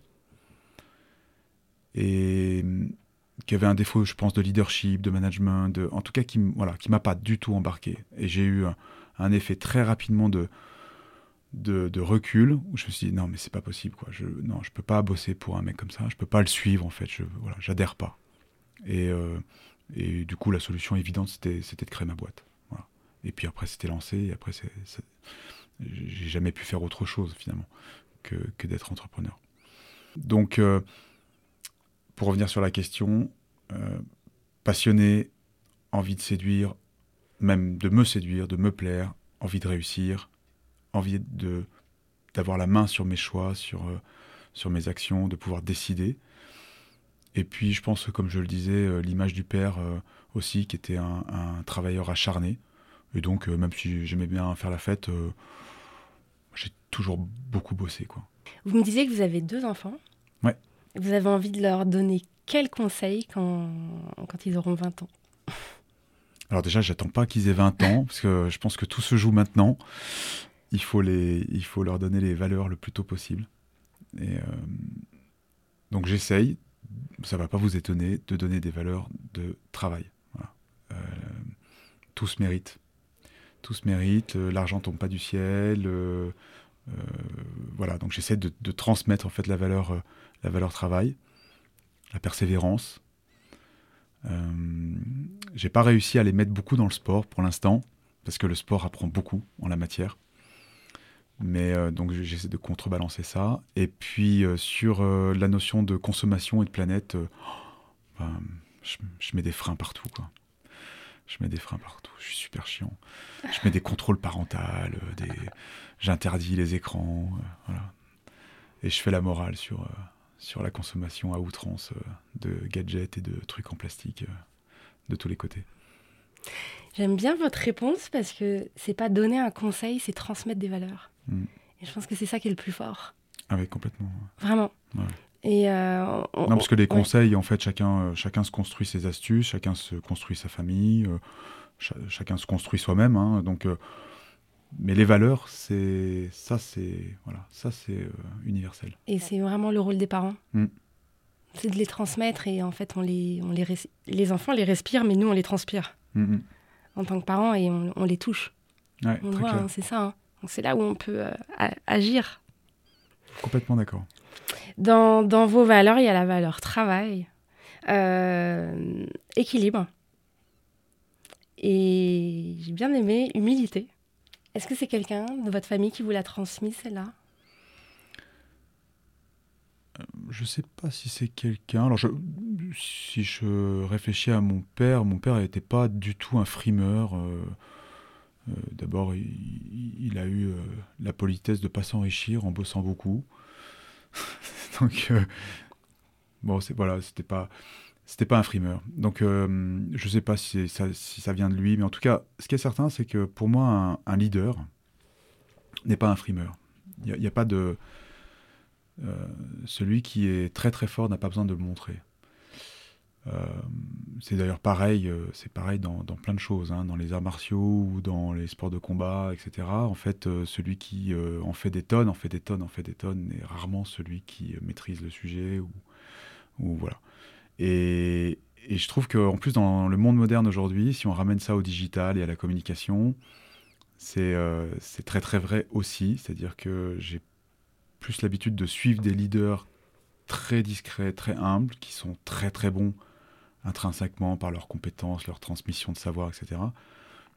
et 1.96 2.64
qui 3.46 3.56
avait 3.56 3.68
un 3.68 3.76
défaut, 3.76 4.06
je 4.06 4.14
pense, 4.14 4.34
de 4.34 4.42
leadership, 4.42 5.02
de 5.02 5.10
management, 5.10 5.70
de, 5.70 5.90
en 5.92 6.02
tout 6.02 6.12
cas 6.12 6.24
qui 6.24 6.40
voilà, 6.56 6.74
qui 6.74 6.92
m'a 6.92 7.00
pas 7.00 7.16
du 7.16 7.40
tout 7.40 7.54
embarqué. 7.54 7.98
Et 8.18 8.28
j'ai 8.28 8.44
eu 8.44 8.66
un, 9.18 9.32
effet 9.32 9.56
très 9.56 9.84
rapidement 9.84 10.30
de, 10.30 10.48
de, 11.54 12.00
recul 12.00 12.54
où 12.54 12.78
je 12.78 12.86
me 12.86 12.92
suis 12.92 13.08
dit 13.08 13.14
non 13.14 13.28
mais 13.28 13.38
c'est 13.38 13.52
pas 13.52 13.62
possible 13.62 13.96
quoi. 13.96 14.08
Je 14.12 14.26
non 14.26 14.62
je 14.64 14.72
peux 14.72 14.84
pas 14.84 15.02
bosser 15.02 15.36
pour 15.36 15.58
un 15.58 15.62
mec 15.62 15.78
comme 15.78 15.92
ça. 15.92 16.08
Je 16.10 16.16
peux 16.16 16.26
pas 16.26 16.42
le 16.42 16.48
suivre 16.48 16.86
en 16.86 16.90
fait. 16.90 17.08
Je 17.08 17.24
voilà 17.42 17.58
j'adhère 17.60 17.96
pas. 17.96 18.18
Et, 18.86 19.10
euh, 19.10 19.40
et 19.96 20.26
du 20.26 20.36
coup 20.36 20.52
la 20.52 20.60
solution 20.60 20.96
évidente 20.96 21.30
c'était 21.30 21.62
c'était 21.62 21.86
de 21.86 21.92
créer 21.92 22.08
ma 22.08 22.16
boîte. 22.16 22.46
Voilà. 22.70 22.88
et 23.24 23.32
puis 23.32 23.48
après 23.48 23.68
c'était 23.68 23.88
lancé. 23.88 24.18
Et 24.18 24.34
après 24.34 24.52
j'ai 25.80 26.28
jamais 26.30 26.52
pu 26.52 26.64
faire 26.64 26.82
autre 26.84 27.06
chose 27.06 27.34
finalement 27.38 27.68
que, 28.24 28.36
que 28.58 28.68
d'être 28.68 28.92
entrepreneur. 28.92 29.38
Donc 30.16 30.58
euh, 30.60 30.82
pour 32.16 32.28
revenir 32.28 32.50
sur 32.50 32.62
la 32.62 32.72
question 32.72 33.30
euh, 33.74 34.00
passionné 34.64 35.30
envie 35.92 36.16
de 36.16 36.22
séduire 36.22 36.76
même 37.42 37.78
de 37.78 37.90
me 37.90 38.06
séduire 38.06 38.48
de 38.48 38.56
me 38.56 38.72
plaire 38.72 39.14
envie 39.40 39.60
de 39.60 39.68
réussir 39.68 40.30
envie 40.94 41.20
de 41.20 41.66
d'avoir 42.34 42.58
la 42.58 42.68
main 42.68 42.88
sur 42.88 43.06
mes 43.06 43.16
choix, 43.16 43.56
sur, 43.56 43.88
euh, 43.88 44.00
sur 44.54 44.70
mes 44.70 44.88
actions, 44.88 45.28
de 45.28 45.36
pouvoir 45.36 45.62
décider. 45.62 46.18
Et 47.36 47.44
puis, 47.44 47.74
je 47.74 47.82
pense, 47.82 48.08
comme 48.08 48.30
je 48.30 48.40
le 48.40 48.48
disais, 48.48 48.72
euh, 48.72 49.00
l'image 49.00 49.34
du 49.34 49.44
père 49.44 49.80
euh, 49.80 50.00
aussi, 50.36 50.66
qui 50.66 50.76
était 50.76 50.98
un, 50.98 51.24
travailleur 51.66 52.10
acharné. 52.10 52.58
Et 53.16 53.22
donc, 53.22 53.48
même 53.48 53.74
si 53.74 54.06
j'aimais 54.06 54.28
bien 54.28 54.56
faire 54.56 54.70
la 54.70 54.78
fête, 54.78 55.10
j'ai 56.56 56.70
toujours 56.92 57.18
beaucoup 57.18 57.76
bossé. 57.76 58.06
Quoi. 58.06 58.24
Vous 58.64 58.78
me 58.78 58.84
disiez 58.84 59.06
que 59.06 59.12
vous 59.12 59.20
avez 59.20 59.42
deux 59.42 59.66
enfants. 59.66 59.98
Ouais. 60.44 60.56
Vous 60.96 61.12
avez 61.12 61.28
envie 61.28 61.52
de 61.52 61.62
leur 61.62 61.86
donner 61.86 62.22
quels 62.46 62.70
conseils 62.70 63.26
quand, 63.26 63.70
quand 64.16 64.46
ils 64.46 64.58
auront 64.58 64.76
20 64.76 65.04
ans? 65.04 65.10
Alors 66.50 66.62
déjà, 66.62 66.80
j'attends 66.80 67.10
pas 67.10 67.26
qu'ils 67.26 67.50
aient 67.50 67.54
20 67.54 67.84
ans, 67.84 68.06
parce 68.06 68.22
que 68.22 68.48
je 68.50 68.58
pense 68.60 68.78
que 68.78 68.86
tout 68.86 69.02
se 69.02 69.18
joue 69.18 69.34
maintenant 69.34 69.78
il 70.72 70.82
faut, 70.82 71.84
leur 71.84 72.00
donner 72.00 72.22
les 72.22 72.34
valeurs 72.34 72.70
le 72.70 72.76
plus 72.76 72.92
tôt 72.92 73.04
possible. 73.04 73.48
Et 74.18 74.38
euh, 74.38 74.42
donc 75.92 76.06
j'essaye, 76.06 76.58
ça 77.24 77.38
va 77.38 77.48
pas 77.48 77.58
vous 77.58 77.76
étonner, 77.76 78.20
de 78.28 78.36
donner 78.36 78.60
des 78.60 78.72
valeurs 78.72 79.10
de 79.34 79.58
travail. 79.72 80.10
Euh, 80.92 80.96
tout 82.16 82.28
se 82.28 82.42
mérite. 82.42 82.78
Tout 83.62 83.74
se 83.74 83.88
mérite, 83.88 84.36
euh, 84.36 84.52
l'argent 84.52 84.80
tombe 84.80 84.98
pas 84.98 85.08
du 85.08 85.20
ciel. 85.20 85.88
voilà, 87.78 87.98
donc 87.98 88.12
j'essaie 88.12 88.38
de, 88.38 88.52
de, 88.60 88.72
transmettre 88.72 89.26
en 89.26 89.30
fait 89.30 89.48
la 89.48 89.56
valeur, 89.56 90.02
la 90.44 90.50
valeur 90.50 90.74
travail, 90.74 91.16
la 92.14 92.20
persévérance. 92.20 93.02
J'ai 95.56 95.70
pas 95.70 95.84
réussi 95.84 96.20
à 96.20 96.24
les 96.24 96.32
mettre 96.32 96.52
beaucoup 96.52 96.76
dans 96.76 96.86
le 96.86 96.92
sport 96.92 97.26
pour 97.26 97.42
l'instant, 97.42 97.82
parce 98.24 98.38
que 98.38 98.48
le 98.48 98.56
sport 98.56 98.86
apprend 98.86 99.08
beaucoup 99.08 99.44
en 99.62 99.68
la 99.68 99.76
matière. 99.76 100.18
Mais 101.42 101.74
euh, 101.74 101.92
donc 101.92 102.12
j'essaie 102.12 102.48
de 102.48 102.58
contrebalancer 102.58 103.24
ça. 103.24 103.62
Et 103.76 103.88
puis 103.88 104.44
euh, 104.44 104.58
sur 104.58 105.02
euh, 105.02 105.34
la 105.34 105.48
notion 105.48 105.84
de 105.84 105.98
consommation 105.98 106.62
et 106.62 106.66
de 106.66 106.70
planète, 106.70 107.18
ben, 108.20 108.40
je, 108.84 109.36
mets 109.36 109.42
des 109.42 109.52
freins 109.52 109.76
partout. 109.76 110.08
Je 111.28 111.38
mets 111.42 111.50
des 111.50 111.60
freins 111.60 111.78
partout. 111.78 112.12
Je 112.20 112.26
suis 112.26 112.36
super 112.36 112.68
chiant. 112.68 112.96
Je 113.44 113.60
mets 113.64 113.72
des 113.72 113.82
contrôles 113.82 114.20
parentaux, 114.20 114.58
des... 115.18 115.30
j'interdis 116.00 116.56
les 116.56 116.76
écrans. 116.76 117.32
Et 118.84 118.90
je 118.90 119.02
fais 119.02 119.12
la 119.12 119.22
morale 119.22 119.56
sur, 119.56 119.88
sur 120.40 120.62
la 120.62 120.72
consommation 120.72 121.34
à 121.34 121.40
outrance 121.40 121.94
de 122.40 122.68
gadgets 122.68 123.18
et 123.18 123.22
de 123.22 123.40
trucs 123.46 123.72
en 123.72 123.76
plastique 123.76 124.26
de 125.10 125.16
tous 125.16 125.28
les 125.28 125.36
côtés. 125.36 125.64
J'aime 126.94 127.16
bien 127.16 127.36
votre 127.36 127.60
réponse 127.60 128.10
parce 128.10 128.34
que 128.34 128.68
c'est 128.76 128.94
pas 128.94 129.10
donner 129.10 129.40
un 129.40 129.52
conseil, 129.52 130.00
c'est 130.00 130.14
transmettre 130.14 130.60
des 130.60 130.68
valeurs. 130.68 131.12
Mm. 131.28 131.44
Et 131.82 131.86
je 131.86 131.92
pense 131.92 132.06
que 132.06 132.16
c'est 132.16 132.26
ça 132.26 132.40
qui 132.40 132.48
est 132.48 132.52
le 132.52 132.58
plus 132.58 132.72
fort. 132.72 133.14
Ah 133.50 133.56
oui, 133.58 133.68
complètement. 133.68 134.10
Vraiment. 134.40 134.72
Et 135.44 135.70
euh, 135.70 136.22
non, 136.38 136.48
parce 136.50 136.68
que 136.68 136.76
les 136.76 136.88
conseils, 136.88 137.36
en 137.36 137.42
fait, 137.42 137.62
chacun, 137.62 138.02
euh, 138.02 138.16
chacun 138.16 138.44
se 138.44 138.52
construit 138.52 138.86
ses 138.86 139.06
astuces, 139.06 139.48
chacun 139.48 139.74
se 139.74 139.96
construit 139.96 140.36
sa 140.36 140.50
famille, 140.50 141.08
euh, 141.08 141.96
chacun 142.08 142.38
se 142.38 142.46
construit 142.46 142.80
soi-même. 142.80 143.16
Hein, 143.16 143.42
donc, 143.42 143.68
mais 144.80 144.94
les 144.94 145.06
valeurs, 145.06 145.48
c'est 145.48 146.30
ça, 146.32 146.58
c'est 146.58 147.18
voilà, 147.26 147.46
ça 147.50 147.72
c'est 147.72 148.08
universel. 148.46 148.98
Et 149.08 149.20
c'est 149.20 149.40
vraiment 149.40 149.72
le 149.72 149.80
rôle 149.80 149.98
des 149.98 150.08
parents. 150.08 150.36
Mm. 150.54 150.66
C'est 151.56 151.70
de 151.70 151.76
les 151.76 151.86
transmettre 151.86 152.48
et 152.48 152.64
en 152.64 152.72
fait, 152.72 152.96
on 152.96 153.02
les, 153.02 153.42
on 153.44 153.52
les, 153.52 153.66
les 154.08 154.32
enfants 154.32 154.54
les 154.54 154.64
respirent, 154.64 155.04
mais 155.04 155.16
nous 155.16 155.28
on 155.28 155.34
les 155.34 155.44
transpire 155.44 155.98
mm, 156.16 156.38
en 156.96 157.04
tant 157.06 157.20
que 157.20 157.26
parents 157.26 157.54
et 157.54 157.70
on, 157.70 158.04
les 158.04 158.18
touche. 158.18 158.54
Ouais, 159.04 159.20
on 159.24 159.32
voit, 159.32 159.52
hein, 159.52 159.68
c'est 159.68 159.84
ça. 159.84 160.02
Hein 160.02 160.14
c'est 160.48 160.62
là 160.62 160.76
où 160.76 160.82
on 160.82 160.96
peut 160.96 161.26
euh, 161.26 161.32
agir. 161.88 162.42
Complètement 163.42 163.76
d'accord. 163.76 164.04
Dans, 164.78 165.24
dans, 165.24 165.46
vos 165.46 165.64
valeurs, 165.64 166.00
il 166.00 166.06
y 166.06 166.08
a 166.08 166.14
la 166.14 166.26
valeur 166.26 166.62
travail, 166.62 167.28
euh, 167.90 169.06
équilibre. 169.36 169.88
Et 171.58 172.56
j'ai 172.60 172.72
bien 172.72 172.94
aimé 172.94 173.32
humilité. 173.36 173.88
Est-ce 174.56 174.68
que 174.68 174.76
c'est 174.76 174.88
quelqu'un 174.88 175.26
de 175.26 175.52
votre 175.52 175.68
famille 175.68 175.92
qui 175.92 176.02
vous 176.02 176.12
l'a 176.12 176.24
transmis, 176.24 176.74
celle-là? 176.74 177.14
Je 180.30 180.42
ne 180.42 180.48
sais 180.48 180.64
pas 180.82 180.92
si 180.92 181.10
c'est 181.10 181.28
quelqu'un. 181.28 181.86
Alors, 181.86 181.98
je, 181.98 182.08
si 182.76 183.24
je 183.24 183.84
réfléchis 183.84 184.32
à 184.32 184.42
mon 184.42 184.64
père, 184.76 185.06
mon 185.06 185.20
père 185.20 185.36
n'était 185.36 185.62
pas 185.62 185.88
du 185.88 186.16
tout 186.16 186.40
un 186.40 186.46
frimeur. 186.46 187.16
Euh, 188.50 188.54
d'abord, 188.72 189.14
il, 189.14 190.18
a 190.18 190.26
eu 190.26 190.48
euh, 190.48 190.56
la 191.00 191.14
politesse 191.14 191.60
de 191.60 191.66
ne 191.66 191.72
pas 191.72 191.84
s'enrichir 191.84 192.46
en 192.46 192.52
bossant 192.52 192.82
beaucoup. 192.82 193.24
Donc, 194.80 195.08
euh, 195.12 195.24
bon, 196.44 196.60
voilà, 196.76 197.02
c'était 197.02 197.24
pas, 197.24 197.50
c'était 198.06 198.26
pas 198.26 198.40
un 198.40 198.44
frimeur. 198.44 198.82
Donc, 198.88 199.22
je 199.22 200.10
sais 200.10 200.22
pas 200.22 200.38
si 200.38 200.68
ça, 200.70 201.34
vient 201.34 201.50
de 201.50 201.56
lui, 201.56 201.78
mais 201.78 201.84
en 201.84 201.90
tout 201.90 202.02
cas, 202.02 202.24
ce 202.40 202.48
qui 202.48 202.56
est 202.56 202.60
certain, 202.60 202.90
c'est 202.90 203.06
que 203.06 203.26
pour 203.26 203.48
moi, 203.48 204.02
un, 204.06 204.18
leader 204.18 204.58
n'est 205.86 205.98
pas 205.98 206.10
un 206.10 206.16
frimeur. 206.16 206.54
Il 207.06 207.14
n'y 207.20 207.28
a, 207.28 207.32
pas 207.32 207.46
de. 207.46 207.78
Celui 209.66 210.02
qui 210.02 210.28
est 210.28 210.54
très 210.54 210.72
très 210.72 210.88
fort 210.88 211.10
n'a 211.10 211.18
pas 211.18 211.28
besoin 211.28 211.46
de 211.46 211.54
le 211.54 211.60
montrer. 211.60 212.02
Euh, 213.28 213.46
c'est 214.20 214.36
d'ailleurs 214.36 214.60
pareil, 214.60 215.08
euh, 215.08 215.28
c'est 215.34 215.52
pareil 215.52 215.80
dans, 215.80 216.04
plein 216.04 216.34
de 216.34 216.40
choses, 216.40 216.72
hein, 216.72 216.86
dans 216.86 216.96
les 216.96 217.14
arts 217.14 217.22
martiaux 217.22 217.88
ou 217.94 218.02
dans 218.02 218.34
les 218.34 218.48
sports 218.48 218.72
de 218.72 218.80
combat, 218.80 219.32
etc. 219.34 219.68
En 219.68 219.94
fait, 219.94 220.26
euh, 220.28 220.46
celui 220.46 220.78
qui 220.78 221.14
en 221.44 221.54
fait 221.54 221.70
des 221.70 221.84
tonnes, 221.84 222.10
en 222.10 222.14
fait 222.14 222.30
des 222.30 222.40
tonnes, 222.40 222.62
en 222.62 222.68
fait 222.68 222.84
des 222.84 222.94
tonnes, 222.94 223.32
est 223.40 223.46
rarement 223.46 223.86
celui 223.86 224.22
qui 224.22 224.56
maîtrise 224.62 225.02
le 225.02 225.10
sujet 225.10 225.60
ou, 225.60 225.70
voilà. 226.60 227.00
Et, 227.60 228.40
je 228.70 228.88
trouve 228.88 229.08
qu'en 229.08 229.38
plus, 229.38 229.54
dans 229.54 229.88
le 229.88 229.98
monde 229.98 230.16
moderne 230.16 230.48
aujourd'hui, 230.48 230.94
si 230.94 231.08
on 231.08 231.14
ramène 231.14 231.40
ça 231.40 231.56
au 231.56 231.64
digital 231.64 232.18
et 232.18 232.24
à 232.24 232.28
la 232.28 232.36
communication, 232.36 233.16
c'est 233.98 234.34
euh, 234.36 234.68
c'est 234.80 235.04
très 235.04 235.22
très 235.22 235.40
vrai 235.40 235.68
aussi. 235.72 236.18
C'est-à-dire 236.18 236.56
que 236.56 236.96
j'ai 237.00 237.22
plus 238.02 238.22
l'habitude 238.22 238.56
de 238.56 238.66
suivre 238.66 239.02
des 239.02 239.12
leaders 239.12 239.66
très 240.28 240.64
discrets, 240.64 241.14
très 241.14 241.36
humbles, 241.38 241.76
qui 241.80 241.94
sont 241.94 242.18
très 242.26 242.52
très 242.52 242.70
bons 242.70 242.94
intrinsèquement 243.64 244.36
par 244.36 244.52
leurs 244.52 244.68
compétences, 244.68 245.28
leur 245.28 245.40
transmission 245.40 245.94
de 245.94 245.98
savoir, 245.98 246.30
etc., 246.30 246.60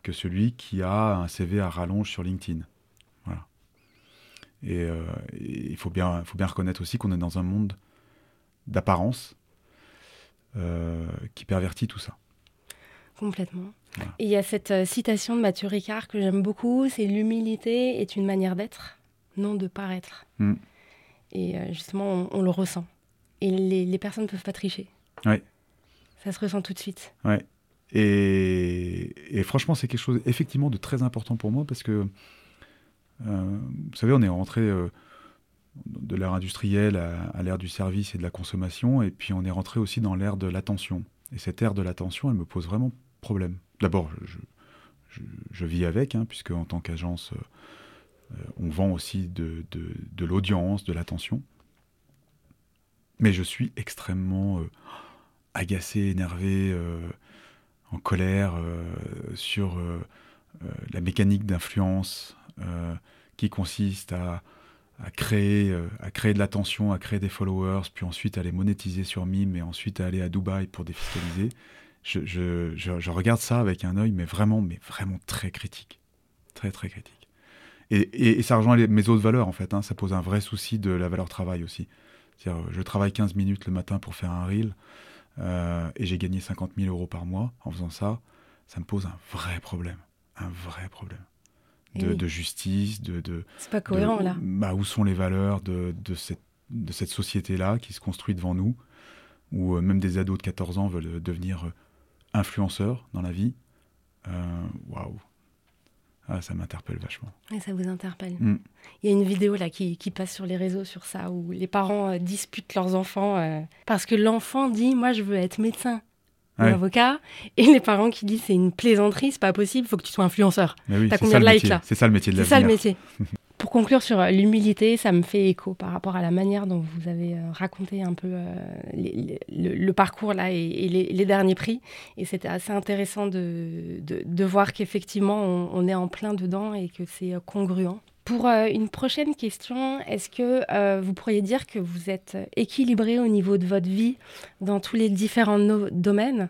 que 0.02 0.12
celui 0.12 0.52
qui 0.52 0.82
a 0.82 1.16
un 1.16 1.28
CV 1.28 1.60
à 1.60 1.68
rallonge 1.68 2.10
sur 2.10 2.22
LinkedIn. 2.22 2.60
Voilà. 3.24 3.46
Et 4.62 4.82
euh, 4.82 5.04
il 5.38 5.76
faut 5.76 5.90
bien, 5.90 6.24
faut 6.24 6.36
bien 6.36 6.46
reconnaître 6.46 6.80
aussi 6.80 6.98
qu'on 6.98 7.12
est 7.12 7.18
dans 7.18 7.38
un 7.38 7.42
monde 7.42 7.74
d'apparence 8.66 9.36
euh, 10.56 11.06
qui 11.34 11.44
pervertit 11.44 11.86
tout 11.86 11.98
ça. 11.98 12.16
Complètement. 13.18 13.72
Et 14.18 14.24
il 14.24 14.30
y 14.30 14.36
a 14.36 14.42
cette 14.42 14.70
euh, 14.70 14.84
citation 14.84 15.36
de 15.36 15.40
Mathieu 15.40 15.68
Ricard 15.68 16.08
que 16.08 16.20
j'aime 16.20 16.42
beaucoup, 16.42 16.88
c'est 16.88 17.06
l'humilité 17.06 18.00
est 18.00 18.16
une 18.16 18.26
manière 18.26 18.56
d'être, 18.56 18.98
non 19.36 19.54
de 19.54 19.66
paraître. 19.66 20.26
Mm. 20.38 20.54
Et 21.32 21.58
euh, 21.58 21.66
justement, 21.68 22.28
on, 22.32 22.42
le 22.42 22.50
ressent. 22.50 22.86
Et 23.40 23.50
les, 23.50 23.98
personnes 23.98 24.24
ne 24.24 24.28
peuvent 24.28 24.42
pas 24.42 24.52
tricher. 24.52 24.86
Ouais. 25.24 25.42
Ça 26.22 26.32
se 26.32 26.38
ressent 26.38 26.62
tout 26.62 26.72
de 26.72 26.78
suite. 26.78 27.14
Ouais. 27.24 27.44
Et, 27.92 29.42
franchement, 29.44 29.74
c'est 29.74 29.88
quelque 29.88 30.00
chose 30.00 30.20
effectivement 30.26 30.70
de 30.70 30.76
très 30.76 31.02
important 31.02 31.36
pour 31.36 31.52
moi 31.52 31.64
parce 31.64 31.82
que, 31.82 32.06
vous 33.20 33.96
savez, 33.96 34.12
on 34.12 34.22
est 34.22 34.28
rentré 34.28 34.70
de 35.86 36.16
l'ère 36.16 36.32
industrielle 36.32 36.96
à, 36.96 37.42
l'ère 37.42 37.58
du 37.58 37.68
service 37.68 38.14
et 38.14 38.18
de 38.18 38.22
la 38.22 38.30
consommation, 38.30 39.02
et 39.02 39.10
puis 39.10 39.32
on 39.32 39.44
est 39.44 39.50
rentré 39.50 39.80
aussi 39.80 40.00
dans 40.00 40.14
l'ère 40.14 40.36
de 40.36 40.46
l'attention. 40.46 41.04
Et 41.32 41.38
cette 41.38 41.60
ère 41.62 41.74
de 41.74 41.82
l'attention, 41.82 42.30
elle 42.30 42.36
me 42.36 42.44
pose 42.44 42.66
vraiment 42.66 42.92
problème. 43.20 43.58
D'abord, 43.80 44.10
je, 45.50 45.66
vis 45.66 45.84
avec, 45.84 46.14
hein, 46.14 46.26
puisque 46.28 46.50
en 46.50 46.64
tant 46.64 46.80
qu'agence, 46.80 47.32
euh, 47.32 47.40
on 48.58 48.68
vend 48.68 48.90
aussi 48.90 49.28
de, 49.28 49.64
l'audience, 50.20 50.84
de 50.84 50.92
l'attention. 50.92 51.42
Mais 53.20 53.32
je 53.32 53.42
suis 53.42 53.72
extrêmement 53.76 54.58
euh, 54.58 54.70
agacé, 55.54 56.00
énervé, 56.00 56.72
euh, 56.72 56.98
en 57.92 57.98
colère 57.98 58.54
sur 59.36 59.78
la 60.92 61.00
mécanique 61.00 61.46
d'influence 61.46 62.36
qui 63.36 63.50
consiste 63.50 64.12
à 64.12 65.10
créer, 65.10 65.70
euh, 65.70 65.88
de 66.32 66.38
l'attention, 66.38 66.92
à 66.92 66.98
créer 66.98 67.18
des 67.18 67.28
followers, 67.28 67.88
puis 67.92 68.04
ensuite 68.04 68.38
à 68.38 68.42
les 68.42 68.52
monétiser 68.52 69.04
sur 69.04 69.26
Mime 69.26 69.56
et 69.56 69.62
ensuite 69.62 70.00
à 70.00 70.06
aller 70.06 70.22
à 70.22 70.28
Dubaï 70.28 70.66
pour 70.66 70.84
défiscaliser. 70.84 71.50
Je, 72.02 72.24
je, 72.24 72.74
je, 72.76 73.10
regarde 73.10 73.40
ça 73.40 73.60
avec 73.60 73.84
un 73.84 73.96
œil, 73.96 74.12
mais 74.12 74.24
vraiment, 74.24 74.60
mais 74.60 74.78
vraiment 74.86 75.18
très 75.26 75.50
critique. 75.50 76.00
Très, 76.54 76.70
très 76.70 76.88
critique. 76.88 77.23
Et, 77.90 78.38
et, 78.38 78.42
ça 78.42 78.56
rejoint 78.56 78.76
mes 78.76 79.08
autres 79.08 79.22
valeurs, 79.22 79.46
en 79.46 79.52
fait. 79.52 79.74
Hein. 79.74 79.82
Ça 79.82 79.94
pose 79.94 80.12
un 80.12 80.20
vrai 80.20 80.40
souci 80.40 80.78
de 80.78 80.90
la 80.90 81.08
valeur 81.08 81.28
travail 81.28 81.62
aussi. 81.62 81.88
C'est-à-dire, 82.38 82.64
je 82.70 82.82
travaille 82.82 83.12
15 83.12 83.34
minutes 83.34 83.66
le 83.66 83.72
matin 83.72 83.98
pour 83.98 84.14
faire 84.14 84.30
un 84.30 84.46
reel 84.46 84.74
euh, 85.38 85.90
et 85.96 86.06
j'ai 86.06 86.18
gagné 86.18 86.40
50 86.40 86.72
000 86.76 86.94
euros 86.94 87.06
par 87.06 87.26
mois 87.26 87.52
en 87.64 87.70
faisant 87.70 87.90
ça. 87.90 88.20
Ça 88.66 88.80
me 88.80 88.84
pose 88.84 89.06
un 89.06 89.16
vrai 89.30 89.60
problème. 89.60 89.98
Un 90.36 90.48
vrai 90.48 90.88
problème 90.88 91.20
de, 91.94 92.26
justice, 92.26 93.00
de... 93.00 93.20
de 93.20 93.44
c'est 93.58 93.70
pas 93.70 93.80
cohérent, 93.80 94.20
là. 94.20 94.36
Bah, 94.40 94.74
où 94.74 94.84
sont 94.84 95.04
les 95.04 95.14
valeurs 95.14 95.60
de, 95.60 95.94
de 95.96 96.14
cette, 96.14 96.42
de 96.70 96.92
cette 96.92 97.08
société-là 97.08 97.78
qui 97.78 97.92
se 97.92 98.00
construit 98.00 98.34
devant 98.34 98.54
nous, 98.54 98.76
où 99.52 99.76
euh, 99.76 99.80
même 99.80 100.00
des 100.00 100.18
ados 100.18 100.38
de 100.38 100.42
14 100.42 100.78
ans 100.78 100.88
veulent 100.88 101.22
devenir 101.22 101.64
euh, 101.64 101.72
influenceurs 102.32 103.08
dans 103.12 103.22
la 103.22 103.32
vie. 103.32 103.54
Euh, 104.28 104.66
waouh 104.88 105.20
ah, 106.28 106.40
ça 106.40 106.54
m'interpelle 106.54 106.98
vachement. 106.98 107.28
Et 107.54 107.60
ça 107.60 107.72
vous 107.72 107.88
interpelle. 107.88 108.36
Mm. 108.38 108.58
Il 109.02 109.10
y 109.10 109.12
a 109.12 109.16
une 109.16 109.24
vidéo 109.24 109.56
là 109.56 109.68
qui, 109.70 109.96
qui, 109.96 110.10
passe 110.10 110.32
sur 110.32 110.46
les 110.46 110.56
réseaux 110.56 110.84
sur 110.84 111.04
ça, 111.04 111.30
où 111.30 111.50
les 111.50 111.66
parents 111.66 112.16
disputent 112.18 112.74
leurs 112.74 112.94
enfants 112.94 113.64
parce 113.86 114.06
que 114.06 114.14
l'enfant 114.14 114.68
dit 114.70 114.94
Moi, 114.94 115.12
je 115.12 115.22
veux 115.22 115.36
être 115.36 115.58
médecin 115.58 116.00
avocat, 116.58 117.18
et 117.56 117.64
les 117.64 117.80
parents 117.80 118.10
qui 118.10 118.26
disent 118.26 118.42
c'est 118.46 118.54
une 118.54 118.72
plaisanterie, 118.72 119.32
c'est 119.32 119.40
pas 119.40 119.52
possible, 119.52 119.86
il 119.86 119.88
faut 119.88 119.96
que 119.96 120.02
tu 120.02 120.12
sois 120.12 120.24
influenceur. 120.24 120.76
T'as 120.88 121.18
combien 121.18 121.40
de 121.40 121.46
likes 121.46 121.68
là? 121.68 121.80
C'est 121.82 121.94
ça 121.94 122.06
le 122.06 122.12
métier 122.12 122.32
de 122.32 122.38
C'est 122.38 122.48
ça 122.48 122.60
le 122.60 122.66
métier. 122.66 122.96
Conclure 123.74 124.02
sur 124.02 124.20
euh, 124.20 124.30
l'humilité, 124.30 124.96
ça 124.96 125.10
me 125.10 125.22
fait 125.22 125.48
écho 125.48 125.74
par 125.74 125.90
rapport 125.90 126.14
à 126.14 126.22
la 126.22 126.30
manière 126.30 126.68
dont 126.68 126.78
vous 126.78 127.08
avez 127.08 127.34
euh, 127.34 127.50
raconté 127.50 128.04
un 128.04 128.14
peu 128.14 128.28
euh, 128.30 128.54
le, 129.48 129.92
parcours 129.92 130.32
là 130.32 130.52
et, 130.52 130.88
les, 130.88 131.24
derniers 131.24 131.56
prix. 131.56 131.80
Et 132.16 132.24
c'était 132.24 132.46
assez 132.46 132.70
intéressant 132.70 133.26
de, 133.26 134.00
de, 134.00 134.44
voir 134.44 134.72
qu'effectivement 134.72 135.42
on, 135.42 135.70
on, 135.72 135.88
est 135.88 135.94
en 135.94 136.06
plein 136.06 136.34
dedans 136.34 136.72
et 136.72 136.88
que 136.88 137.02
c'est 137.04 137.32
congruent. 137.46 137.98
Pour 138.24 138.46
une 138.46 138.88
prochaine 138.88 139.34
question, 139.34 139.98
est-ce 140.02 140.30
que 140.30 141.00
vous 141.00 141.12
pourriez 141.12 141.42
dire 141.42 141.66
que 141.66 141.80
vous 141.80 142.10
êtes 142.10 142.38
équilibré 142.54 143.18
au 143.18 143.26
niveau 143.26 143.58
de 143.58 143.66
votre 143.66 143.88
vie 143.88 144.18
dans 144.60 144.78
tous 144.78 144.94
les 144.94 145.08
différents 145.08 145.58
domaines, 145.90 146.48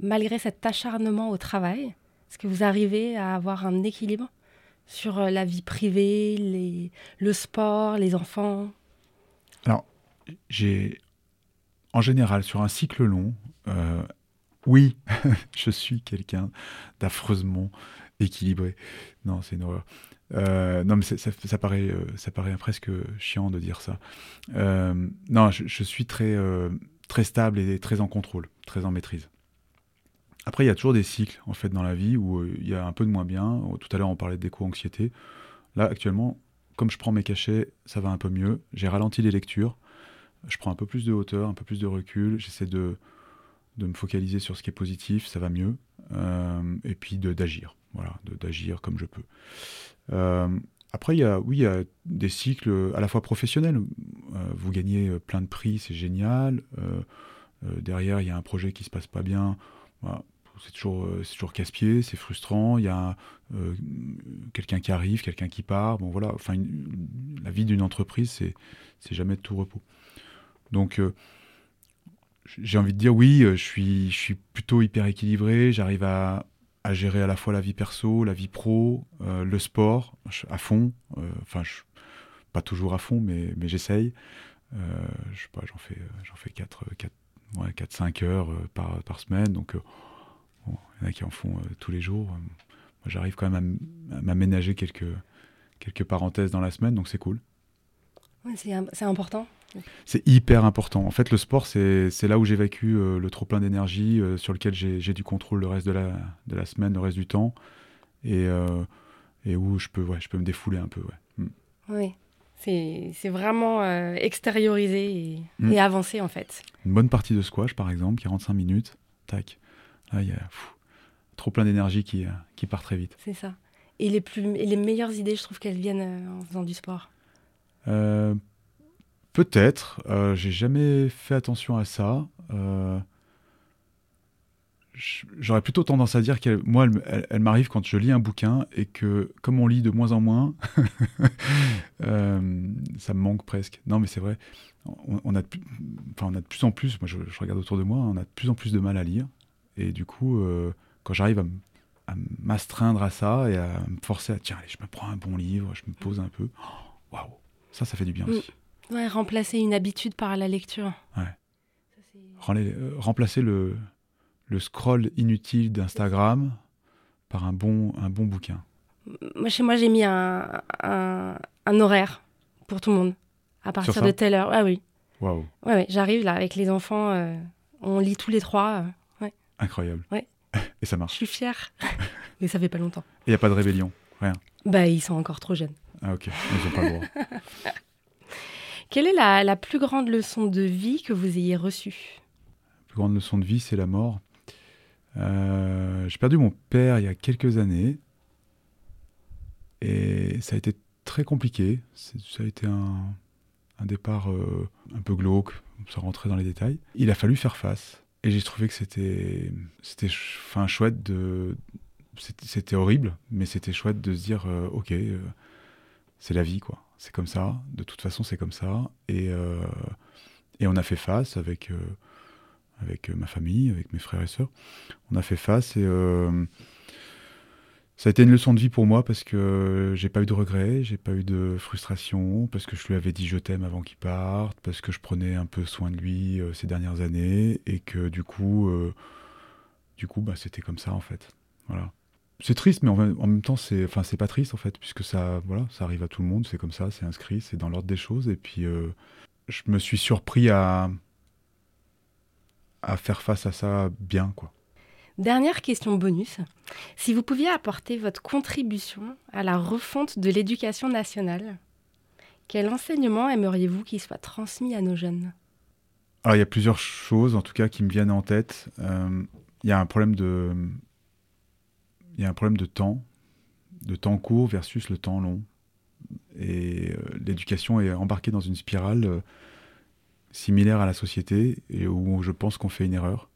malgré 0.00 0.38
cet 0.38 0.66
acharnement 0.66 1.30
au 1.30 1.38
travail? 1.38 1.94
Est-ce 2.28 2.36
que 2.36 2.46
vous 2.46 2.62
arrivez 2.62 3.16
à 3.16 3.34
avoir 3.34 3.64
un 3.64 3.84
équilibre? 3.84 4.28
Sur 4.88 5.20
la 5.20 5.44
vie 5.44 5.62
privée, 5.62 6.90
le 7.18 7.32
sport, 7.32 7.96
les 7.96 8.16
enfants? 8.16 8.72
Alors, 9.64 9.84
j'ai, 10.48 10.98
en 11.92 12.00
général, 12.00 12.42
sur 12.42 12.62
un 12.62 12.68
cycle 12.68 13.04
long, 13.04 13.34
euh, 13.68 14.02
oui, 14.66 14.96
je 15.56 15.70
suis 15.70 16.00
quelqu'un 16.02 16.50
d'affreusement 16.98 17.70
équilibré. 18.18 18.74
Non, 19.24 19.42
c'est 19.42 19.54
une 19.54 19.62
horreur. 19.62 19.84
Euh, 20.34 20.84
non, 20.84 20.96
mais 20.96 21.02
ça, 21.02 21.58
paraît, 21.58 21.88
euh, 21.88 22.04
ça 22.16 22.30
paraît 22.30 22.56
presque 22.56 22.90
chiant 23.18 23.50
de 23.50 23.58
dire 23.58 23.80
ça. 23.80 23.98
Euh, 24.54 24.94
non, 25.28 25.50
je, 25.50 25.84
suis 25.84 26.06
très, 26.06 26.36
très 27.08 27.24
stable 27.24 27.58
et 27.58 27.78
très 27.78 28.00
en 28.00 28.08
contrôle, 28.08 28.48
très 28.66 28.84
en 28.84 28.90
maîtrise. 28.90 29.28
Après, 30.48 30.64
il 30.64 30.66
y 30.66 30.70
a 30.70 30.74
toujours 30.74 30.94
des 30.94 31.02
cycles 31.02 31.42
en 31.46 31.52
fait 31.52 31.68
dans 31.68 31.82
la 31.82 31.94
vie 31.94 32.16
où 32.16 32.42
il 32.42 32.66
y 32.66 32.74
a 32.74 32.86
un 32.86 32.92
peu 32.92 33.04
de 33.04 33.10
moins 33.10 33.26
bien. 33.26 33.62
Tout 33.80 33.88
à 33.94 33.98
l'heure, 33.98 34.08
on 34.08 34.16
parlait 34.16 34.38
d'éco-anxiété. 34.38 35.12
Là, 35.76 35.84
actuellement, 35.84 36.38
comme 36.76 36.90
je 36.90 36.96
prends 36.96 37.12
mes 37.12 37.22
cachets, 37.22 37.70
ça 37.84 38.00
va 38.00 38.08
un 38.08 38.16
peu 38.16 38.30
mieux. 38.30 38.62
J'ai 38.72 38.88
ralenti 38.88 39.20
les 39.20 39.30
lectures. 39.30 39.76
Je 40.48 40.56
prends 40.56 40.70
un 40.70 40.74
peu 40.74 40.86
plus 40.86 41.04
de 41.04 41.12
hauteur, 41.12 41.50
un 41.50 41.54
peu 41.54 41.64
plus 41.64 41.80
de 41.80 41.86
recul. 41.86 42.40
J'essaie 42.40 42.64
de, 42.64 42.96
de 43.76 43.86
me 43.86 43.92
focaliser 43.92 44.38
sur 44.38 44.56
ce 44.56 44.62
qui 44.62 44.70
est 44.70 44.72
positif, 44.72 45.26
ça 45.26 45.38
va 45.38 45.50
mieux. 45.50 45.76
et 46.82 46.94
puis 46.94 47.18
d'agir 47.18 47.76
voilà, 47.92 48.14
d'agir 48.40 48.80
comme 48.80 48.98
je 48.98 49.06
peux. 49.06 49.22
Euh, 50.12 50.48
après, 50.92 51.14
il 51.16 51.20
y 51.20 51.24
a, 51.24 51.40
oui, 51.40 51.58
il 51.58 51.62
y 51.62 51.66
a 51.66 51.82
des 52.06 52.28
cycles 52.28 52.92
à 52.94 53.00
la 53.00 53.08
fois 53.08 53.20
professionnels. 53.20 53.76
Euh, 53.76 54.38
vous 54.54 54.70
gagnez 54.70 55.08
euh, 55.08 55.18
plein 55.18 55.42
de 55.42 55.46
prix, 55.46 55.78
c'est 55.78 55.94
génial. 55.94 56.62
derrière, 57.62 58.20
il 58.20 58.28
y 58.28 58.30
a 58.30 58.36
un 58.36 58.42
projet 58.42 58.72
qui 58.72 58.84
se 58.84 58.90
passe 58.90 59.06
pas 59.06 59.22
bien. 59.22 59.56
C'est 60.64 60.72
toujours, 60.72 61.08
c'est 61.24 61.34
toujours 61.34 61.52
casse-pied, 61.52 62.02
c'est 62.02 62.16
frustrant. 62.16 62.78
Il 62.78 62.84
y 62.84 62.88
a 62.88 63.16
quelqu'un 64.52 64.80
qui 64.80 64.92
arrive, 64.92 65.22
quelqu'un 65.22 65.48
qui 65.48 65.62
part. 65.62 65.98
Bon, 65.98 66.10
voilà. 66.10 66.32
Enfin, 66.34 66.54
la 67.42 67.50
vie 67.50 67.64
d'une 67.64 67.82
entreprise, 67.82 68.30
c'est, 68.30 68.54
jamais 69.14 69.36
de 69.36 69.40
tout 69.40 69.56
repos. 69.56 69.82
Donc, 70.72 71.00
j'ai 72.44 72.78
envie 72.78 72.92
de 72.92 72.98
dire 72.98 73.14
oui, 73.14 73.40
je 73.40 73.54
suis, 73.56 74.10
je 74.10 74.16
suis 74.16 74.34
plutôt 74.34 74.82
hyper 74.82 75.06
équilibré. 75.06 75.72
J'arrive 75.72 76.04
à, 76.04 76.46
à 76.88 76.94
gérer 76.94 77.22
à 77.22 77.26
la 77.26 77.36
fois 77.36 77.52
la 77.52 77.60
vie 77.60 77.74
perso, 77.74 78.24
la 78.24 78.32
vie 78.32 78.48
pro, 78.48 79.06
euh, 79.20 79.44
le 79.44 79.58
sport 79.58 80.16
à 80.48 80.56
fond. 80.56 80.92
Euh, 81.18 81.30
enfin, 81.42 81.62
pas 82.54 82.62
toujours 82.62 82.94
à 82.94 82.98
fond, 82.98 83.20
mais, 83.20 83.52
mais 83.58 83.68
j'essaye. 83.68 84.14
Euh, 84.74 84.78
je 85.32 85.42
sais 85.42 85.48
pas, 85.52 85.60
j'en 85.66 85.76
fais, 85.76 85.98
fais 86.36 86.50
4, 86.50 86.86
4, 86.96 87.12
ouais, 87.58 87.72
4, 87.74 87.92
5 87.92 88.22
heures 88.22 88.48
par, 88.72 89.02
par 89.02 89.20
semaine. 89.20 89.48
Donc, 89.48 89.74
il 91.00 91.04
y 91.04 91.06
en 91.06 91.08
a 91.10 91.12
qui 91.12 91.24
en 91.24 91.30
font 91.30 91.56
tous 91.78 91.90
les 91.90 92.00
jours. 92.00 92.26
Moi, 92.26 93.06
j'arrive 93.06 93.34
quand 93.34 93.48
même 93.48 93.78
à 94.12 94.20
m'aménager 94.20 94.74
quelques, 94.74 95.06
quelques 95.78 96.04
parenthèses 96.04 96.50
dans 96.50 96.60
la 96.60 96.70
semaine, 96.70 96.94
donc 96.94 97.08
c'est 97.08 97.18
cool. 97.18 97.40
c'est 98.56 99.04
important. 99.04 99.46
C'est 100.06 100.26
hyper 100.26 100.64
important. 100.64 101.04
En 101.04 101.10
fait, 101.10 101.30
le 101.30 101.36
sport, 101.36 101.66
c'est 101.66 102.22
là 102.22 102.38
où 102.38 102.44
j'évacue 102.44 102.96
euh, 102.96 103.18
le 103.18 103.30
trop-plein 103.30 103.60
d'énergie, 103.60 104.20
euh, 104.20 104.36
sur 104.36 104.52
lequel 104.52 104.74
j'ai 104.74 105.14
du 105.14 105.22
contrôle 105.22 105.60
le 105.60 105.66
reste 105.66 105.86
de 105.86 105.92
la, 105.92 106.12
de 106.46 106.56
la 106.56 106.64
semaine, 106.64 106.94
le 106.94 107.00
reste 107.00 107.16
du 107.16 107.26
temps, 107.26 107.54
et, 108.24 108.46
euh, 108.46 108.84
et 109.44 109.56
où 109.56 109.78
je 109.78 109.88
peux, 109.88 110.02
ouais, 110.02 110.20
je 110.20 110.28
peux 110.28 110.38
me 110.38 110.44
défouler 110.44 110.78
un 110.78 110.88
peu. 110.88 111.00
Ouais. 111.00 111.44
Mm. 111.44 111.48
Oui, 111.90 112.14
c'est 112.56 113.28
vraiment 113.28 113.84
extérioriser 114.14 115.10
et, 115.10 115.42
mm. 115.58 115.72
et, 115.72 115.80
avancer 115.80 116.20
en 116.20 116.28
fait. 116.28 116.62
Une 116.84 116.94
bonne 116.94 117.08
partie 117.08 117.34
de 117.34 117.42
squash, 117.42 117.74
par 117.74 117.90
exemple, 117.90 118.22
45 118.22 118.54
minutes, 118.54 118.96
tac. 119.26 119.58
Là, 120.12 120.22
il 120.22 120.28
y 120.28 120.32
a 120.32 120.48
trop 121.36 121.50
plein 121.50 121.64
d'énergie 121.64 122.04
qui, 122.04 122.26
qui 122.56 122.66
part 122.66 122.82
très 122.82 122.96
vite. 122.96 123.16
C'est 123.24 123.34
ça. 123.34 123.54
Et 123.98 124.10
les, 124.10 124.20
plus, 124.20 124.42
et 124.54 124.66
les 124.66 124.76
meilleures 124.76 125.12
idées, 125.12 125.34
je 125.36 125.42
trouve 125.42 125.58
qu'elles 125.58 125.78
viennent 125.78 126.28
en 126.28 126.44
faisant 126.44 126.62
du 126.62 126.74
sport 126.74 127.10
Peut-être. 129.38 130.02
Euh, 130.08 130.34
j'ai 130.34 130.50
jamais 130.50 131.08
fait 131.08 131.36
attention 131.36 131.76
à 131.76 131.84
ça. 131.84 132.26
Euh, 132.52 132.98
j'aurais 135.38 135.62
plutôt 135.62 135.84
tendance 135.84 136.16
à 136.16 136.20
dire 136.20 136.40
qu'elle, 136.40 136.60
moi, 136.64 136.88
elle, 137.30 137.38
m'arrive 137.38 137.68
quand 137.68 137.86
je 137.86 137.96
lis 137.98 138.10
un 138.10 138.18
bouquin 138.18 138.66
et 138.72 138.84
que, 138.84 139.32
comme 139.40 139.60
on 139.60 139.68
lit 139.68 139.80
de 139.80 139.90
moins 139.90 140.10
en 140.10 140.20
moins, 140.20 140.54
euh, 142.02 142.68
ça 142.98 143.14
me 143.14 143.20
manque 143.20 143.44
presque. 143.44 143.80
Non, 143.86 144.00
mais 144.00 144.08
c'est 144.08 144.18
vrai. 144.18 144.38
On, 145.06 145.36
a 145.36 145.42
de, 145.42 145.48
enfin, 146.16 146.32
on 146.32 146.34
a 146.34 146.40
de 146.40 146.46
plus 146.46 146.64
en 146.64 146.72
plus, 146.72 147.00
moi 147.00 147.06
je, 147.06 147.18
regarde 147.38 147.60
autour 147.60 147.78
de 147.78 147.84
moi, 147.84 147.98
on 147.98 148.16
a 148.16 148.22
de 148.22 148.28
plus 148.34 148.50
en 148.50 148.54
plus 148.54 148.72
de 148.72 148.80
mal 148.80 148.96
à 148.96 149.04
lire. 149.04 149.28
Et 149.78 149.92
du 149.92 150.04
coup, 150.04 150.40
euh, 150.40 150.74
quand 151.04 151.14
j'arrive 151.14 151.38
à, 151.38 152.14
m'astreindre 152.38 153.02
à 153.02 153.10
ça 153.10 153.48
et 153.48 153.56
à 153.56 153.80
me 153.86 153.98
forcer 154.02 154.32
à, 154.32 154.38
tiens, 154.38 154.56
allez, 154.58 154.68
je 154.68 154.78
me 154.80 154.86
prends 154.86 155.08
un 155.08 155.16
bon 155.16 155.36
livre, 155.36 155.74
je 155.74 155.82
me 155.86 155.94
pose 155.94 156.20
un 156.20 156.28
peu, 156.28 156.48
oh, 156.58 157.14
waouh, 157.14 157.30
ça, 157.70 157.84
ça 157.84 157.96
fait 157.96 158.04
du 158.04 158.12
bien 158.12 158.26
mm. 158.26 158.30
aussi. 158.30 158.50
Ouais, 158.90 159.06
remplacer 159.06 159.58
une 159.58 159.74
habitude 159.74 160.14
par 160.14 160.36
la 160.36 160.48
lecture. 160.48 160.92
Ouais. 161.16 161.24
Euh, 162.50 162.94
remplacer 162.98 163.42
le, 163.42 163.76
le 164.46 164.58
scroll 164.58 165.10
inutile 165.16 165.70
d'Instagram 165.72 166.52
par 167.28 167.44
un 167.44 167.52
bon, 167.52 167.92
un 168.00 168.08
bon 168.08 168.24
bouquin 168.24 168.62
Moi, 169.34 169.48
chez 169.48 169.62
moi, 169.62 169.76
j'ai 169.76 169.88
mis 169.88 170.04
un, 170.04 170.62
un, 170.82 171.80
horaire 171.80 172.22
pour 172.66 172.80
tout 172.80 172.90
le 172.90 172.96
monde. 172.96 173.14
À 173.64 173.72
partir 173.72 174.02
de 174.02 174.10
telle 174.10 174.34
heure. 174.34 174.50
Ah 174.52 174.64
oui. 174.64 174.80
Waouh. 175.20 175.44
Ouais, 175.66 175.74
ouais 175.74 175.86
j'arrive 175.88 176.24
là 176.24 176.32
avec 176.32 176.54
les 176.54 176.70
enfants. 176.70 177.10
Euh, 177.10 177.36
on 177.82 177.98
lit 177.98 178.16
tous 178.16 178.30
les 178.30 178.40
trois. 178.40 178.82
Euh. 178.82 178.88
Incroyable. 179.58 180.04
Ouais. 180.10 180.26
Et 180.82 180.86
ça 180.86 180.96
marche. 180.96 181.12
Je 181.12 181.16
suis 181.16 181.26
fière. 181.26 181.72
Mais 182.40 182.48
ça 182.48 182.58
fait 182.58 182.68
pas 182.68 182.78
longtemps. 182.78 183.04
Il 183.26 183.30
n'y 183.30 183.34
a 183.34 183.38
pas 183.38 183.48
de 183.48 183.54
rébellion 183.54 183.90
Rien 184.20 184.34
Bah, 184.64 184.86
ils 184.86 185.00
sont 185.00 185.14
encore 185.14 185.40
trop 185.40 185.54
jeunes. 185.54 185.74
Ah, 186.02 186.14
ok. 186.14 186.28
Ils 186.28 186.64
n'ont 186.64 186.74
pas 186.74 186.82
le 186.82 186.88
droit. 186.90 187.06
Quelle 188.90 189.06
est 189.06 189.12
la, 189.12 189.44
la, 189.44 189.56
plus 189.56 189.78
grande 189.78 190.08
leçon 190.08 190.46
de 190.46 190.62
vie 190.62 191.02
que 191.02 191.12
vous 191.12 191.36
ayez 191.36 191.56
reçue? 191.56 192.20
La 192.80 192.88
plus 192.88 192.96
grande 192.96 193.14
leçon 193.14 193.36
de 193.36 193.44
vie, 193.44 193.60
c'est 193.60 193.76
la 193.76 193.86
mort. 193.86 194.20
Euh, 195.16 196.08
j'ai 196.08 196.18
perdu 196.18 196.36
mon 196.36 196.50
père 196.70 196.98
il 196.98 197.04
y 197.04 197.08
a 197.08 197.14
quelques 197.14 197.58
années. 197.58 197.98
Et 199.80 200.40
ça 200.40 200.54
a 200.54 200.58
été 200.58 200.74
très 201.04 201.24
compliqué. 201.24 201.80
Ça 201.94 202.42
a 202.42 202.46
été 202.46 202.66
un, 202.66 203.14
départ 203.84 204.30
euh, 204.30 204.68
un 204.94 205.00
peu 205.00 205.14
glauque, 205.14 205.52
sans 205.88 206.00
rentrer 206.00 206.28
dans 206.28 206.36
les 206.36 206.44
détails. 206.44 206.78
Il 206.94 207.10
a 207.10 207.14
fallu 207.14 207.36
faire 207.36 207.56
face. 207.56 208.02
Et 208.24 208.30
j'ai 208.30 208.42
trouvé 208.42 208.68
que 208.68 208.74
c'était, 208.74 209.52
c'était, 209.82 210.08
chouette 210.08 211.02
de, 211.02 211.56
c'était 212.16 212.76
horrible, 212.76 213.16
mais 213.30 213.46
c'était 213.46 213.72
chouette 213.72 214.00
de 214.00 214.14
se 214.14 214.24
dire, 214.24 214.46
euh, 214.46 214.66
ok, 214.68 214.92
c'est 216.18 216.34
la 216.34 216.42
vie, 216.42 216.58
quoi. 216.58 216.82
C'est 216.98 217.12
comme 217.12 217.28
ça. 217.28 217.62
De 217.72 217.84
toute 217.84 218.00
façon, 218.00 218.24
c'est 218.24 218.36
comme 218.36 218.50
ça. 218.50 218.90
Et, 219.06 219.30
et 220.58 220.66
on 220.66 220.74
a 220.74 220.82
fait 220.82 220.96
face 220.96 221.36
avec 221.36 221.70
avec 222.80 223.10
euh, 223.10 223.14
ma 223.14 223.26
famille, 223.26 223.70
avec 223.70 223.92
mes 223.92 223.98
frères 223.98 224.22
et 224.22 224.26
sœurs. 224.26 224.48
On 225.10 225.16
a 225.16 225.22
fait 225.22 225.36
face 225.36 225.76
et 225.76 225.82
euh, 225.84 226.44
ça 227.98 228.08
a 228.08 228.10
été 228.12 228.22
une 228.22 228.30
leçon 228.30 228.54
de 228.54 228.60
vie 228.60 228.68
pour 228.68 228.86
moi 228.86 229.04
parce 229.04 229.24
que 229.24 229.92
j'ai 229.96 230.08
pas 230.08 230.22
eu 230.22 230.26
de 230.26 230.32
regrets, 230.32 230.84
j'ai 230.84 230.96
pas 230.96 231.12
eu 231.14 231.24
de 231.24 231.56
frustration, 231.58 232.46
parce 232.46 232.64
que 232.64 232.76
je 232.76 232.86
lui 232.86 232.94
avais 232.94 233.12
dit 233.12 233.26
je 233.26 233.38
t'aime 233.38 233.64
avant 233.64 233.82
qu'il 233.82 233.96
parte, 233.96 234.56
parce 234.62 234.80
que 234.80 234.92
je 234.92 235.00
prenais 235.00 235.34
un 235.34 235.46
peu 235.46 235.64
soin 235.66 235.90
de 235.90 235.96
lui 235.96 236.40
euh, 236.40 236.52
ces 236.52 236.68
dernières 236.68 237.00
années 237.00 237.60
et 237.66 237.80
que 237.80 238.08
du 238.08 238.22
coup, 238.22 238.70
du 239.96 240.06
coup, 240.06 240.20
bah, 240.20 240.34
c'était 240.36 240.62
comme 240.62 240.78
ça 240.78 240.92
en 240.92 241.00
fait. 241.00 241.32
Voilà. 241.66 241.92
C'est 242.40 242.54
triste, 242.54 242.84
mais 242.84 242.90
en 242.90 242.96
même, 242.96 243.42
temps, 243.42 243.56
c'est, 243.56 243.84
enfin, 243.84 244.02
pas 244.16 244.28
triste 244.28 244.54
en 244.54 244.58
fait, 244.58 244.78
puisque 244.78 245.02
ça, 245.02 245.42
voilà, 245.44 245.66
ça 245.72 245.84
arrive 245.84 246.04
à 246.04 246.08
tout 246.08 246.22
le 246.22 246.28
monde, 246.28 246.46
c'est 246.46 246.56
comme 246.56 246.70
ça, 246.70 246.92
c'est 246.92 247.04
inscrit, 247.04 247.40
c'est 247.40 247.56
dans 247.56 247.68
l'ordre 247.68 247.88
des 247.88 247.96
choses. 247.96 248.28
Et 248.28 248.36
puis, 248.36 248.64
je 249.48 249.62
me 249.66 249.78
suis 249.80 249.98
surpris 249.98 250.50
à, 250.50 250.88
à 252.82 252.96
faire 252.96 253.22
face 253.22 253.44
à 253.46 253.50
ça 253.50 253.90
bien, 253.98 254.32
quoi. 254.36 254.52
Dernière 255.18 255.62
question 255.62 255.96
bonus. 255.96 256.38
Si 256.94 257.12
vous 257.12 257.24
pouviez 257.24 257.48
apporter 257.48 257.98
votre 257.98 258.22
contribution 258.22 259.16
à 259.32 259.42
la 259.42 259.58
refonte 259.58 260.16
de 260.20 260.30
l'éducation 260.30 260.88
nationale, 260.88 261.58
quel 262.46 262.68
enseignement 262.68 263.28
aimeriez-vous 263.28 263.82
qu'il 263.82 264.00
soit 264.00 264.18
transmis 264.18 264.76
à 264.76 264.80
nos 264.80 264.94
jeunes? 264.94 265.32
Alors, 266.22 266.36
il 266.36 266.38
y 266.38 266.42
a 266.42 266.46
plusieurs 266.46 266.78
choses, 266.78 267.34
en 267.34 267.42
tout 267.42 267.52
cas, 267.52 267.68
qui 267.68 267.82
me 267.82 267.88
viennent 267.88 268.12
en 268.12 268.22
tête. 268.22 268.68
Euh, 268.78 269.24
il 269.64 269.70
y 269.70 269.72
a 269.72 269.80
un 269.80 269.86
problème 269.86 270.14
de... 270.14 270.52
Il 272.16 272.24
un 272.24 272.34
problème 272.34 272.56
de 272.56 272.66
temps, 272.66 273.02
de 273.82 273.96
temps 273.96 274.18
court 274.18 274.46
versus 274.46 274.88
le 274.88 274.98
temps 274.98 275.20
long. 275.20 275.42
Et 276.38 276.92
euh, 276.92 276.96
l'éducation 277.24 277.80
est 277.80 277.92
embarquée 277.92 278.30
dans 278.30 278.40
une 278.40 278.56
spirale 278.56 279.04
euh, 279.04 279.20
similaire 280.30 280.80
à 280.80 280.86
la 280.86 280.94
société 280.94 281.58
et 281.70 281.88
où 281.88 282.22
je 282.22 282.30
pense 282.30 282.56
qu'on 282.56 282.68
fait 282.68 282.86
une 282.86 282.94
erreur. 282.94 283.27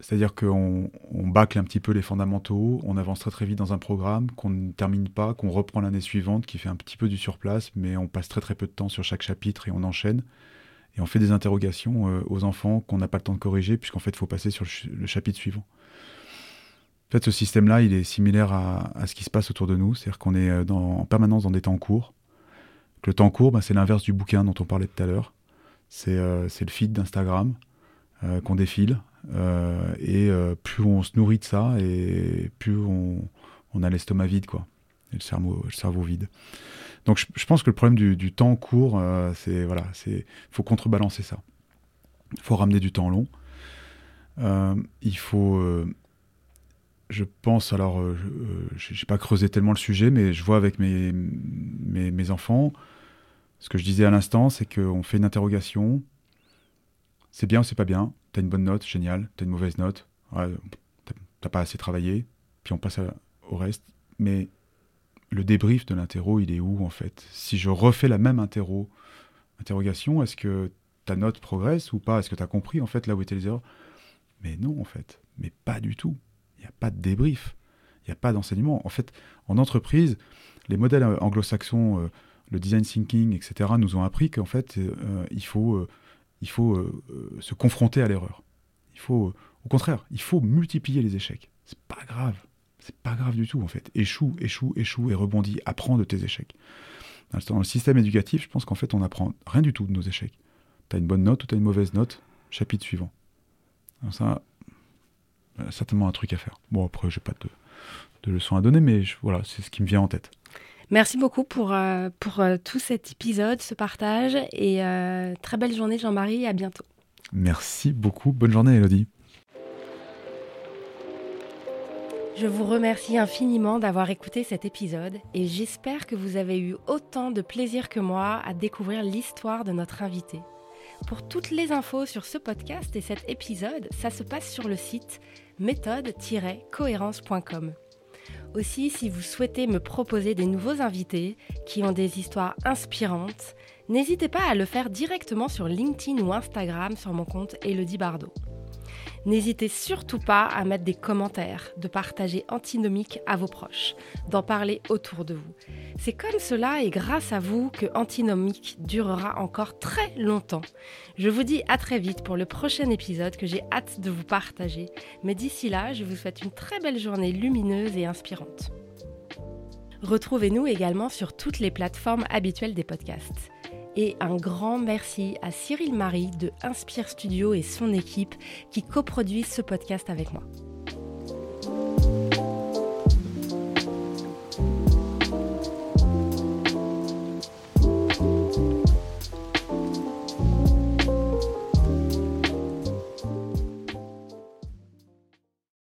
C'est-à-dire 0.00 0.34
qu'on 0.34 0.90
on 1.10 1.26
bâcle 1.26 1.58
un 1.58 1.64
petit 1.64 1.80
peu 1.80 1.90
les 1.90 2.02
fondamentaux, 2.02 2.80
on 2.84 2.96
avance 2.96 3.18
très 3.18 3.32
très 3.32 3.46
vite 3.46 3.58
dans 3.58 3.72
un 3.72 3.78
programme, 3.78 4.30
qu'on 4.30 4.50
ne 4.50 4.70
termine 4.70 5.08
pas, 5.08 5.34
qu'on 5.34 5.50
reprend 5.50 5.80
l'année 5.80 6.00
suivante, 6.00 6.46
qui 6.46 6.58
fait 6.58 6.68
un 6.68 6.76
petit 6.76 6.96
peu 6.96 7.08
du 7.08 7.16
surplace, 7.16 7.72
mais 7.74 7.96
on 7.96 8.06
passe 8.06 8.28
très 8.28 8.40
très 8.40 8.54
peu 8.54 8.66
de 8.66 8.72
temps 8.72 8.88
sur 8.88 9.02
chaque 9.02 9.22
chapitre 9.22 9.66
et 9.66 9.72
on 9.72 9.82
enchaîne. 9.82 10.22
Et 10.96 11.00
on 11.00 11.06
fait 11.06 11.18
des 11.18 11.32
interrogations 11.32 12.08
euh, 12.08 12.22
aux 12.26 12.44
enfants 12.44 12.80
qu'on 12.80 12.98
n'a 12.98 13.08
pas 13.08 13.18
le 13.18 13.24
temps 13.24 13.34
de 13.34 13.38
corriger, 13.38 13.76
puisqu'en 13.76 13.98
fait 13.98 14.10
il 14.10 14.16
faut 14.16 14.26
passer 14.26 14.50
sur 14.50 14.64
le, 14.88 15.06
chapitre 15.06 15.38
suivant. 15.38 15.66
En 17.08 17.12
fait, 17.12 17.24
ce 17.24 17.30
système-là, 17.32 17.82
il 17.82 17.92
est 17.92 18.04
similaire 18.04 18.52
à, 18.52 19.06
ce 19.06 19.14
qui 19.16 19.24
se 19.24 19.30
passe 19.30 19.50
autour 19.50 19.66
de 19.66 19.74
nous, 19.74 19.94
c'est-à-dire 19.96 20.18
qu'on 20.18 20.34
est 20.34 20.50
euh, 20.50 20.64
en 20.68 21.06
permanence 21.06 21.42
dans 21.42 21.50
des 21.50 21.62
temps 21.62 21.78
courts, 21.78 22.14
le 23.04 23.14
temps 23.14 23.30
court, 23.30 23.50
bah, 23.50 23.62
c'est 23.62 23.74
l'inverse 23.74 24.02
du 24.02 24.12
bouquin 24.12 24.44
dont 24.44 24.54
on 24.60 24.64
parlait 24.64 24.86
tout 24.86 25.02
à 25.02 25.06
l'heure. 25.06 25.32
C'est 25.88 26.16
euh, 26.16 26.48
le 26.60 26.70
feed 26.70 26.92
d'Instagram 26.92 27.54
qu'on 28.42 28.56
défile. 28.56 28.98
Euh, 29.34 29.94
et 29.98 30.30
plus 30.62 30.84
on 30.84 31.02
se 31.02 31.12
nourrit 31.16 31.38
de 31.38 31.44
ça, 31.44 31.74
et 31.78 32.50
plus 32.58 32.76
on, 32.76 33.28
a 33.82 33.90
l'estomac 33.90 34.26
vide, 34.26 34.46
quoi. 34.46 34.66
Et 35.12 35.16
le 35.16 35.70
cerveau, 35.70 36.02
vide. 36.02 36.28
Donc 37.04 37.24
je, 37.34 37.46
pense 37.46 37.62
que 37.62 37.70
le 37.70 37.74
problème 37.74 38.16
du, 38.16 38.32
temps 38.32 38.54
court, 38.56 39.00
c'est 39.34 39.64
voilà, 39.64 39.84
c'est 39.92 40.26
faut 40.50 40.62
contrebalancer 40.62 41.22
ça. 41.22 41.38
Il 42.36 42.42
faut 42.42 42.56
ramener 42.56 42.80
du 42.80 42.92
temps 42.92 43.08
long. 43.08 43.26
il 45.02 45.18
faut 45.18 45.86
je 47.10 47.24
pense, 47.24 47.72
alors, 47.72 48.02
je 48.76 48.92
n'ai 48.92 49.06
pas 49.06 49.16
creusé 49.16 49.48
tellement 49.48 49.72
le 49.72 49.78
sujet, 49.78 50.10
mais 50.10 50.34
je 50.34 50.44
vois 50.44 50.58
avec 50.58 50.78
mes, 50.78 51.12
mes 51.12 52.30
enfants, 52.30 52.72
ce 53.60 53.68
que 53.68 53.78
je 53.78 53.84
disais 53.84 54.04
à 54.04 54.10
l'instant, 54.10 54.50
c'est 54.50 54.72
qu'on 54.72 55.02
fait 55.02 55.16
une 55.16 55.24
interrogation. 55.24 56.02
C'est 57.30 57.46
bien 57.46 57.60
ou 57.60 57.64
c'est 57.64 57.74
pas 57.74 57.84
bien? 57.84 58.12
T'as 58.32 58.40
une 58.40 58.48
bonne 58.48 58.64
note, 58.64 58.84
génial. 58.84 59.28
T'as 59.36 59.44
une 59.44 59.50
mauvaise 59.50 59.78
note, 59.78 60.06
ouais, 60.32 60.48
t'as 61.40 61.48
pas 61.48 61.60
assez 61.60 61.78
travaillé. 61.78 62.26
Puis 62.64 62.72
on 62.72 62.78
passe 62.78 63.00
au 63.48 63.56
reste. 63.56 63.84
Mais 64.18 64.48
le 65.30 65.44
débrief 65.44 65.86
de 65.86 65.94
l'interro, 65.94 66.40
il 66.40 66.50
est 66.52 66.60
où 66.60 66.84
en 66.84 66.90
fait? 66.90 67.26
Si 67.30 67.58
je 67.58 67.70
refais 67.70 68.08
la 68.08 68.18
même 68.18 68.38
interro, 68.38 68.88
interrogation, 69.60 70.22
est-ce 70.22 70.36
que 70.36 70.70
ta 71.04 71.16
note 71.16 71.40
progresse 71.40 71.92
ou 71.92 71.98
pas? 71.98 72.18
Est-ce 72.18 72.30
que 72.30 72.34
tu 72.34 72.42
as 72.42 72.46
compris 72.46 72.80
en 72.80 72.86
fait 72.86 73.06
là 73.06 73.14
où 73.14 73.22
étaient 73.22 73.34
les 73.34 73.46
erreurs? 73.46 73.62
Mais 74.42 74.56
non 74.56 74.80
en 74.80 74.84
fait, 74.84 75.20
mais 75.38 75.52
pas 75.64 75.80
du 75.80 75.96
tout. 75.96 76.16
Il 76.58 76.62
n'y 76.62 76.66
a 76.66 76.72
pas 76.78 76.90
de 76.90 77.00
débrief, 77.00 77.56
il 78.04 78.10
n'y 78.10 78.12
a 78.12 78.16
pas 78.16 78.32
d'enseignement. 78.32 78.84
En 78.86 78.88
fait, 78.88 79.12
en 79.46 79.58
entreprise, 79.58 80.18
les 80.68 80.76
modèles 80.76 81.04
anglo-saxons 81.04 82.00
euh, 82.00 82.08
le 82.50 82.58
design 82.58 82.82
thinking, 82.82 83.34
etc., 83.34 83.70
nous 83.78 83.96
ont 83.96 84.02
appris 84.02 84.30
qu'en 84.30 84.44
fait, 84.44 84.78
euh, 84.78 85.26
il 85.30 85.44
faut, 85.44 85.76
euh, 85.76 85.88
il 86.40 86.48
faut 86.48 86.76
euh, 86.76 87.02
se 87.40 87.54
confronter 87.54 88.02
à 88.02 88.08
l'erreur. 88.08 88.42
Il 88.94 89.00
faut, 89.00 89.34
au 89.64 89.68
contraire, 89.68 90.04
il 90.10 90.20
faut 90.20 90.40
multiplier 90.40 91.02
les 91.02 91.16
échecs. 91.16 91.50
C'est 91.66 91.78
pas 91.80 92.04
grave. 92.06 92.36
C'est 92.78 92.96
pas 92.96 93.14
grave 93.14 93.34
du 93.34 93.46
tout, 93.46 93.60
en 93.62 93.68
fait. 93.68 93.90
Échoue, 93.94 94.34
échoue, 94.40 94.72
échoue 94.76 95.10
et 95.10 95.14
rebondis. 95.14 95.60
Apprends 95.66 95.98
de 95.98 96.04
tes 96.04 96.24
échecs. 96.24 96.54
Dans 97.46 97.58
le 97.58 97.64
système 97.64 97.98
éducatif, 97.98 98.44
je 98.44 98.48
pense 98.48 98.64
qu'en 98.64 98.74
fait, 98.74 98.94
on 98.94 99.02
apprend 99.02 99.34
rien 99.46 99.62
du 99.62 99.72
tout 99.72 99.84
de 99.84 99.92
nos 99.92 100.00
échecs. 100.00 100.32
Tu 100.88 100.96
as 100.96 100.98
une 100.98 101.06
bonne 101.06 101.24
note 101.24 101.44
ou 101.44 101.46
tu 101.46 101.54
as 101.54 101.58
une 101.58 101.64
mauvaise 101.64 101.92
note, 101.92 102.22
chapitre 102.50 102.84
suivant. 102.84 103.12
Alors 104.00 104.14
ça, 104.14 104.42
certainement 105.70 106.08
un 106.08 106.12
truc 106.12 106.32
à 106.32 106.38
faire. 106.38 106.58
Bon, 106.70 106.86
après, 106.86 107.10
j'ai 107.10 107.20
pas 107.20 107.34
de, 107.40 107.48
de 108.22 108.32
leçons 108.32 108.56
à 108.56 108.62
donner, 108.62 108.80
mais 108.80 109.02
voilà, 109.22 109.42
c'est 109.44 109.60
ce 109.60 109.70
qui 109.70 109.82
me 109.82 109.86
vient 109.86 110.00
en 110.00 110.08
tête. 110.08 110.30
Merci 110.90 111.18
beaucoup 111.18 111.44
pour, 111.44 111.72
euh, 111.72 112.08
pour 112.18 112.40
euh, 112.40 112.56
tout 112.62 112.78
cet 112.78 113.12
épisode, 113.12 113.60
ce 113.60 113.74
partage. 113.74 114.38
Et 114.52 114.82
euh, 114.82 115.34
très 115.42 115.58
belle 115.58 115.74
journée, 115.74 115.98
Jean-Marie. 115.98 116.46
À 116.46 116.52
bientôt. 116.52 116.84
Merci 117.32 117.92
beaucoup. 117.92 118.30
Bonne 118.32 118.52
journée, 118.52 118.76
Elodie. 118.76 119.08
Je 122.36 122.46
vous 122.46 122.64
remercie 122.64 123.18
infiniment 123.18 123.80
d'avoir 123.80 124.08
écouté 124.10 124.44
cet 124.44 124.64
épisode 124.64 125.18
et 125.34 125.46
j'espère 125.46 126.06
que 126.06 126.14
vous 126.14 126.36
avez 126.36 126.60
eu 126.60 126.76
autant 126.86 127.32
de 127.32 127.42
plaisir 127.42 127.88
que 127.88 127.98
moi 127.98 128.40
à 128.44 128.54
découvrir 128.54 129.02
l'histoire 129.02 129.64
de 129.64 129.72
notre 129.72 130.04
invité. 130.04 130.40
Pour 131.08 131.26
toutes 131.26 131.50
les 131.50 131.72
infos 131.72 132.06
sur 132.06 132.24
ce 132.24 132.38
podcast 132.38 132.94
et 132.94 133.00
cet 133.00 133.28
épisode, 133.28 133.88
ça 133.90 134.10
se 134.10 134.22
passe 134.22 134.52
sur 134.52 134.68
le 134.68 134.76
site 134.76 135.20
méthode-cohérence.com. 135.58 137.72
Aussi, 138.54 138.90
si 138.90 139.08
vous 139.08 139.20
souhaitez 139.20 139.66
me 139.66 139.80
proposer 139.80 140.34
des 140.34 140.46
nouveaux 140.46 140.80
invités 140.80 141.36
qui 141.66 141.82
ont 141.82 141.92
des 141.92 142.18
histoires 142.18 142.54
inspirantes, 142.64 143.54
N'hésitez 143.88 144.28
pas 144.28 144.46
à 144.46 144.54
le 144.54 144.66
faire 144.66 144.90
directement 144.90 145.48
sur 145.48 145.66
LinkedIn 145.66 146.22
ou 146.22 146.34
Instagram 146.34 146.94
sur 146.94 147.14
mon 147.14 147.24
compte 147.24 147.56
Elodie 147.62 147.96
Bardot. 147.96 148.32
N'hésitez 149.26 149.68
surtout 149.68 150.18
pas 150.18 150.44
à 150.44 150.64
mettre 150.64 150.84
des 150.84 150.94
commentaires, 150.94 151.70
de 151.76 151.88
partager 151.88 152.44
Antinomique 152.48 153.20
à 153.26 153.36
vos 153.36 153.46
proches, 153.46 153.94
d'en 154.30 154.42
parler 154.42 154.80
autour 154.88 155.24
de 155.24 155.34
vous. 155.34 155.54
C'est 155.98 156.12
comme 156.12 156.38
cela 156.38 156.82
et 156.82 156.90
grâce 156.90 157.32
à 157.32 157.40
vous 157.40 157.70
que 157.70 157.86
Antinomique 157.94 158.76
durera 158.80 159.38
encore 159.40 159.78
très 159.78 160.14
longtemps. 160.16 160.62
Je 161.16 161.28
vous 161.28 161.42
dis 161.42 161.62
à 161.68 161.78
très 161.78 161.98
vite 161.98 162.22
pour 162.22 162.36
le 162.36 162.46
prochain 162.46 162.90
épisode 162.90 163.36
que 163.36 163.46
j'ai 163.46 163.62
hâte 163.72 164.00
de 164.00 164.10
vous 164.10 164.24
partager. 164.24 164.86
Mais 165.24 165.34
d'ici 165.34 165.68
là, 165.68 165.92
je 165.92 166.04
vous 166.04 166.16
souhaite 166.16 166.42
une 166.42 166.52
très 166.52 166.80
belle 166.80 166.98
journée 166.98 167.32
lumineuse 167.32 167.96
et 167.96 168.06
inspirante. 168.06 168.70
Retrouvez-nous 170.02 170.66
également 170.66 171.08
sur 171.08 171.36
toutes 171.36 171.58
les 171.58 171.72
plateformes 171.72 172.24
habituelles 172.30 172.74
des 172.74 172.84
podcasts. 172.84 173.50
Et 174.00 174.16
un 174.20 174.36
grand 174.36 174.78
merci 174.78 175.36
à 175.42 175.50
Cyril 175.50 175.92
Marie 175.92 176.30
de 176.38 176.52
Inspire 176.62 177.08
Studio 177.08 177.52
et 177.52 177.62
son 177.62 177.92
équipe 177.92 178.36
qui 178.70 178.84
coproduisent 178.84 179.52
ce 179.52 179.60
podcast 179.60 180.08
avec 180.08 180.32
moi. 180.32 180.44